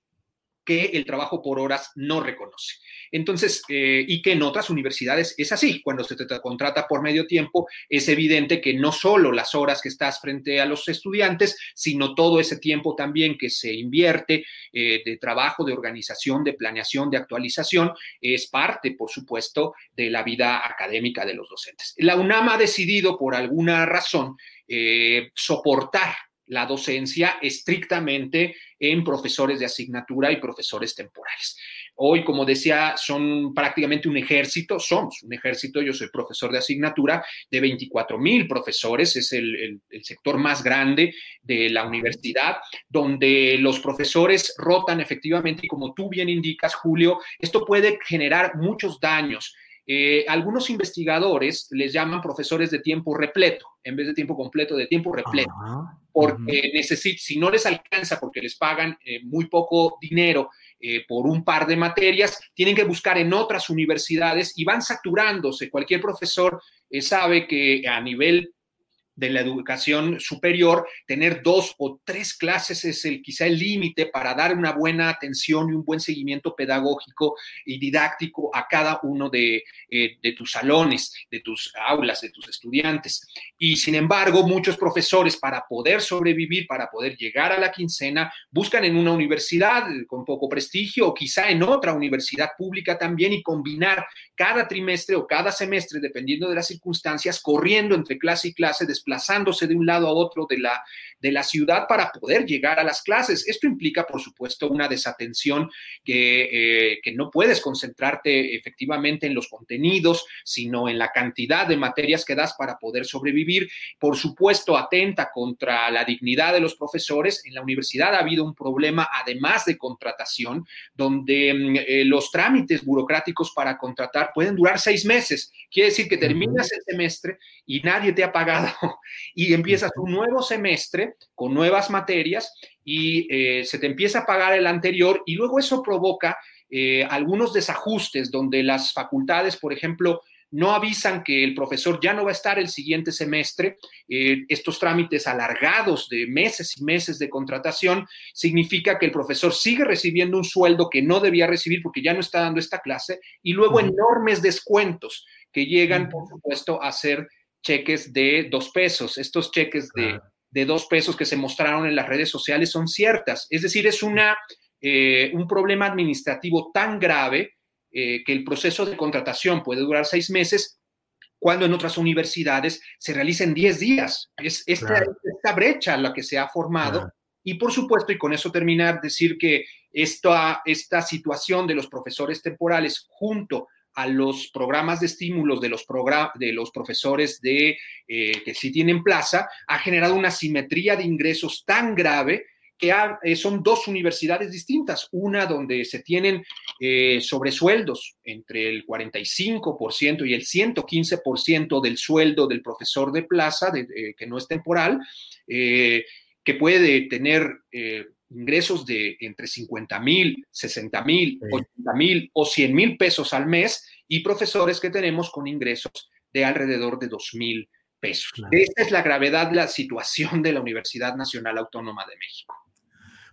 [0.69, 2.75] que el trabajo por horas no reconoce.
[3.11, 5.81] Entonces, eh, y que en otras universidades es así.
[5.81, 9.89] Cuando se te contrata por medio tiempo, es evidente que no solo las horas que
[9.89, 15.17] estás frente a los estudiantes, sino todo ese tiempo también que se invierte eh, de
[15.17, 17.91] trabajo, de organización, de planeación, de actualización,
[18.21, 21.95] es parte, por supuesto, de la vida académica de los docentes.
[21.97, 24.37] La UNAM ha decidido, por alguna razón,
[24.67, 26.13] eh, soportar
[26.49, 31.57] la docencia estrictamente en profesores de asignatura y profesores temporales.
[31.95, 37.23] Hoy, como decía, son prácticamente un ejército, somos un ejército, yo soy profesor de asignatura
[37.51, 42.57] de 24 mil profesores, es el, el, sector más grande de la universidad,
[42.87, 48.99] donde los profesores rotan efectivamente y como tú bien indicas, Julio, esto puede generar muchos
[48.99, 49.55] daños.
[49.91, 54.85] Eh, algunos investigadores les llaman profesores de tiempo repleto, en vez de tiempo completo, de
[54.85, 55.51] tiempo repleto,
[56.11, 61.43] porque si no les alcanza, porque les pagan eh, muy poco dinero eh, por un
[61.43, 65.71] par de materias, tienen que buscar en otras universidades y van saturándose.
[65.71, 66.61] Cualquier profesor
[67.01, 68.53] sabe que a nivel
[69.19, 74.33] de la educación superior, tener dos o tres clases es el, quizá el límite para
[74.33, 77.35] dar una buena atención y un buen seguimiento pedagógico
[77.65, 82.47] y didáctico a cada uno de, eh, de tus salones, de tus aulas, de tus
[82.47, 83.27] estudiantes.
[83.57, 88.85] Y sin embargo, muchos profesores para poder sobrevivir, para poder llegar a la quincena, buscan
[88.85, 94.05] en una universidad con poco prestigio o quizá en otra universidad pública también y combinar
[94.35, 99.67] cada trimestre o cada semestre, dependiendo de las circunstancias, corriendo entre clase y clase, desplazándose
[99.67, 100.83] de un lado a otro de la,
[101.19, 103.47] de la ciudad para poder llegar a las clases.
[103.47, 105.69] Esto implica, por supuesto, una desatención
[106.03, 111.77] que, eh, que no puedes concentrarte efectivamente en los contenidos, sino en la cantidad de
[111.77, 113.69] materias que das para poder sobrevivir.
[113.97, 117.43] Por supuesto, atenta contra la dignidad de los profesores.
[117.45, 122.83] En la universidad ha habido un problema, además de contratación, donde mm, eh, los trámites
[122.83, 125.51] burocráticos para contratar pueden durar seis meses.
[125.69, 128.69] Quiere decir que terminas el semestre y nadie te ha pagado
[129.33, 132.53] y empiezas un nuevo semestre con nuevas materias
[132.83, 136.37] y eh, se te empieza a pagar el anterior y luego eso provoca
[136.69, 140.21] eh, algunos desajustes donde las facultades, por ejemplo,
[140.51, 143.77] no avisan que el profesor ya no va a estar el siguiente semestre.
[144.07, 149.85] Eh, estos trámites alargados de meses y meses de contratación significa que el profesor sigue
[149.85, 153.53] recibiendo un sueldo que no debía recibir porque ya no está dando esta clase y
[153.53, 157.27] luego enormes descuentos que llegan, por supuesto, a ser
[157.61, 159.17] cheques de dos pesos.
[159.17, 163.47] Estos cheques de, dos pesos que se mostraron en las redes sociales son ciertas.
[163.49, 164.37] Es decir, es una,
[164.81, 167.57] eh, un problema administrativo tan grave
[167.91, 170.79] eh, que el proceso de contratación puede durar seis meses
[171.39, 174.31] cuando en otras universidades se realiza en diez días.
[174.37, 175.05] Es esta,
[175.55, 177.11] brecha la que se ha formado.
[177.43, 182.41] Y por supuesto, y con eso terminar, decir que esta, esta situación de los profesores
[182.41, 183.67] temporales junto
[183.99, 185.85] a los programas de estímulos de los,
[186.35, 187.77] de los profesores de,
[188.07, 192.45] eh, que sí tienen plaza, ha generado una simetría de ingresos tan grave
[192.77, 192.93] que
[193.23, 196.45] eh, son dos universidades distintas, una donde se tienen
[196.79, 204.27] eh, sobresueldos entre el 45% y el 115% del sueldo del profesor de plaza, que
[204.27, 205.01] no es temporal,
[205.45, 207.49] que puede tener
[208.29, 213.87] ingresos de entre 50 mil, 60 mil, 80 mil o 100 mil pesos al mes
[214.07, 217.69] y profesores que tenemos con ingresos de alrededor de 2 mil
[217.99, 218.31] pesos.
[218.51, 222.55] Esta es la gravedad, la situación de la Universidad Nacional Autónoma de México.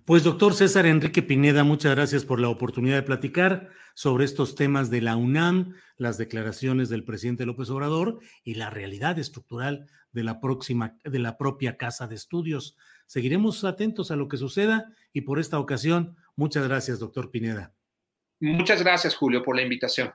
[0.04, 4.88] Pues doctor César Enrique Pineda, muchas gracias por la oportunidad de platicar sobre estos temas
[4.88, 10.40] de la UNAM, las declaraciones del presidente López Obrador y la realidad estructural de la
[10.40, 12.76] próxima, de la propia casa de estudios.
[13.06, 17.74] Seguiremos atentos a lo que suceda y por esta ocasión, muchas gracias, doctor Pineda.
[18.40, 20.12] Muchas gracias, Julio, por la invitación.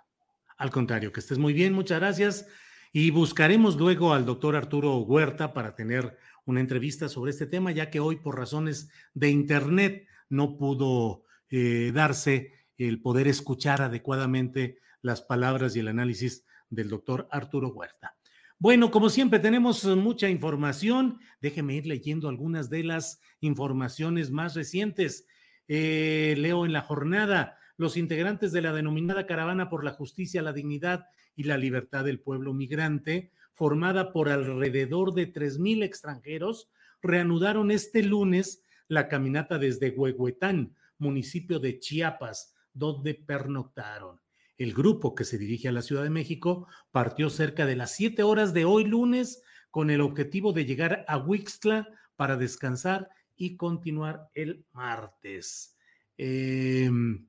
[0.58, 2.48] Al contrario, que estés muy bien, muchas gracias.
[2.94, 7.90] Y buscaremos luego al doctor Arturo Huerta para tener una entrevista sobre este tema, ya
[7.90, 15.22] que hoy por razones de Internet no pudo eh, darse el poder escuchar adecuadamente las
[15.22, 18.16] palabras y el análisis del doctor Arturo Huerta.
[18.62, 21.18] Bueno, como siempre tenemos mucha información.
[21.42, 25.26] Déjeme ir leyendo algunas de las informaciones más recientes.
[25.68, 30.54] Eh, leo en la jornada, los integrantes de la denominada Caravana por la Justicia, la
[30.54, 31.06] Dignidad
[31.36, 36.70] y la Libertad del Pueblo Migrante, formada por alrededor de 3.000 extranjeros,
[37.02, 44.22] reanudaron este lunes la caminata desde Huehuetán, municipio de Chiapas, donde pernoctaron.
[44.62, 48.22] El grupo que se dirige a la Ciudad de México partió cerca de las 7
[48.22, 54.30] horas de hoy lunes con el objetivo de llegar a Huixtla para descansar y continuar
[54.36, 55.80] el martes.
[56.16, 57.28] Em,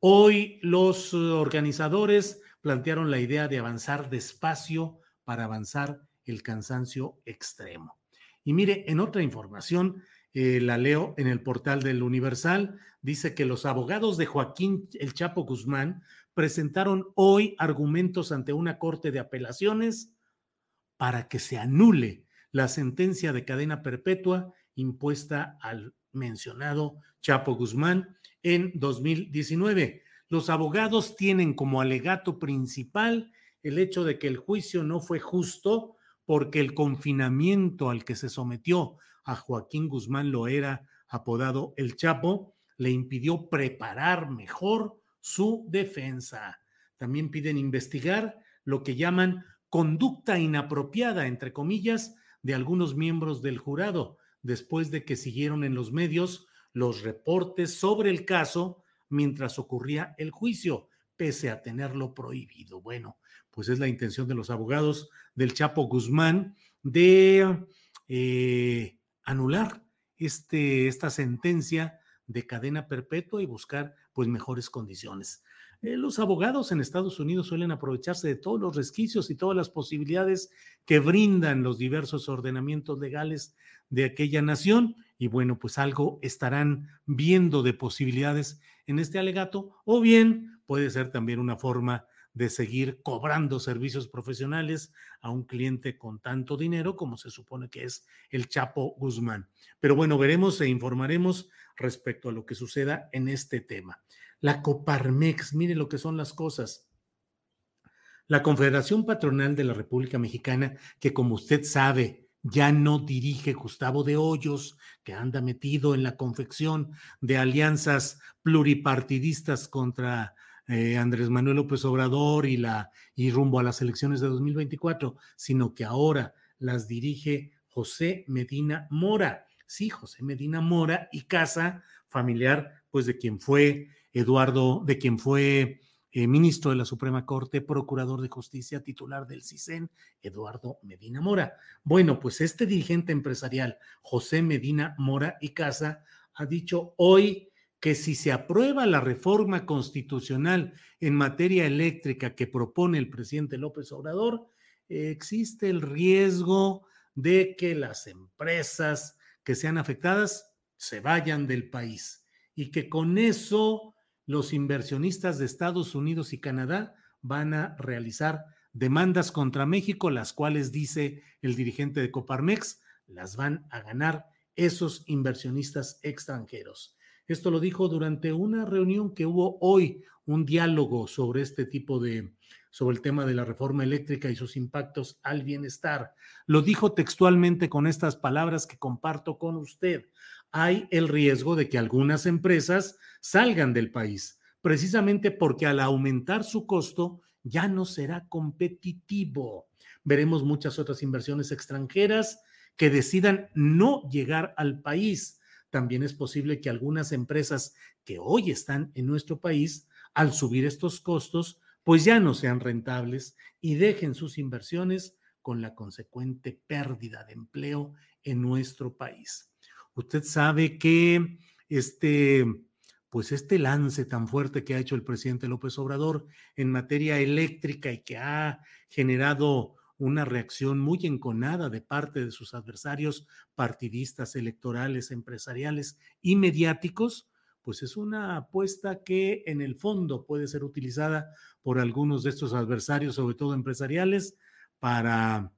[0.00, 7.98] hoy los organizadores plantearon la idea de avanzar despacio para avanzar el cansancio extremo.
[8.44, 10.02] Y mire, en otra información,
[10.34, 15.14] eh, la leo en el portal del Universal, dice que los abogados de Joaquín El
[15.14, 16.02] Chapo Guzmán
[16.38, 20.14] presentaron hoy argumentos ante una corte de apelaciones
[20.96, 28.70] para que se anule la sentencia de cadena perpetua impuesta al mencionado Chapo Guzmán en
[28.76, 30.04] 2019.
[30.28, 33.32] Los abogados tienen como alegato principal
[33.64, 38.28] el hecho de que el juicio no fue justo porque el confinamiento al que se
[38.28, 46.60] sometió a Joaquín Guzmán Loera, apodado El Chapo, le impidió preparar mejor su defensa.
[46.96, 54.18] También piden investigar lo que llaman conducta inapropiada, entre comillas, de algunos miembros del jurado,
[54.42, 60.30] después de que siguieron en los medios los reportes sobre el caso mientras ocurría el
[60.30, 62.80] juicio, pese a tenerlo prohibido.
[62.80, 63.18] Bueno,
[63.50, 67.66] pues es la intención de los abogados del Chapo Guzmán de
[68.06, 69.84] eh, anular
[70.16, 75.44] este, esta sentencia de cadena perpetua y buscar pues mejores condiciones.
[75.80, 79.70] Eh, los abogados en Estados Unidos suelen aprovecharse de todos los resquicios y todas las
[79.70, 80.50] posibilidades
[80.84, 83.54] que brindan los diversos ordenamientos legales
[83.90, 90.00] de aquella nación y bueno, pues algo estarán viendo de posibilidades en este alegato o
[90.00, 92.04] bien puede ser también una forma
[92.34, 97.84] de seguir cobrando servicios profesionales a un cliente con tanto dinero como se supone que
[97.84, 99.48] es el Chapo Guzmán.
[99.80, 104.02] Pero bueno, veremos e informaremos respecto a lo que suceda en este tema.
[104.40, 106.88] La Coparmex, mire lo que son las cosas.
[108.28, 114.04] La Confederación Patronal de la República Mexicana, que como usted sabe, ya no dirige Gustavo
[114.04, 120.34] de Hoyos, que anda metido en la confección de alianzas pluripartidistas contra
[120.68, 125.74] eh, Andrés Manuel López Obrador y, la, y rumbo a las elecciones de 2024, sino
[125.74, 129.46] que ahora las dirige José Medina Mora.
[129.66, 135.80] Sí, José Medina Mora y casa familiar, pues de quien fue Eduardo, de quien fue
[136.10, 139.90] eh, ministro de la Suprema Corte, procurador de justicia, titular del CISEN,
[140.22, 141.54] Eduardo Medina Mora.
[141.84, 146.04] Bueno, pues este dirigente empresarial, José Medina Mora y Casa,
[146.34, 147.47] ha dicho hoy
[147.80, 153.92] que si se aprueba la reforma constitucional en materia eléctrica que propone el presidente López
[153.92, 154.48] Obrador,
[154.88, 162.24] existe el riesgo de que las empresas que sean afectadas se vayan del país
[162.54, 163.94] y que con eso
[164.26, 170.70] los inversionistas de Estados Unidos y Canadá van a realizar demandas contra México, las cuales,
[170.70, 176.97] dice el dirigente de Coparmex, las van a ganar esos inversionistas extranjeros.
[177.28, 182.34] Esto lo dijo durante una reunión que hubo hoy, un diálogo sobre este tipo de,
[182.70, 186.14] sobre el tema de la reforma eléctrica y sus impactos al bienestar.
[186.46, 190.06] Lo dijo textualmente con estas palabras que comparto con usted
[190.50, 196.66] hay el riesgo de que algunas empresas salgan del país, precisamente porque al aumentar su
[196.66, 199.68] costo ya no será competitivo.
[200.04, 202.40] Veremos muchas otras inversiones extranjeras
[202.76, 205.37] que decidan no llegar al país.
[205.70, 207.74] También es posible que algunas empresas
[208.04, 213.36] que hoy están en nuestro país, al subir estos costos, pues ya no sean rentables
[213.60, 219.50] y dejen sus inversiones con la consecuente pérdida de empleo en nuestro país.
[219.94, 221.38] Usted sabe que
[221.68, 222.44] este,
[223.08, 226.26] pues este lance tan fuerte que ha hecho el presidente López Obrador
[226.56, 232.54] en materia eléctrica y que ha generado una reacción muy enconada de parte de sus
[232.54, 237.28] adversarios partidistas, electorales, empresariales y mediáticos,
[237.62, 241.30] pues es una apuesta que en el fondo puede ser utilizada
[241.62, 244.36] por algunos de estos adversarios, sobre todo empresariales,
[244.78, 245.52] para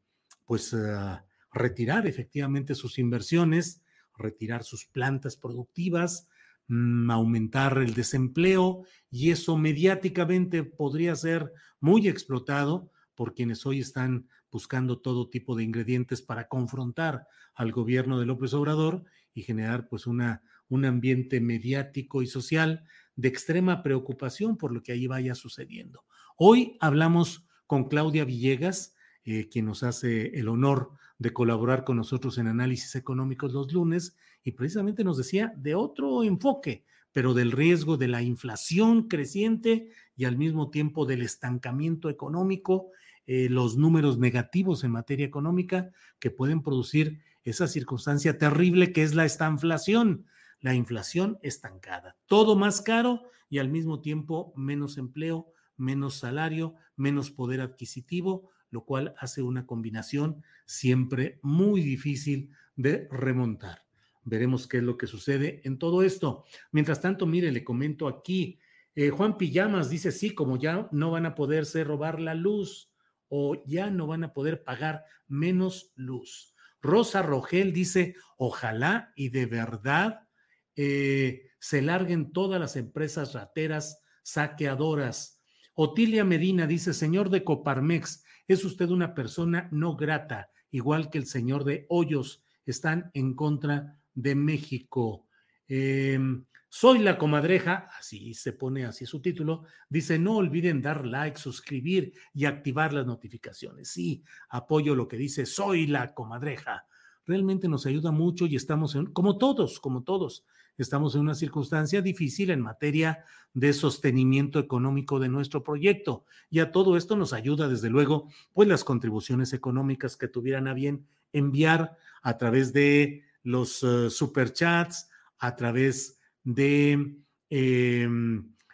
[0.46, 1.18] pues uh,
[1.52, 3.82] retirar efectivamente sus inversiones
[4.20, 6.28] retirar sus plantas productivas,
[6.68, 12.90] mm, aumentar el desempleo y eso mediáticamente podría ser muy explotado
[13.20, 18.55] por quienes hoy están buscando todo tipo de ingredientes para confrontar al gobierno de López
[18.55, 22.82] Obrador y generar pues una, un ambiente mediático y social
[23.16, 26.06] de extrema preocupación por lo que ahí vaya sucediendo.
[26.38, 28.94] Hoy hablamos con Claudia Villegas,
[29.26, 34.16] eh, quien nos hace el honor de colaborar con nosotros en análisis económicos los lunes,
[34.42, 40.24] y precisamente nos decía de otro enfoque, pero del riesgo de la inflación creciente y
[40.24, 42.92] al mismo tiempo del estancamiento económico,
[43.32, 49.15] eh, los números negativos en materia económica que pueden producir esa circunstancia terrible que es
[49.15, 50.27] la estanflación,
[50.59, 52.16] la inflación estancada.
[52.27, 58.85] Todo más caro y al mismo tiempo menos empleo, menos salario, menos poder adquisitivo, lo
[58.85, 63.85] cual hace una combinación siempre muy difícil de remontar.
[64.24, 66.47] Veremos qué es lo que sucede en todo esto.
[66.73, 68.59] Mientras tanto, mire, le comento aquí,
[68.97, 72.89] eh, Juan Pijamas dice, sí, como ya no van a poderse robar la luz
[73.31, 76.55] o ya no van a poder pagar menos luz.
[76.82, 80.28] Rosa Rogel dice, ojalá y de verdad
[80.77, 85.43] eh, se larguen todas las empresas rateras saqueadoras.
[85.74, 91.27] Otilia Medina dice, señor de Coparmex, es usted una persona no grata, igual que el
[91.27, 95.28] señor de Hoyos, están en contra de México.
[95.69, 101.36] Em, soy la comadreja, así se pone así su título, dice, no olviden dar like,
[101.36, 103.90] suscribir y activar las notificaciones.
[103.90, 106.86] Sí, apoyo lo que dice, soy la comadreja.
[107.26, 110.44] Realmente nos ayuda mucho y estamos en, como todos, como todos,
[110.78, 116.24] estamos en una circunstancia difícil en materia de sostenimiento económico de nuestro proyecto.
[116.51, 120.74] Y a todo esto nos ayuda, desde luego, pues las contribuciones económicas que tuvieran a
[120.74, 125.10] bien enviar a través de los uh, superchats,
[125.40, 127.16] a través de
[127.50, 128.08] eh,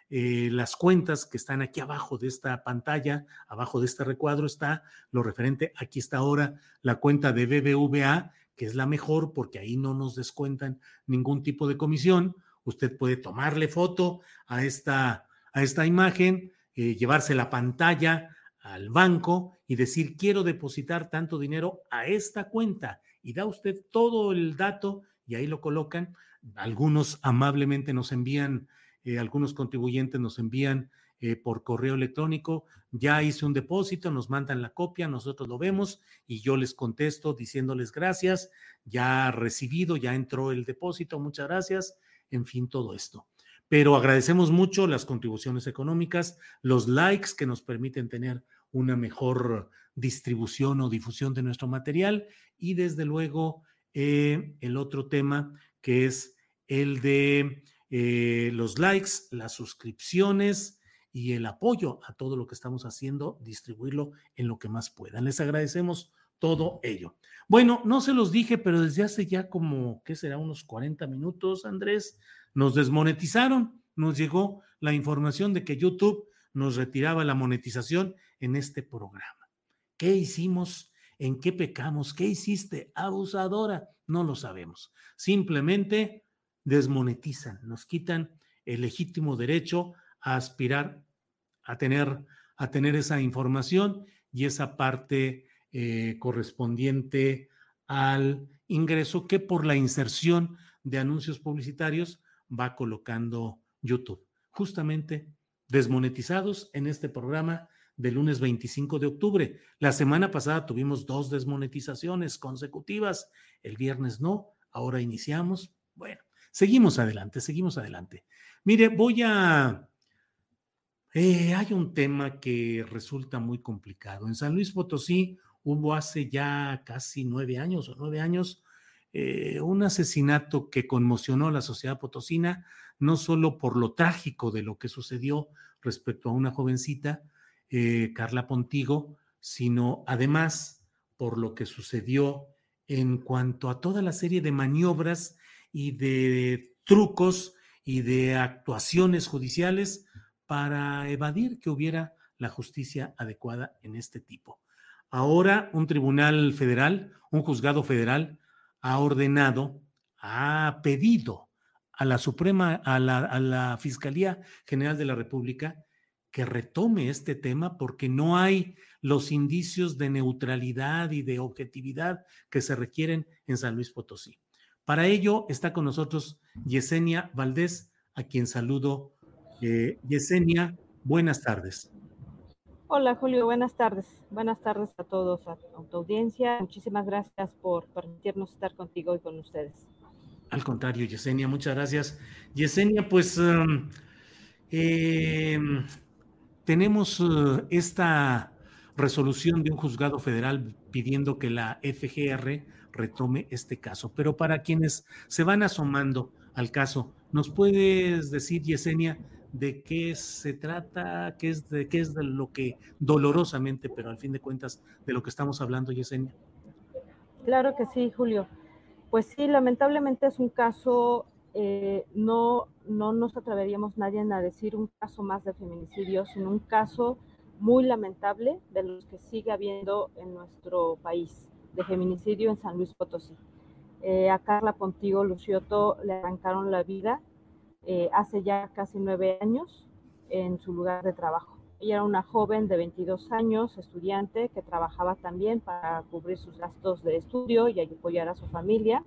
[0.09, 4.85] eh, las cuentas que están aquí abajo de esta pantalla, abajo de este recuadro está
[5.11, 9.77] lo referente, aquí está ahora la cuenta de BBVA, que es la mejor porque ahí
[9.77, 12.37] no nos descuentan ningún tipo de comisión.
[12.65, 19.53] Usted puede tomarle foto a esta, a esta imagen, eh, llevarse la pantalla al banco
[19.67, 25.03] y decir quiero depositar tanto dinero a esta cuenta y da usted todo el dato
[25.27, 26.15] y ahí lo colocan.
[26.55, 28.69] Algunos amablemente nos envían,
[29.05, 34.61] eh, algunos contribuyentes nos envían eh, por correo electrónico, ya hice un depósito, nos mandan
[34.61, 38.51] la copia, nosotros lo vemos y yo les contesto diciéndoles gracias,
[38.85, 41.97] ya recibido, ya entró el depósito, muchas gracias,
[42.31, 43.27] en fin, todo esto.
[43.69, 50.83] Pero agradecemos mucho las contribuciones económicas, los likes que nos permiten tener una mejor distribución
[50.83, 52.27] o difusión de nuestro material
[52.59, 53.63] y desde luego
[53.95, 56.36] eh, el otro tema que es
[56.67, 60.81] el de eh, los likes, las suscripciones
[61.13, 65.25] y el apoyo a todo lo que estamos haciendo, distribuirlo en lo que más puedan.
[65.25, 67.17] Les agradecemos todo ello.
[67.49, 70.37] Bueno, no se los dije, pero desde hace ya como, ¿qué será?
[70.37, 72.19] Unos 40 minutos, Andrés,
[72.55, 78.83] nos desmonetizaron, nos llegó la información de que YouTube nos retiraba la monetización en este
[78.83, 79.49] programa.
[79.97, 80.93] ¿Qué hicimos?
[81.19, 82.13] ¿En qué pecamos?
[82.13, 82.93] ¿Qué hiciste?
[82.95, 83.89] Abusadora.
[84.07, 84.93] No lo sabemos.
[85.17, 86.26] Simplemente
[86.67, 88.31] desmonetizan, nos quitan
[88.67, 91.07] el legítimo derecho a aspirar
[91.67, 92.21] a tener,
[92.57, 97.49] a tener esa información y esa parte eh, correspondiente
[97.87, 104.25] al ingreso que por la inserción de anuncios publicitarios va colocando YouTube.
[104.51, 105.29] Justamente
[105.69, 109.61] desmonetizados en este programa del lunes 25 de octubre.
[109.79, 113.31] La semana pasada tuvimos dos desmonetizaciones consecutivas,
[113.63, 115.75] el viernes no, ahora iniciamos.
[115.95, 116.21] Bueno,
[116.57, 118.25] seguimos adelante, seguimos adelante.
[118.65, 119.91] Mire, voy a...
[121.13, 124.27] Eh, hay un tema que resulta muy complicado.
[124.27, 128.65] En San Luis Potosí hubo hace ya casi nueve años o nueve años
[129.13, 132.65] eh, un asesinato que conmocionó a la sociedad potosina,
[132.99, 135.49] no solo por lo trágico de lo que sucedió
[135.83, 137.23] respecto a una jovencita,
[137.69, 140.83] eh, Carla Pontigo, sino además
[141.19, 142.47] por lo que sucedió
[142.89, 145.37] en cuanto a toda la serie de maniobras
[145.79, 147.53] y de trucos
[147.85, 150.07] y de actuaciones judiciales
[150.47, 154.59] para evadir que hubiera la justicia adecuada en este tipo.
[155.11, 158.39] Ahora un tribunal federal, un juzgado federal,
[158.81, 159.83] ha ordenado,
[160.17, 161.51] ha pedido
[161.93, 165.85] a la Suprema, a la, a la Fiscalía General de la República
[166.31, 172.63] que retome este tema porque no hay los indicios de neutralidad y de objetividad que
[172.63, 174.41] se requieren en San Luis Potosí.
[174.87, 179.13] Para ello está con nosotros Yesenia Valdés, a quien saludo.
[179.61, 181.93] Eh, Yesenia, buenas tardes.
[182.87, 184.07] Hola Julio, buenas tardes.
[184.31, 185.57] Buenas tardes a todos, a
[185.91, 186.59] tu audiencia.
[186.61, 189.89] Muchísimas gracias por permitirnos estar contigo y con ustedes.
[190.51, 192.21] Al contrario, Yesenia, muchas gracias.
[192.55, 193.91] Yesenia, pues um,
[194.71, 195.59] eh,
[196.65, 198.53] tenemos uh, esta
[198.97, 202.65] resolución de un juzgado federal pidiendo que la FGR
[202.97, 204.11] retome este caso.
[204.15, 209.19] Pero para quienes se van asomando al caso, ¿nos puedes decir, Yesenia,
[209.53, 214.19] de qué se trata, qué es de qué es de lo que dolorosamente, pero al
[214.19, 216.33] fin de cuentas, de lo que estamos hablando, Yesenia?
[217.45, 218.49] Claro que sí, Julio.
[219.11, 221.27] Pues sí, lamentablemente es un caso
[221.59, 226.59] eh, no, no nos atreveríamos nadie a decir un caso más de feminicidio, sino un
[226.59, 227.17] caso
[227.61, 232.95] muy lamentable de los que sigue habiendo en nuestro país, de feminicidio en San Luis
[232.95, 233.35] Potosí.
[234.03, 237.21] Eh, a Carla Pontigo Lucioto le arrancaron la vida
[237.85, 239.87] eh, hace ya casi nueve años
[240.31, 241.57] en su lugar de trabajo.
[241.79, 247.03] Ella era una joven de 22 años, estudiante, que trabajaba también para cubrir sus gastos
[247.03, 249.05] de estudio y apoyar a su familia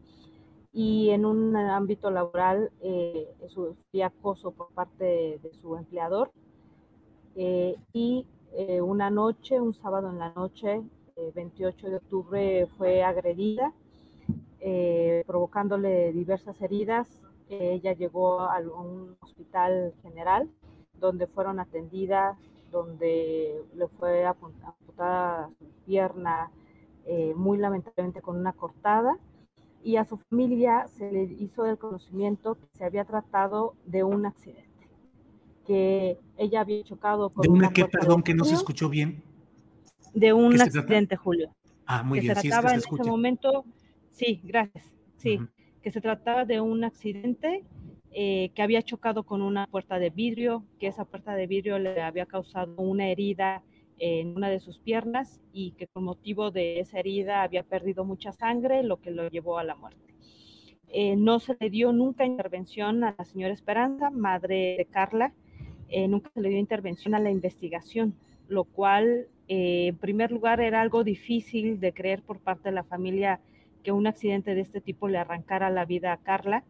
[0.72, 6.32] y en un ámbito laboral eh, sufría acoso por parte de, su empleador.
[7.36, 8.28] Eh, y
[8.82, 10.82] una noche, un sábado en la noche,
[11.34, 13.74] 28 eh, de octubre, fue agredida,
[15.26, 17.08] provocándole diversas heridas.
[17.50, 20.50] ella llegó a un hospital general
[20.94, 22.38] donde fueron atendidas,
[22.72, 26.52] donde le fue amputada su pierna
[27.36, 29.18] muy lamentablemente con una cortada
[29.84, 34.26] y a su familia se le hizo el conocimiento que se había tratado de un
[34.26, 34.90] accidente,
[35.66, 37.44] que ella había chocado con...
[37.44, 39.24] ¿De una, que, perdón, que no se escuchó bien?
[40.14, 41.56] De un accidente, Julio.
[41.86, 43.66] Ah, muy que bien, se trataba en ese momento,
[44.12, 45.40] sí, gracias, sí,
[45.82, 47.64] que se trataba de un accidente
[48.12, 52.02] eh, que había chocado con una puerta de vidrio, que esa puerta de vidrio le
[52.02, 53.64] había causado una herida
[54.00, 58.32] en una de sus piernas y que con motivo de esa herida había perdido mucha
[58.32, 60.16] sangre, lo que lo llevó a la muerte.
[60.88, 65.34] Eh, no se le dio nunca intervención a la señora Esperanza, madre de Carla,
[65.88, 68.16] eh, nunca se le dio intervención a la investigación,
[68.48, 72.84] lo cual eh, en primer lugar era algo difícil de creer por parte de la
[72.84, 73.42] familia
[73.84, 76.64] que un accidente de este tipo le arrancara la vida a Carla.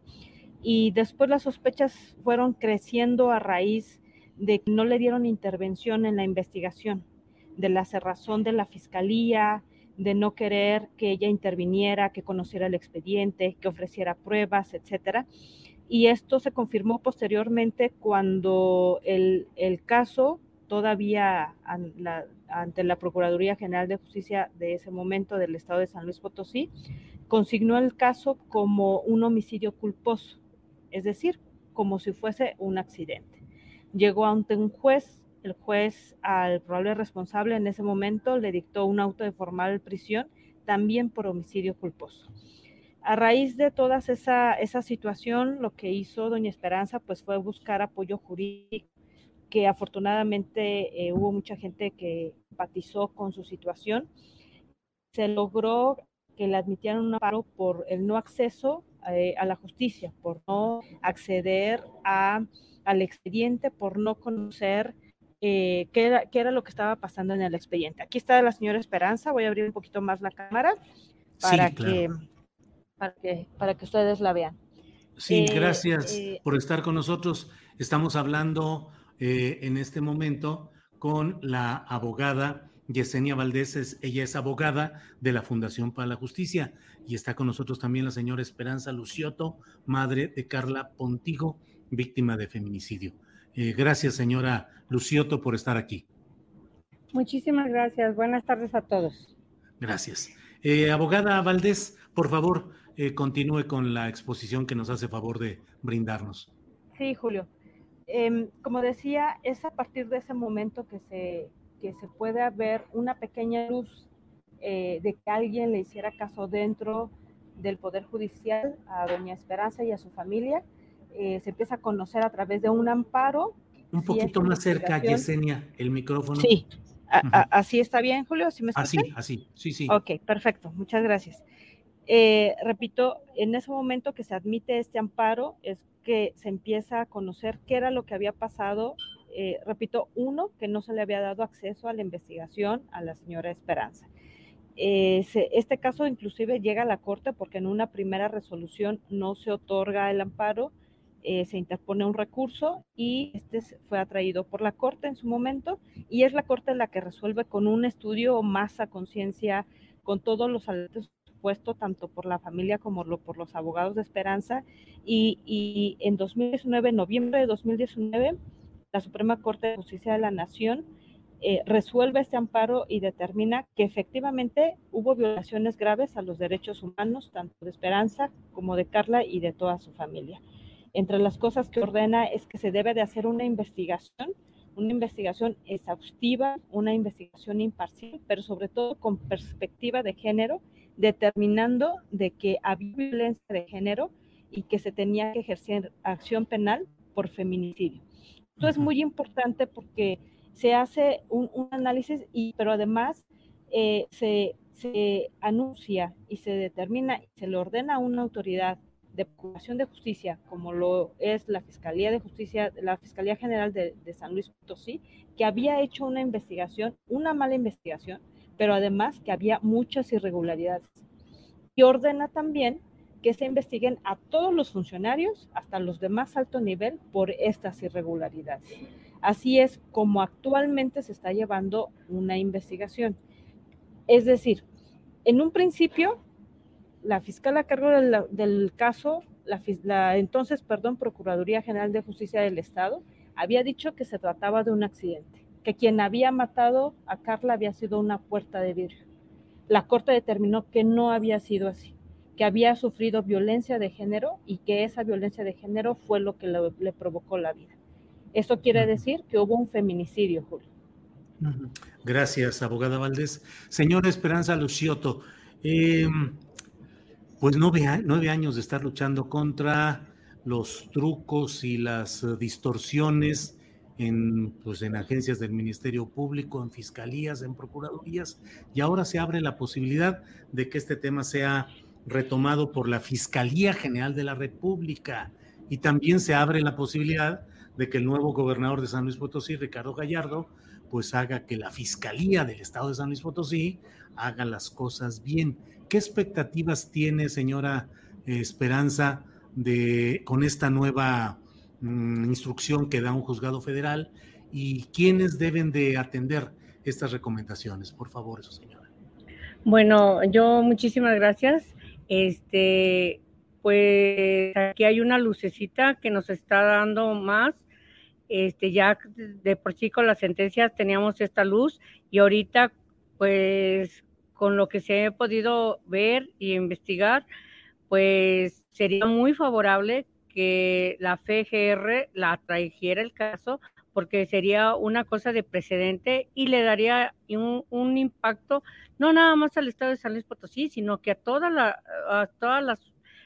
[0.62, 4.00] Y después las sospechas fueron creciendo a raíz
[4.36, 7.04] de que no le dieron intervención en la investigación
[7.56, 9.62] de la cerrazón de la fiscalía,
[9.96, 15.26] de no querer que ella interviniera, que conociera el expediente, que ofreciera pruebas, etcétera.
[15.88, 19.46] Y esto se confirmó posteriormente cuando el,
[19.84, 20.40] caso
[20.70, 21.56] todavía
[22.46, 26.70] ante la Procuraduría General de Justicia de ese momento del Estado de San Luis Potosí,
[27.26, 30.38] consignó el caso como un homicidio culposo,
[30.92, 31.40] es decir,
[31.72, 33.42] como si fuese un accidente.
[33.92, 39.00] Llegó ante un juez el juez al probable responsable en ese momento le dictó un
[39.00, 40.28] auto de formal prisión
[40.66, 42.30] también por homicidio culposo.
[43.02, 47.82] A raíz de toda esa, esa situación, lo que hizo doña Esperanza pues fue buscar
[47.82, 48.86] apoyo jurídico,
[49.50, 54.08] que afortunadamente eh, hubo mucha gente que empatizó con su situación.
[55.12, 55.96] Se logró
[56.36, 60.80] que le admitieran un amparo por el no acceso eh, a la justicia, por no
[61.02, 62.44] acceder a,
[62.84, 64.94] al expediente, por no conocer
[65.42, 68.02] eh, qué, era, qué, era, lo que estaba pasando en el expediente.
[68.02, 70.74] Aquí está la señora Esperanza, voy a abrir un poquito más la cámara
[71.40, 72.10] para, que,
[72.96, 74.58] para, que, para que ustedes la vean.
[75.16, 77.50] Sí, eh, gracias eh, por estar con nosotros.
[77.78, 78.90] Estamos hablando
[79.20, 86.08] en este momento con la abogada Yesenia Valdés, ella es abogada de la Fundación para
[86.08, 86.72] la Justicia
[87.06, 91.58] y está con nosotros también la señora Esperanza Lucioto, madre de Carla Pontigo,
[91.90, 93.12] víctima de feminicidio.
[93.54, 96.06] Eh, gracias, señora Lucioto, por estar aquí.
[97.12, 98.14] Muchísimas gracias.
[98.16, 99.36] Buenas tardes a todos.
[99.80, 100.30] Gracias.
[100.62, 105.60] Eh, abogada Valdés, por favor, eh, continúe con la exposición que nos hace favor de
[105.82, 106.52] brindarnos.
[106.98, 107.46] Sí, Julio.
[108.12, 111.48] Em, como decía, es a partir de ese momento que se,
[111.80, 114.06] que se puede ver una pequeña luz
[114.60, 117.10] de que alguien le hiciera caso dentro
[117.56, 120.62] del Poder Judicial a doña Esperanza y a su familia
[121.14, 123.54] eh, se empieza a conocer a través de un amparo.
[123.92, 126.40] Un poquito más cerca, Yesenia, el micrófono.
[126.40, 126.66] Sí,
[127.08, 129.88] así está bien, Julio, ¿sí me Así, así, sí, sí.
[129.90, 131.42] Ok, perfecto, muchas gracias.
[132.12, 137.06] Eh, repito, en ese momento que se admite este amparo es que se empieza a
[137.06, 138.96] conocer qué era lo que había pasado.
[139.32, 143.14] Eh, repito, uno, que no se le había dado acceso a la investigación a la
[143.14, 144.08] señora Esperanza.
[144.74, 150.10] este caso inclusive llega a la Corte porque en una primera resolución no se otorga
[150.10, 150.72] el amparo,
[151.22, 155.78] eh, se interpone un recurso y este fue atraído por la Corte en su momento
[156.08, 159.64] y es la Corte la que resuelve con un estudio más a conciencia,
[160.02, 161.08] con todos los alertas
[161.40, 164.64] puestos tanto por la familia como por los abogados de Esperanza
[165.04, 168.36] y, en 2019, noviembre de 2019,
[168.92, 170.84] la Suprema Corte de Justicia de la Nación
[171.42, 177.30] eh, resuelve este amparo y determina que efectivamente hubo violaciones graves a los derechos humanos,
[177.32, 180.40] tanto de Esperanza como de Carla y de toda su familia.
[180.92, 184.32] Entre las cosas que ordena es que se debe de hacer una investigación,
[184.76, 190.60] una investigación exhaustiva, una investigación imparcial, pero sobre todo con perspectiva de género,
[191.00, 194.10] determinando de que había violencia de género
[194.50, 198.02] y que se tenía que ejercer acción penal por feminicidio.
[198.54, 200.18] Esto es muy importante porque
[200.52, 203.24] se hace un, análisis, y, pero además
[203.72, 208.78] eh, se, se anuncia y se determina y se le ordena a una autoridad
[209.14, 213.94] de Procuración de Justicia, como lo es la Fiscalía de Justicia, la Fiscalía General de,
[214.14, 215.00] San Luis Potosí,
[215.36, 218.20] que había hecho una investigación, una mala investigación,
[218.60, 220.86] pero además que había muchas irregularidades.
[221.74, 222.82] Y ordena también
[223.22, 227.82] que se investiguen a todos los funcionarios, hasta los de más alto nivel, por estas
[227.82, 228.68] irregularidades.
[229.22, 233.16] Así es como actualmente se está llevando una investigación.
[234.06, 234.62] Es decir,
[235.24, 236.18] en un principio,
[237.02, 237.88] la fiscal a cargo
[238.28, 243.02] del, caso, la, la, entonces, perdón, Procuraduría General de Justicia del Estado,
[243.36, 247.72] había dicho que se trataba de un accidente, que quien había matado a Carla había
[247.72, 249.04] sido una puerta de vidrio.
[249.68, 251.94] La Corte determinó que no había sido así
[252.40, 256.46] que había sufrido violencia de género y que esa violencia de género fue lo que
[256.46, 257.74] le, provocó la vida.
[258.32, 260.66] Eso quiere decir que hubo un feminicidio, Julio.
[262.02, 263.42] Gracias, abogada Valdés.
[263.68, 265.20] Señora Esperanza Lucioto,
[265.62, 266.32] em,
[267.38, 270.08] pues nueve, nueve, años de estar luchando contra
[270.46, 273.59] los trucos y las distorsiones
[274.00, 278.40] en, pues, en agencias del Ministerio Público, en fiscalías, en procuradurías,
[278.72, 280.22] y ahora se abre la posibilidad
[280.52, 281.68] de que este tema sea
[282.06, 285.32] retomado por la Fiscalía General de la República
[285.68, 287.42] y también se abre la posibilidad
[287.76, 290.48] de que el nuevo gobernador de San Luis Potosí, Ricardo Gallardo,
[290.90, 293.80] pues haga que la Fiscalía del Estado de San Luis Potosí
[294.16, 295.58] haga las cosas bien.
[295.90, 297.90] ¿Qué expectativas tiene, señora
[298.24, 299.24] eh, Esperanza,
[299.54, 301.38] de, con esta nueva
[301.80, 304.10] mm, instrucción que da un juzgado federal
[304.52, 306.50] y quiénes deben de atender
[306.84, 307.92] estas recomendaciones?
[307.92, 308.88] Por favor, eso, señora.
[309.64, 311.74] Bueno, yo muchísimas gracias.
[312.08, 313.20] Este,
[313.62, 317.54] pues aquí hay una lucecita que nos está dando más.
[318.28, 321.80] Este, ya de por sí con las sentencias teníamos esta luz
[322.12, 322.72] y ahorita,
[323.18, 324.04] pues
[324.34, 327.26] con lo que se ha podido ver y investigar,
[327.88, 333.60] pues sería muy favorable que la FGR la trajera el caso
[333.92, 338.62] porque sería una cosa de precedente y le daría un, impacto
[338.98, 342.28] no nada más al Estado de San Luis Potosí, sino que a, toda la, a
[342.38, 342.80] todas las,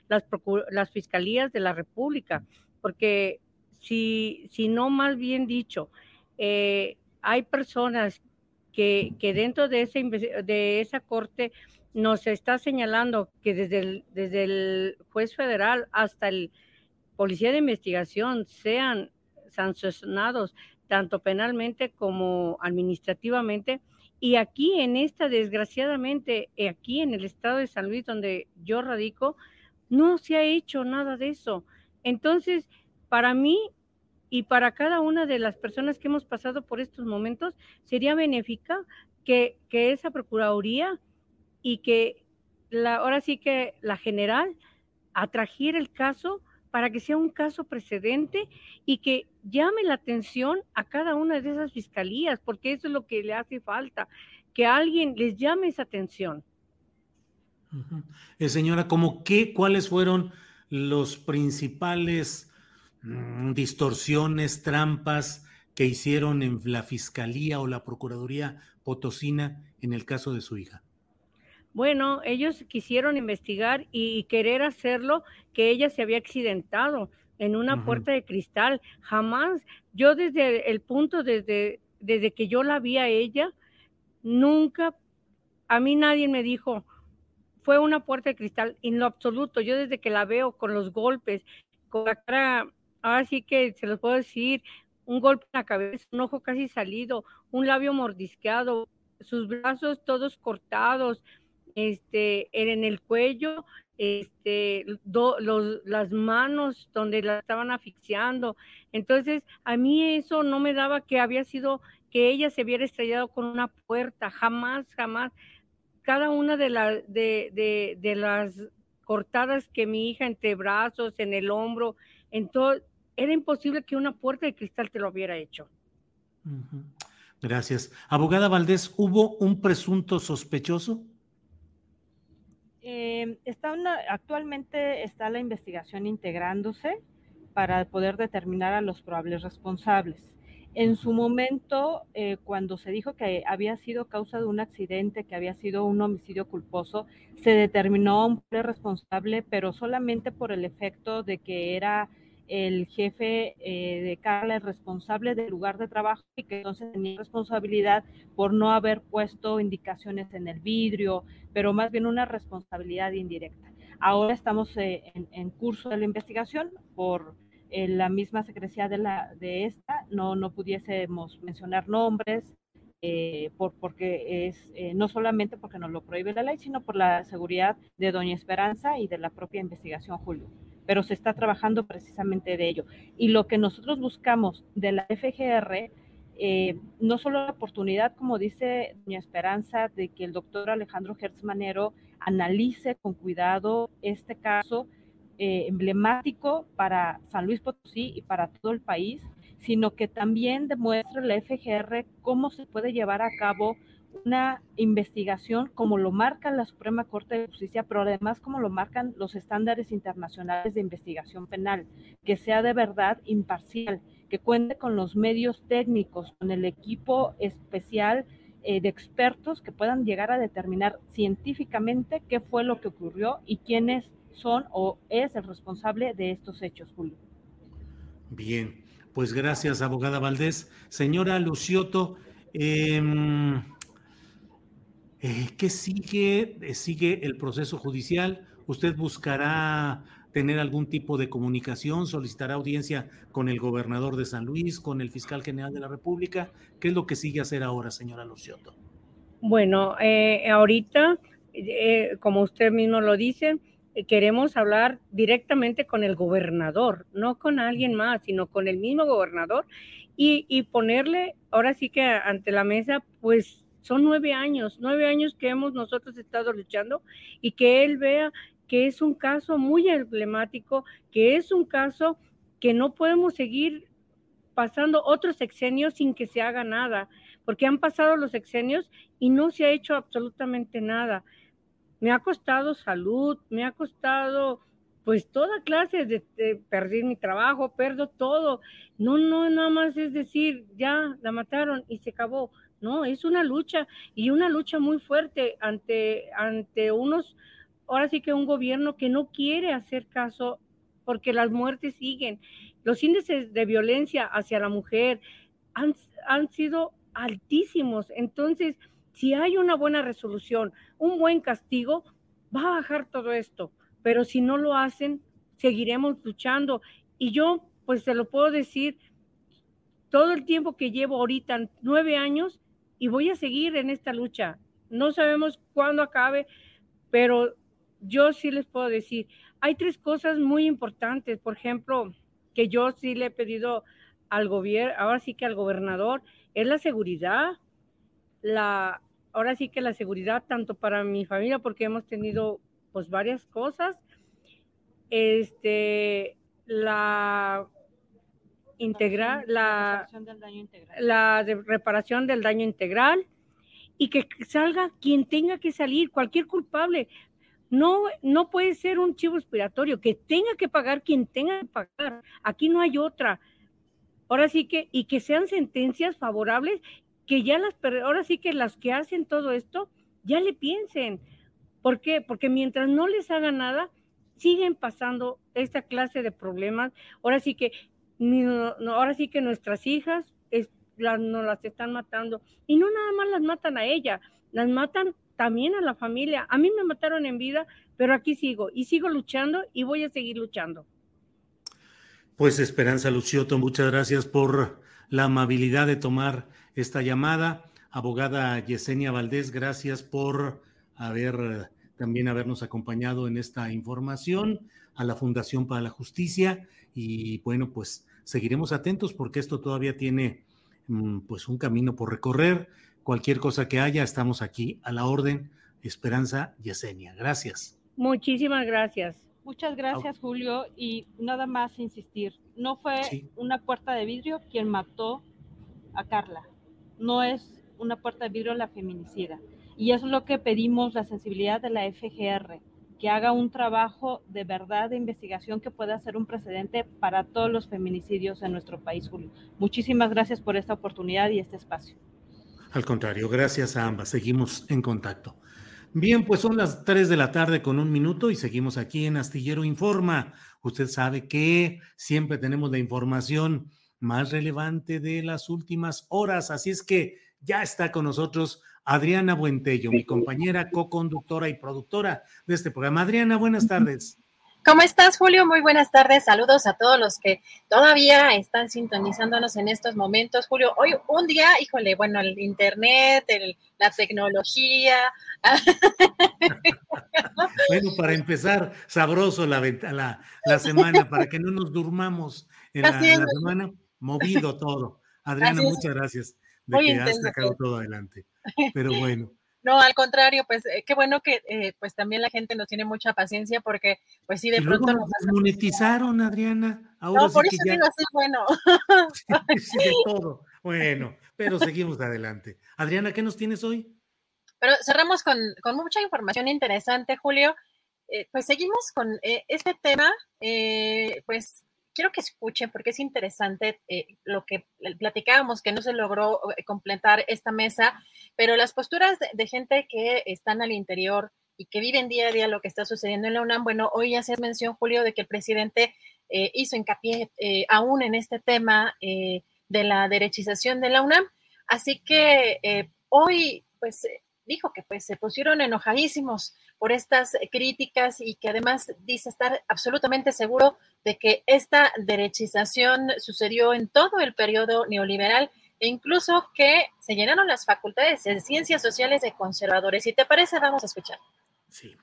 [0.08, 0.24] las,
[0.70, 2.44] las, fiscalías de la República,
[2.80, 3.40] porque
[3.80, 5.90] si, si no más bien dicho,
[6.38, 8.22] eh, hay personas
[8.72, 11.52] que, que dentro de, ese, de esa corte
[11.92, 16.50] nos está señalando que desde el, desde el juez federal hasta el
[17.16, 19.10] policía de investigación sean
[19.48, 20.54] sancionados
[20.88, 23.80] tanto penalmente como administrativamente.
[24.20, 28.82] Y aquí en esta, desgraciadamente, eh, aquí en el estado de San Luis, donde yo
[28.82, 29.36] radico,
[29.88, 31.64] no se ha hecho nada de eso.
[32.02, 32.68] Entonces,
[33.08, 33.58] para mí
[34.30, 37.54] y para cada una de las personas que hemos pasado por estos momentos,
[37.84, 38.78] sería benéfica
[39.24, 40.98] que, que esa Procuraduría
[41.62, 42.24] y que
[42.70, 44.56] la, ahora sí que la general
[45.12, 46.40] atrajera el caso
[46.74, 48.48] para que sea un caso precedente
[48.84, 53.06] y que llame la atención a cada una de esas fiscalías, porque eso es lo
[53.06, 54.08] que le hace falta,
[54.52, 56.42] que alguien les llame esa atención.
[58.40, 60.32] Eh, señora, ¿cómo qué, cuáles fueron
[60.68, 62.50] los principales
[63.02, 65.46] mm, distorsiones, trampas
[65.76, 70.82] que hicieron en la Fiscalía o la Procuraduría Potosina en el caso de su hija?
[71.74, 78.12] Bueno, ellos quisieron investigar y querer hacerlo que ella se había accidentado en una puerta
[78.12, 78.80] de cristal.
[79.00, 83.50] Jamás, yo desde el punto, desde, desde que yo la vi a ella,
[84.22, 84.94] nunca,
[85.66, 86.84] a mí nadie me dijo,
[87.62, 89.60] fue una puerta de cristal, en lo absoluto.
[89.60, 91.42] Yo desde que la veo con los golpes,
[91.88, 92.68] con la cara,
[93.02, 94.62] ahora sí que se los puedo decir,
[95.06, 98.88] un golpe en la cabeza, un ojo casi salido, un labio mordisqueado,
[99.20, 101.22] sus brazos todos cortados,
[101.74, 103.64] este, en el cuello,
[103.98, 104.86] este,
[105.84, 108.56] las manos donde la estaban asfixiando.
[108.92, 111.80] Entonces, a mí eso no me daba que había sido
[112.10, 115.32] que ella se hubiera estrellado con una puerta, jamás, jamás.
[116.02, 118.54] Cada una de, la, de, de, las
[119.04, 121.96] cortadas que mi hija entre brazos, en el hombro,
[122.30, 122.74] en todo,
[123.16, 125.68] era imposible que una puerta de cristal te lo hubiera hecho.
[127.40, 127.90] Gracias.
[128.08, 131.02] Abogada Valdés, ¿hubo un presunto sospechoso?
[132.86, 133.72] Eh, está
[134.10, 137.00] actualmente está la investigación integrándose
[137.54, 140.34] para poder determinar a los probables responsables.
[140.74, 145.34] En su momento, eh, cuando se dijo que había sido causa de un accidente, que
[145.34, 147.06] había sido un homicidio culposo,
[147.36, 152.10] se determinó un responsable, pero solamente por el efecto de que era
[152.48, 157.18] el jefe eh, de Carla el responsable del lugar de trabajo y que entonces tenía
[157.18, 158.04] responsabilidad
[158.36, 163.72] por no haber puesto indicaciones en el vidrio, pero más bien una responsabilidad indirecta.
[164.00, 167.34] Ahora estamos eh, en, curso de la investigación por
[167.70, 172.54] eh, la misma secrecía de, la, de esta, no, no pudiésemos mencionar nombres
[173.58, 177.76] por, porque es no solamente porque nos lo prohíbe la ley, sino por la seguridad
[177.98, 180.48] de Doña Esperanza y de la propia investigación, Julio.
[180.86, 182.84] Pero se está trabajando precisamente de ello.
[183.16, 185.90] Y lo que nosotros buscamos de la FGR,
[186.36, 191.42] eh, no solo la oportunidad, como dice Doña Esperanza, de que el doctor Alejandro Hertz
[191.44, 194.86] Manero analice con cuidado este caso
[195.36, 199.20] emblemático para San Luis Potosí y para todo el país,
[199.64, 203.76] sino que también demuestra la FGR cómo se puede llevar a cabo
[204.24, 209.14] una investigación como lo marca la Suprema Corte de Justicia, pero además como lo marcan
[209.16, 211.86] los estándares internacionales de investigación penal,
[212.24, 218.24] que sea de verdad imparcial, que cuente con los medios técnicos, con el equipo especial
[218.62, 223.58] eh, de expertos que puedan llegar a determinar científicamente qué fue lo que ocurrió y
[223.58, 227.16] quiénes son o es el responsable de estos hechos, Julio.
[228.30, 228.82] Bien,
[229.12, 230.70] pues gracias, abogada Valdés.
[230.88, 232.16] Señora Lucioto,
[232.52, 233.62] em,
[235.26, 236.58] eh, ¿qué sigue?
[236.60, 238.46] Eh, ¿Sigue el proceso judicial?
[238.66, 242.06] ¿Usted buscará tener algún tipo de comunicación?
[242.06, 246.52] ¿Solicitará audiencia con el gobernador de San Luis, con el fiscal general de la República?
[246.78, 248.74] ¿Qué es lo que sigue hacer ahora, señora Lucioto?
[249.40, 251.18] Bueno, eh, ahorita,
[252.20, 253.56] como usted mismo lo dice,
[254.06, 259.64] queremos hablar directamente con el gobernador, no con alguien más, sino con el mismo gobernador
[260.16, 265.48] y, ponerle, ahora sí que ante la mesa, pues son nueve años, nueve años que
[265.48, 267.02] hemos nosotros estado luchando
[267.40, 268.32] y que él vea
[268.66, 272.18] que es un caso muy emblemático, que es un caso
[272.60, 273.84] que no podemos seguir
[274.54, 277.08] pasando otros sexenios sin que se haga nada,
[277.44, 281.22] porque han pasado los sexenios y no se ha hecho absolutamente nada
[282.04, 284.60] me ha costado salud, me ha costado
[285.04, 286.20] pues toda clase de,
[286.68, 288.60] perder mi trabajo, perdo todo.
[288.98, 292.50] No, no, nada más es decir, ya la mataron y se acabó.
[292.84, 297.34] No, es una lucha y una lucha muy fuerte ante, ante unos,
[297.88, 300.58] ahora sí que un gobierno que no quiere hacer caso
[301.06, 302.40] porque las muertes siguen.
[302.82, 305.22] Los índices de violencia hacia la mujer
[305.72, 305.94] han,
[306.26, 308.12] han sido altísimos.
[308.14, 308.76] Entonces,
[309.12, 312.04] si hay una buena resolución, un buen castigo,
[312.54, 313.72] va a bajar todo esto.
[314.02, 315.22] Pero si no lo hacen,
[315.56, 316.82] seguiremos luchando.
[317.16, 318.98] Y yo, pues se lo puedo decir,
[320.10, 322.60] todo el tiempo que llevo ahorita, nueve años,
[323.04, 324.56] y voy a seguir en esta lucha.
[324.88, 326.46] No sabemos cuándo acabe,
[327.10, 327.54] pero
[328.00, 329.26] yo sí les puedo decir,
[329.60, 331.38] hay tres cosas muy importantes.
[331.38, 332.14] Por ejemplo,
[332.54, 333.84] que yo sí le he pedido
[334.30, 336.22] al gobierno, ahora sí que al gobernador,
[336.54, 337.58] es la seguridad,
[338.40, 339.02] la,
[339.34, 342.58] ahora sí que la seguridad, tanto para mi familia, porque hemos tenido
[342.92, 344.00] pues varias cosas,
[345.10, 347.66] este, la
[348.84, 350.06] integral, la,
[350.98, 353.26] la reparación del daño integral
[353.98, 357.08] y que salga quien tenga que salir, cualquier culpable.
[357.70, 362.22] No, no puede ser un chivo expiratorio, que tenga que pagar quien tenga que pagar.
[362.42, 363.40] Aquí no hay otra.
[364.28, 366.80] Ahora sí que, y que sean sentencias favorables
[367.26, 369.88] que ya las, ahora sí que las que hacen todo esto,
[370.22, 371.20] ya le piensen.
[371.82, 372.20] ¿Por qué?
[372.20, 373.90] Porque mientras no les haga nada,
[374.36, 376.92] siguen pasando esta clase de problemas.
[377.22, 377.72] Ahora sí que,
[378.20, 382.40] ahora sí que nuestras hijas es, las, nos las están matando.
[382.66, 384.20] Y no nada más las matan a ella,
[384.52, 386.46] las matan también a la familia.
[386.48, 387.66] A mí me mataron en vida,
[387.96, 390.86] pero aquí sigo y sigo luchando y voy a seguir luchando.
[392.36, 397.70] Pues Esperanza Lucioto, muchas gracias por la amabilidad de tomar esta llamada.
[397.90, 400.60] Abogada Yesenia Valdés, gracias por
[400.96, 407.70] haber también habernos acompañado en esta información a la Fundación para la Justicia y bueno,
[407.70, 410.44] pues seguiremos atentos porque esto todavía tiene
[410.86, 412.68] mm, pues un camino por recorrer.
[413.02, 415.50] Cualquier cosa que haya, estamos aquí a la orden.
[415.82, 417.78] Esperanza Yesenia, gracias.
[417.96, 419.16] Muchísimas gracias.
[419.44, 420.64] Muchas gracias, Julio.
[420.76, 425.22] Y nada más insistir, no fue una puerta de vidrio quien mató
[425.92, 426.48] a Carla
[426.98, 429.38] no es una puerta de vidrio la feminicida.
[429.76, 432.60] Y eso es lo que pedimos, la sensibilidad de la FGR,
[432.98, 437.50] que haga un trabajo de verdad de investigación que pueda ser un precedente para todos
[437.50, 439.32] los feminicidios en nuestro país, Julio.
[439.58, 441.96] Muchísimas gracias por esta oportunidad y este espacio.
[442.72, 444.08] Al contrario, gracias a ambas.
[444.08, 445.36] Seguimos en contacto.
[445.92, 449.16] Bien, pues son las 3 de la tarde con un minuto y seguimos aquí en
[449.16, 450.34] Astillero Informa.
[450.60, 456.50] Usted sabe que siempre tenemos la información más relevante de las últimas horas.
[456.50, 462.54] Así es que ya está con nosotros Adriana Buentello, mi compañera, co-conductora y productora de
[462.54, 463.02] este programa.
[463.02, 464.18] Adriana, buenas tardes.
[464.64, 465.44] ¿Cómo estás, Julio?
[465.44, 466.24] Muy buenas tardes.
[466.24, 470.46] Saludos a todos los que todavía están sintonizándonos en estos momentos.
[470.46, 473.26] Julio, hoy un día, híjole, bueno, el internet,
[473.78, 474.96] la tecnología.
[477.68, 483.00] bueno, para empezar, sabroso la, la, la, semana, para que no nos durmamos en la,
[483.00, 485.02] semana, movido todo.
[485.24, 486.36] Adriana, muchas gracias
[486.66, 488.24] de que has sacado todo adelante.
[488.72, 489.30] Pero bueno.
[489.64, 492.84] No, al contrario, pues eh, qué bueno que eh, pues también la gente nos tiene
[492.84, 496.94] mucha paciencia porque pues sí de pronto nos monetizaron, Adriana.
[497.00, 498.44] Ahora no, por eso digo así, bueno.
[499.58, 500.44] Sí, de todo.
[500.62, 502.58] Bueno, pero seguimos adelante.
[502.76, 503.90] Adriana, ¿qué nos tienes hoy?
[504.58, 507.56] Pero cerramos con, con mucha información interesante, Julio.
[508.08, 510.12] Eh, pues seguimos con este tema,
[511.24, 511.64] pues
[511.94, 514.66] quiero que escuchen porque es interesante eh, lo que
[514.98, 517.98] platicábamos, que no se logró eh, completar esta mesa,
[518.36, 522.48] pero las posturas de, gente que están al interior y que viven día a día
[522.48, 523.64] lo que está sucediendo en la UNAM.
[523.64, 525.94] Bueno, hoy ya se mencionó, Julio, de que el presidente
[526.28, 527.30] eh, hizo hincapié
[527.68, 531.24] aún en este tema de la derechización de la UNAM.
[531.68, 534.04] Así que hoy, pues,
[534.46, 540.32] dijo que pues se pusieron enojadísimos por estas críticas y que además dice estar absolutamente
[540.32, 545.50] seguro de que esta derechización sucedió en todo el periodo neoliberal
[545.80, 550.04] e incluso que se llenaron las facultades de ciencias sociales de conservadores.
[550.04, 551.18] Si te parece, vamos a escuchar.
[551.68, 551.96] Sí.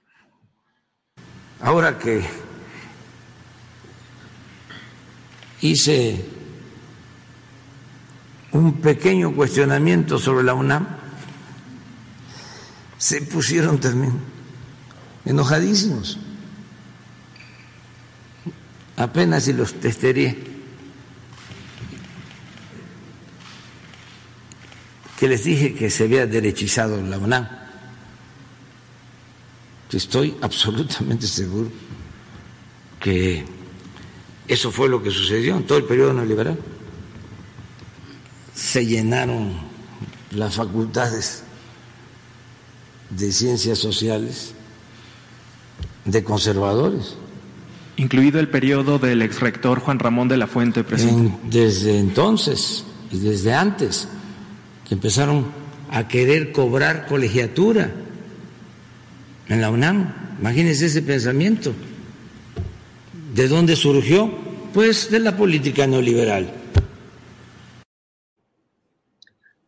[1.61, 2.21] Ahora que
[5.61, 6.25] hice
[8.51, 11.00] un pequeño cuestionamiento sobre la UNAM,
[13.01, 14.13] se pusieron también
[15.25, 16.19] enojadísimos
[18.95, 20.35] apenas si los testería.
[25.17, 27.47] Que les dije que se había derechizado la UNAM.
[29.91, 31.71] Estoy absolutamente seguro
[32.99, 33.43] que
[34.47, 36.59] eso fue lo que sucedió en todo el periodo neoliberal.
[38.53, 39.57] Se llenaron
[40.29, 41.45] las facultades
[43.11, 44.53] de ciencias sociales
[46.05, 47.15] de conservadores
[48.01, 51.37] incluido el periodo del exrector Juan Ramón de la Fuente, presidente.
[51.43, 54.07] desde entonces y desde antes,
[54.87, 55.45] que empezaron
[55.91, 57.91] a querer cobrar colegiatura
[59.49, 60.13] en la UNAM.
[60.39, 61.73] Imagínense ese pensamiento.
[63.35, 64.31] ¿De dónde surgió?
[64.73, 66.60] Pues de la política neoliberal.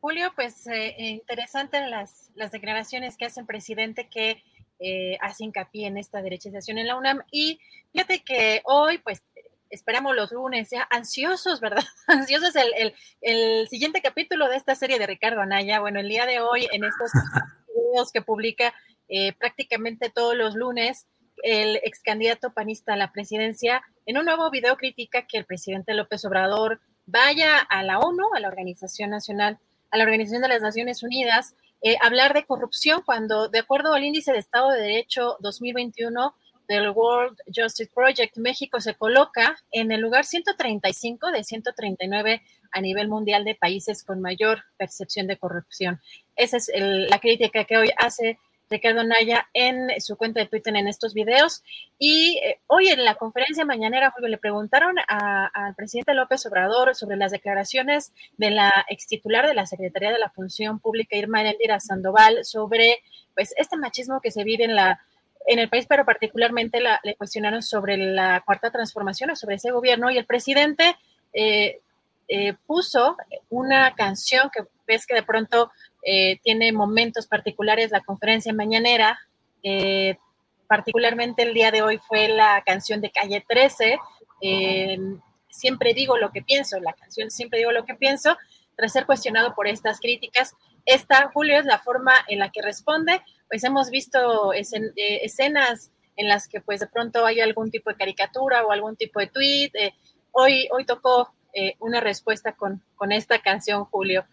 [0.03, 4.43] Julio, pues eh, interesante las, las declaraciones que hace el presidente que
[4.79, 7.23] eh, hace hincapié en esta derechización en la UNAM.
[7.31, 7.61] Y
[7.93, 9.23] fíjate que hoy, pues,
[9.69, 11.85] esperamos los lunes, ya ansiosos, ¿verdad?
[12.07, 15.79] Ansiosos el, el, el, siguiente capítulo de esta serie de Ricardo Anaya.
[15.79, 17.09] Bueno, el día de hoy, en estos
[17.73, 18.73] videos que publica
[19.07, 21.07] eh, prácticamente todos los lunes,
[21.43, 25.93] el ex candidato panista a la presidencia, en un nuevo video critica que el presidente
[25.93, 29.59] López Obrador vaya a la ONU, a la Organización Nacional,
[29.93, 34.03] a la Organización de las Naciones Unidas, eh, hablar de corrupción cuando, de acuerdo al
[34.03, 36.33] índice de Estado de Derecho 2021
[36.67, 42.41] del World Justice Project, México se coloca en el lugar 135 de 139
[42.71, 46.01] a nivel mundial de países con mayor percepción de corrupción.
[46.35, 48.39] Esa es la crítica que hoy hace
[48.73, 51.63] Ricardo Naya en su cuenta de Twitter en estos videos.
[51.97, 57.15] Y eh, hoy en la conferencia mañanera, Julio, le preguntaron al presidente López Obrador sobre
[57.15, 61.79] las declaraciones de la ex titular de la Secretaría de la Función Pública, Irma Erendira
[61.79, 62.99] Sandoval, sobre
[63.33, 64.99] pues este machismo que se vive en la
[65.45, 70.09] en el país, pero particularmente le cuestionaron sobre la cuarta transformación o sobre ese gobierno
[70.09, 70.95] y el presidente
[71.33, 71.81] eh,
[72.27, 73.17] eh, puso
[73.49, 75.71] una canción que ves que de pronto
[76.05, 79.19] eh, tiene momentos particulares la conferencia mañanera.
[79.63, 80.17] Eh,
[80.67, 83.97] particularmente el día de hoy fue la canción de Calle 13.
[85.49, 88.37] siempre digo lo que pienso, la canción Siempre digo lo que pienso,
[88.75, 90.55] tras ser cuestionado por estas críticas.
[90.85, 93.21] Esta, Julio, es la forma en la que responde.
[93.47, 98.65] Pues hemos visto escenas en las que pues de pronto hay algún tipo de caricatura
[98.65, 99.71] o algún tipo de tweet.
[100.31, 104.25] hoy, hoy tocó eh, una respuesta con, con, esta canción, Julio.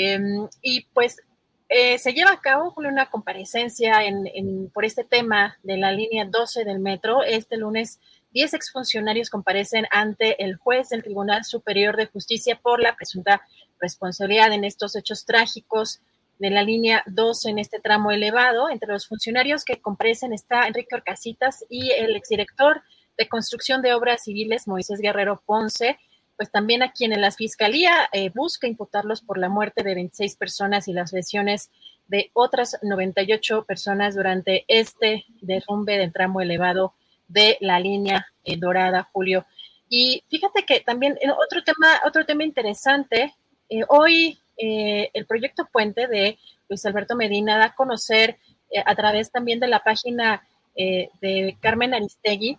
[0.00, 1.20] Em, y pues
[1.68, 6.64] eh, se lleva a cabo una comparecencia en, por este tema de la línea 12
[6.64, 7.24] del metro.
[7.24, 7.98] Este lunes,
[8.30, 13.42] 10 exfuncionarios comparecen ante el juez del Tribunal Superior de Justicia por la presunta
[13.80, 16.00] responsabilidad en estos hechos trágicos
[16.38, 18.70] de la línea 12 en este tramo elevado.
[18.70, 22.82] Entre los funcionarios que comparecen está Enrique Orcasitas y el exdirector
[23.16, 25.98] de Construcción de Obras Civiles, Moisés Guerrero Ponce,
[26.38, 30.88] pues también a quienes la Fiscalía eh, busca imputarlos por la muerte de 26 personas
[30.88, 31.70] y las lesiones
[32.06, 36.94] de otras 98 personas durante este derrumbe del tramo elevado
[37.28, 39.46] de la línea eh, dorada, Julio.
[39.90, 43.34] Y fíjate que también otro tema, otro tema interesante,
[43.68, 46.38] eh, hoy eh, el proyecto Puente de
[46.68, 48.38] Luis Alberto Medina da a conocer
[48.84, 50.46] a través también de la página
[50.76, 52.58] de Carmen Aristegui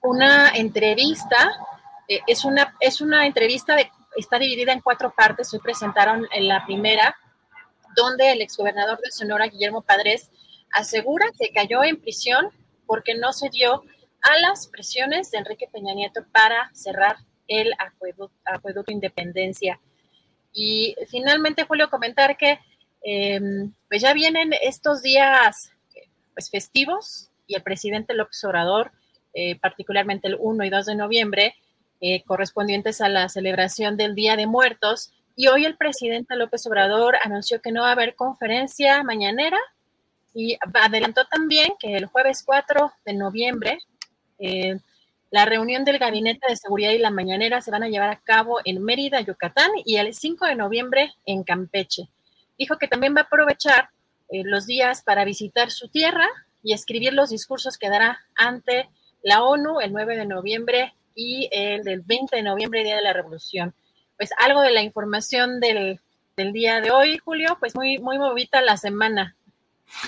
[0.00, 1.50] una entrevista,
[2.08, 6.64] es, una, es una entrevista de, está dividida en cuatro partes, hoy presentaron en la
[6.64, 7.16] primera,
[7.94, 10.30] donde el exgobernador de Sonora, Guillermo Padres,
[10.72, 12.50] asegura que cayó en prisión
[12.86, 13.82] porque no se dio
[14.22, 17.16] a las presiones de Enrique Peña Nieto para cerrar
[17.46, 19.80] el acueducto, Independencia.
[20.52, 22.58] Y finalmente, Julio, comentar que
[23.02, 25.70] em, pues ya vienen estos días
[26.34, 28.92] pues, festivos y el presidente López Obrador,
[29.34, 31.54] eh, particularmente el 1 y 2 de noviembre,
[32.00, 35.12] eh, correspondientes a la celebración del Día de Muertos.
[35.36, 39.58] Y hoy el presidente López Obrador anunció que no va a haber conferencia mañanera
[40.34, 43.78] y adelantó también que el jueves 4 de noviembre
[44.38, 44.78] eh,
[45.30, 48.60] la reunión del Gabinete de Seguridad y la Mañanera se van a llevar a cabo
[48.64, 52.08] en Mérida, Yucatán, y el 5 de noviembre en Campeche.
[52.58, 53.90] Dijo que también va a aprovechar
[54.30, 56.26] eh, los días para visitar su tierra
[56.62, 58.88] y escribir los discursos que dará ante
[59.22, 63.12] la ONU el 9 de noviembre y el del 20 de noviembre, Día de la
[63.12, 63.74] Revolución.
[64.16, 66.00] Pues algo de la información del,
[66.36, 69.36] del día de hoy, Julio, pues muy, muy movida la semana.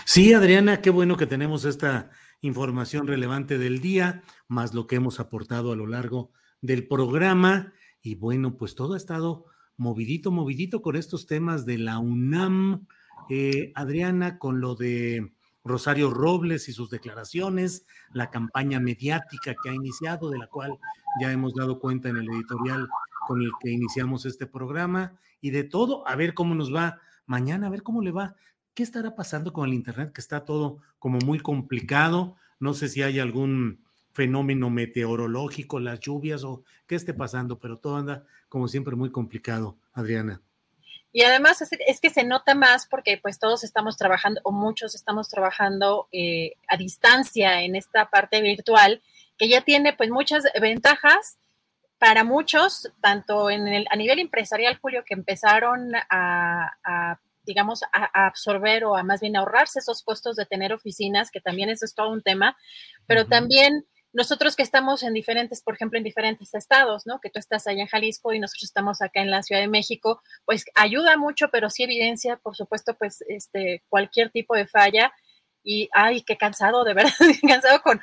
[0.05, 2.11] Sí, Adriana, qué bueno que tenemos esta
[2.43, 6.31] información relevante del día, más lo que hemos aportado a lo largo
[6.61, 7.73] del programa.
[8.03, 9.47] Y bueno, pues todo ha estado
[9.77, 12.87] movidito, movidito con estos temas de la UNAM.
[13.29, 15.33] Eh, Adriana, con lo de
[15.65, 20.79] Rosario Robles y sus declaraciones, la campaña mediática que ha iniciado, de la cual
[21.21, 22.89] ya hemos dado cuenta en el editorial
[23.27, 27.67] con el que iniciamos este programa, y de todo, a ver cómo nos va mañana,
[27.67, 28.35] a ver cómo le va.
[28.75, 30.13] ¿Qué estará pasando con el Internet?
[30.13, 32.37] Que está todo como muy complicado.
[32.59, 37.97] No sé si hay algún fenómeno meteorológico, las lluvias o qué esté pasando, pero todo
[37.97, 40.43] anda como siempre muy complicado, Adriana.
[41.13, 45.29] Y además es, que se nota más porque pues todos estamos trabajando o muchos estamos
[45.29, 49.03] trabajando eh, a distancia en esta parte virtual
[49.37, 51.39] que ya tiene pues muchas ventajas
[51.99, 57.19] para muchos, tanto en el, a nivel empresarial, Julio, que empezaron a
[57.51, 61.69] digamos, a, absorber o a más bien ahorrarse esos costos de tener oficinas, que también
[61.69, 62.57] eso es todo un tema,
[63.07, 67.21] pero también nosotros que estamos en diferentes, por ejemplo, en diferentes estados, ¿no?
[67.21, 70.23] Que tú estás allá en Jalisco y nosotros estamos acá en la Ciudad de México,
[70.45, 75.13] pues ayuda mucho, pero sí evidencia, por supuesto, pues este, cualquier tipo de falla
[75.63, 77.13] y ay, qué cansado, de verdad,
[77.47, 78.01] cansado con,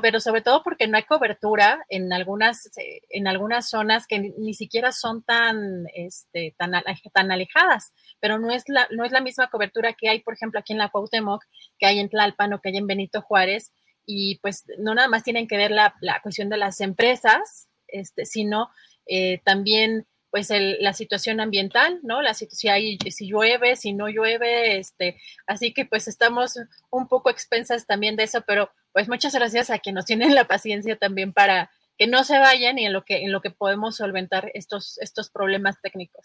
[0.00, 4.54] pero sobre todo porque no hay cobertura en algunas, eh, en algunas zonas que ni,
[4.54, 6.72] siquiera son tan, este, tan,
[7.12, 10.60] tan alejadas, pero no es, la, no es la misma cobertura que hay, por ejemplo,
[10.60, 11.44] aquí en la Cuauhtémoc,
[11.78, 13.72] que hay en Tlalpan o que hay en Benito Juárez,
[14.06, 18.26] y pues no nada más tienen que ver la, la cuestión de las empresas, este,
[18.26, 18.70] sino
[19.06, 22.20] eh, también pues la situación ambiental, ¿no?
[22.20, 26.56] La si, si llueve, si no llueve, este, así que pues estamos
[26.90, 30.48] un poco expensas también de eso, pero pues muchas gracias a quienes nos tienen la
[30.48, 33.94] paciencia también para que no se vayan y en lo que, en lo que podemos
[33.94, 36.24] solventar estos, estos problemas técnicos.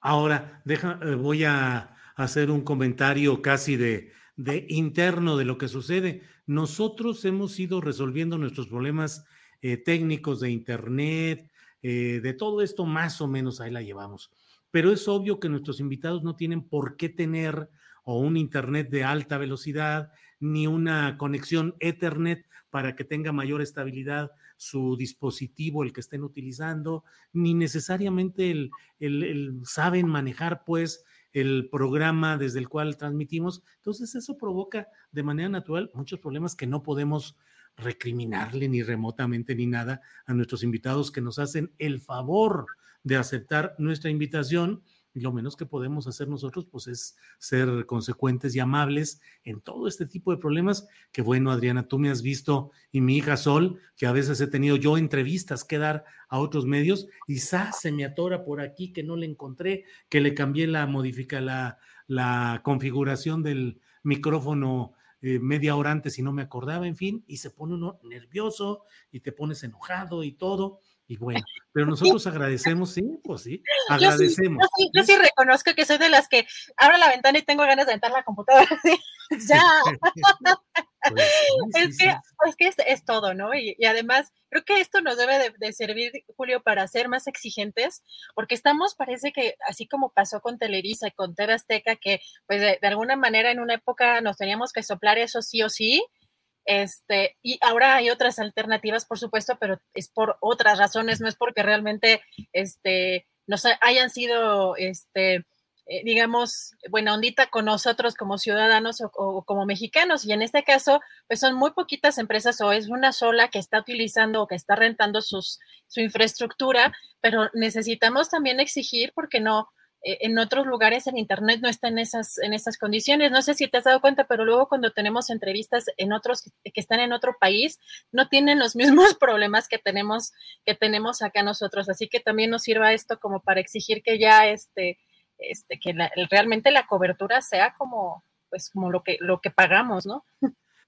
[0.00, 5.68] Ahora, deja, eh, voy a hacer un comentario casi de, de interno de lo que
[5.68, 6.22] sucede.
[6.46, 9.24] Nosotros hemos ido resolviendo nuestros problemas
[9.62, 11.50] eh, técnicos de Internet,
[11.82, 14.30] eh, de todo esto más o menos ahí la llevamos.
[14.70, 17.68] Pero es obvio que nuestros invitados no tienen por qué tener
[18.04, 24.32] o un Internet de alta velocidad, ni una conexión Ethernet para que tenga mayor estabilidad
[24.56, 28.70] su dispositivo, el que estén utilizando, ni necesariamente el,
[29.00, 31.04] el, saben manejar pues
[31.34, 33.62] el programa desde el cual transmitimos.
[33.76, 37.36] Entonces eso provoca de manera natural muchos problemas que no podemos
[37.76, 42.66] recriminarle ni remotamente ni nada a nuestros invitados que nos hacen el favor
[43.02, 44.82] de aceptar nuestra invitación.
[45.14, 49.86] Y lo menos que podemos hacer nosotros, pues es ser consecuentes y amables en todo
[49.86, 50.88] este tipo de problemas.
[51.12, 54.48] Que bueno, Adriana, tú me has visto y mi hija Sol, que a veces he
[54.48, 59.04] tenido yo entrevistas que dar a otros medios y se me atora por aquí que
[59.04, 64.94] no le encontré, que le cambié la modifica la, la configuración del micrófono
[65.26, 68.82] eh, media hora antes y no me acordaba, en fin, y se pone uno nervioso
[69.10, 70.80] y te pones enojado y todo.
[71.06, 71.40] Y bueno,
[71.72, 74.66] pero nosotros agradecemos, sí, pues sí, agradecemos.
[74.94, 77.92] Yo sí, reconozco que soy de las que abro la ventana y tengo ganas de
[77.92, 78.68] entrar la computadora.
[79.48, 79.62] ya.
[81.10, 81.22] Pues
[81.74, 83.54] es, que, es, que, es, todo, ¿no?
[83.54, 88.02] Y, además, creo que esto nos debe de, servir, Julio, para ser más exigentes,
[88.34, 92.60] porque estamos, parece que, así como pasó con Televisa y con TV Azteca, que pues
[92.60, 96.02] de, alguna manera en una época nos teníamos que soplar eso sí o sí,
[96.64, 101.36] Este, y ahora hay otras alternativas, por supuesto, pero es por otras razones, no es
[101.36, 102.22] porque realmente
[102.52, 105.44] este, nos hayan sido este,
[105.86, 110.24] eh, digamos, buena ondita con nosotros como ciudadanos o, como mexicanos.
[110.24, 113.80] Y en este caso, pues son muy poquitas empresas o es una sola que está
[113.80, 119.68] utilizando o que está rentando sus, su infraestructura, pero necesitamos también exigir porque no,
[120.04, 123.30] en otros lugares el Internet no está en esas, en esas condiciones.
[123.30, 126.70] No sé si te has dado cuenta, pero luego cuando tenemos entrevistas en otros que,
[126.70, 127.80] que están en otro país,
[128.12, 130.32] no tienen los mismos problemas que tenemos,
[130.64, 131.88] que tenemos acá nosotros.
[131.88, 134.98] Así que también nos sirva esto como para exigir que ya este
[135.38, 135.94] este, que
[136.30, 140.24] realmente la cobertura sea como, pues, como lo que, lo que pagamos, ¿no?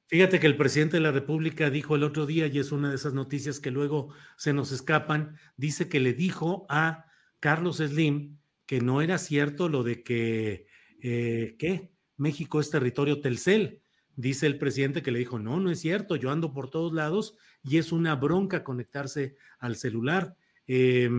[0.09, 2.95] Fíjate que el presidente de la República dijo el otro día, y es una de
[2.95, 7.07] esas noticias que luego se nos escapan, dice que le dijo a
[7.41, 10.67] Carlos Slim que no era cierto lo de que,
[11.01, 11.93] eh, ¿qué?
[12.17, 13.83] México es territorio Telcel.
[14.17, 17.37] Dice el presidente que le dijo, no, no es cierto, yo ando por todos lados
[17.63, 20.37] y es una bronca conectarse al celular.
[20.67, 21.11] Eh,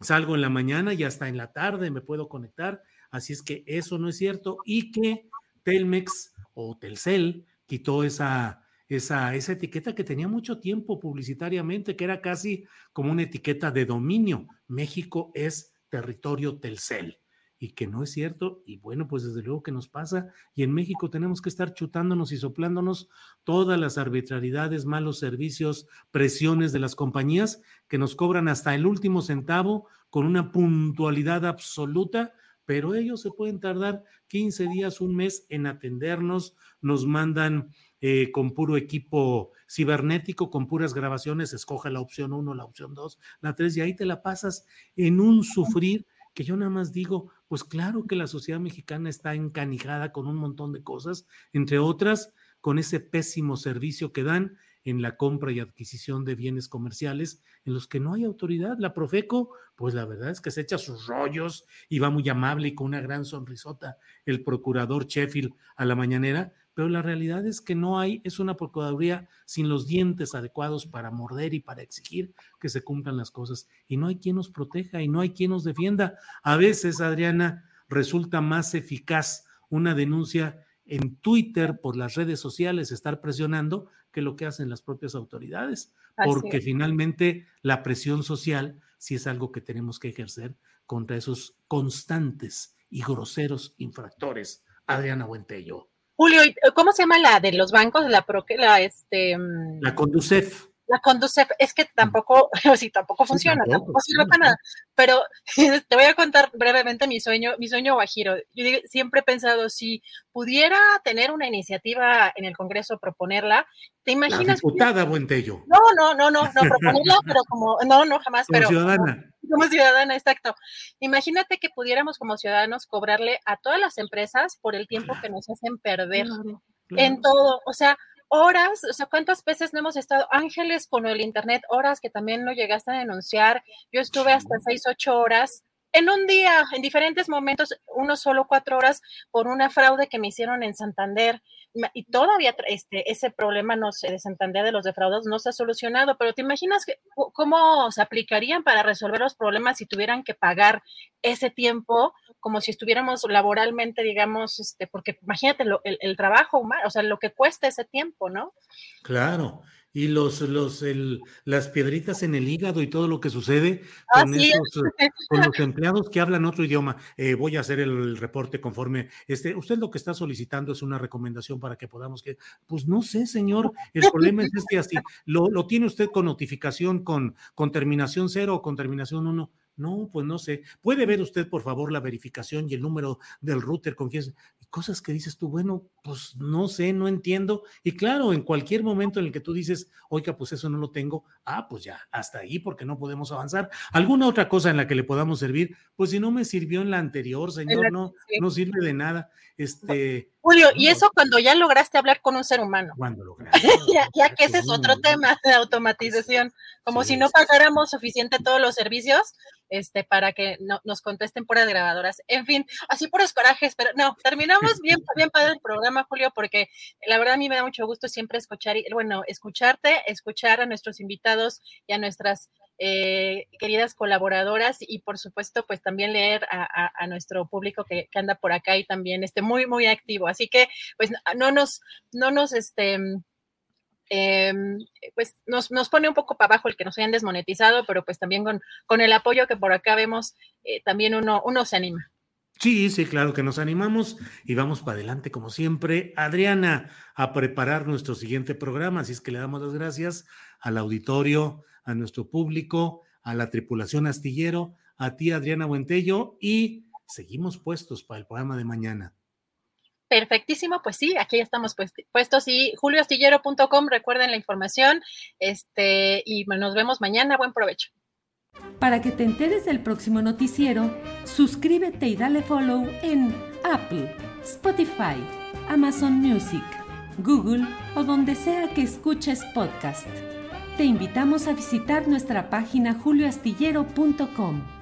[0.00, 2.82] salgo en la mañana y hasta en la tarde me puedo conectar.
[3.10, 5.28] Así es que eso no es cierto y que
[5.62, 12.20] Telmex o Telcel quitó esa, esa, esa etiqueta que tenía mucho tiempo publicitariamente, que era
[12.20, 14.46] casi como una etiqueta de dominio.
[14.66, 17.18] México es territorio Telcel
[17.58, 18.62] y que no es cierto.
[18.66, 20.32] Y bueno, pues desde luego que nos pasa.
[20.54, 23.10] Y en México tenemos que estar chutándonos y soplándonos
[23.44, 29.20] todas las arbitrariedades, malos servicios, presiones de las compañías que nos cobran hasta el último
[29.20, 32.32] centavo con una puntualidad absoluta.
[32.72, 37.68] Pero ellos se pueden tardar 15 días, un mes en atendernos, nos mandan
[38.00, 43.18] eh, con puro equipo cibernético, con puras grabaciones, escoja la opción 1, la opción 2,
[43.42, 44.64] la 3, y ahí te la pasas
[44.96, 49.34] en un sufrir que yo nada más digo, pues claro que la sociedad mexicana está
[49.34, 52.32] encanijada con un montón de cosas, entre otras,
[52.62, 57.74] con ese pésimo servicio que dan en la compra y adquisición de bienes comerciales en
[57.74, 58.76] los que no hay autoridad.
[58.78, 62.68] La Profeco, pues la verdad es que se echa sus rollos y va muy amable
[62.68, 67.60] y con una gran sonrisota el procurador Sheffield a la mañanera, pero la realidad es
[67.60, 72.34] que no hay, es una procuraduría sin los dientes adecuados para morder y para exigir
[72.60, 73.68] que se cumplan las cosas.
[73.88, 76.18] Y no hay quien nos proteja y no hay quien nos defienda.
[76.42, 83.20] A veces, Adriana, resulta más eficaz una denuncia en Twitter por las redes sociales, estar
[83.20, 85.92] presionando, que lo que hacen las propias autoridades,
[86.24, 90.54] porque finalmente la presión social sí es algo que tenemos que ejercer
[90.86, 94.64] contra esos constantes y groseros infractores.
[94.86, 95.88] Adriana Buentello.
[96.16, 96.40] Julio,
[96.74, 98.04] ¿cómo se llama la de los bancos?
[98.08, 98.24] La,
[98.58, 100.68] la, este, mm, la Conducef.
[100.86, 104.56] La Conducef, es que tampoco, sí, tampoco funciona, tampoco, sirve para nada.
[104.94, 105.22] Pero
[105.88, 108.36] te voy a contar brevemente mi sueño, mi sueño guajiro.
[108.52, 110.02] Yo siempre he pensado, si
[110.32, 113.66] pudiera tener una iniciativa en el Congreso, proponerla,
[114.02, 114.46] ¿te imaginas?
[114.46, 115.64] La diputada Buentello.
[115.66, 118.68] No, no, no, no, no, proponerla, pero como, no, no, jamás, como pero.
[118.68, 119.28] Ciudadana.
[119.50, 120.54] Como, ciudadana, exacto.
[121.00, 125.48] Imagínate que pudiéramos como ciudadanos cobrarle a todas las empresas por el tiempo que nos
[125.50, 126.26] hacen perder
[126.96, 127.60] en todo.
[127.66, 127.98] O sea,
[128.34, 131.62] horas, o sea, ¿cuántas veces no hemos estado ángeles con el Internet?
[131.68, 133.62] Horas que también no llegaste a denunciar.
[133.92, 138.78] Yo estuve hasta seis, ocho horas en un día, en diferentes momentos, uno solo cuatro
[138.78, 141.42] horas por una fraude que me hicieron en Santander.
[141.94, 144.18] Y todavía este, ese problema no se, de
[144.62, 148.82] de los defraudados no se ha solucionado, pero ¿te imaginas que, cómo se aplicarían para
[148.82, 150.82] resolver los problemas si tuvieran que pagar
[151.22, 156.90] ese tiempo como si estuviéramos laboralmente, digamos, este, porque imagínate el, el trabajo humano, o
[156.90, 158.52] sea, lo que cuesta ese tiempo, ¿no?
[159.02, 159.62] Claro
[159.92, 164.34] y los, los, el, las piedritas en el hígado y todo lo que sucede con,
[164.34, 166.96] esos, eh, con los empleados que hablan otro idioma.
[167.16, 169.08] Eh, voy a hacer el reporte conforme.
[169.26, 173.02] Este, usted lo que está solicitando es una recomendación para que podamos que, pues no
[173.02, 174.96] sé, señor, el problema es que así,
[175.26, 179.50] lo, lo tiene usted con notificación con, con terminación cero o con terminación uno.
[179.74, 180.62] No, pues no sé.
[180.82, 184.34] ¿Puede ver usted, por favor, la verificación y el número del router con quién?
[184.72, 187.62] Cosas que dices tú, bueno, pues no sé, no entiendo.
[187.82, 190.90] Y claro, en cualquier momento en el que tú dices, oiga, pues eso no lo
[190.90, 193.68] tengo, ah, pues ya, hasta ahí, porque no podemos avanzar.
[193.92, 195.76] ¿Alguna otra cosa en la que le podamos servir?
[195.94, 199.30] Pues si no me sirvió en la anterior, señor, no, no sirve de nada.
[199.58, 200.30] Este.
[200.40, 202.94] Julio, y eso cuando ya lograste hablar con un ser humano.
[202.96, 203.60] Cuando lograste.
[204.14, 206.50] ya, que ese es otro tema de automatización.
[206.82, 209.34] Como si no pagáramos suficiente todos los servicios,
[209.72, 212.22] este, para que no, nos contesten por grabadoras.
[212.28, 216.68] En fin, así puros corajes, pero no, terminamos bien, bien padre el programa, Julio, porque
[217.06, 220.66] la verdad a mí me da mucho gusto siempre escuchar, y, bueno, escucharte, escuchar a
[220.66, 227.06] nuestros invitados y a nuestras eh, queridas colaboradoras y por supuesto pues también leer a,
[227.06, 230.68] nuestro público que, que, anda por acá y también esté muy muy activo así que
[230.96, 231.80] pues no nos
[232.12, 232.98] no nos este
[234.14, 234.78] em,
[235.14, 238.18] pues nos, nos, pone un poco para abajo el que nos hayan desmonetizado, pero pues
[238.18, 240.34] también con, con el apoyo que por acá vemos,
[240.64, 242.10] eh, también uno, uno se anima.
[242.60, 246.12] Sí, sí, claro que nos animamos y vamos para adelante como siempre.
[246.16, 250.26] Adriana, a preparar nuestro siguiente programa, así es que le damos las gracias
[250.60, 257.56] al auditorio, a nuestro público, a la tripulación astillero, a ti Adriana Buentello y seguimos
[257.56, 259.14] puestos para el programa de mañana.
[260.12, 261.74] Perfectísimo, pues sí, aquí estamos
[262.12, 265.00] puestos y julioastillero.com, recuerden la información,
[265.38, 267.88] este, y nos vemos mañana, buen provecho.
[268.78, 273.34] Para que te enteres del próximo noticiero, suscríbete y dale follow en
[273.64, 275.16] Apple, Spotify,
[275.70, 276.62] Amazon Music,
[277.16, 277.66] Google
[277.96, 280.06] o donde sea que escuches podcast.
[280.76, 284.81] Te invitamos a visitar nuestra página julioastillero.com.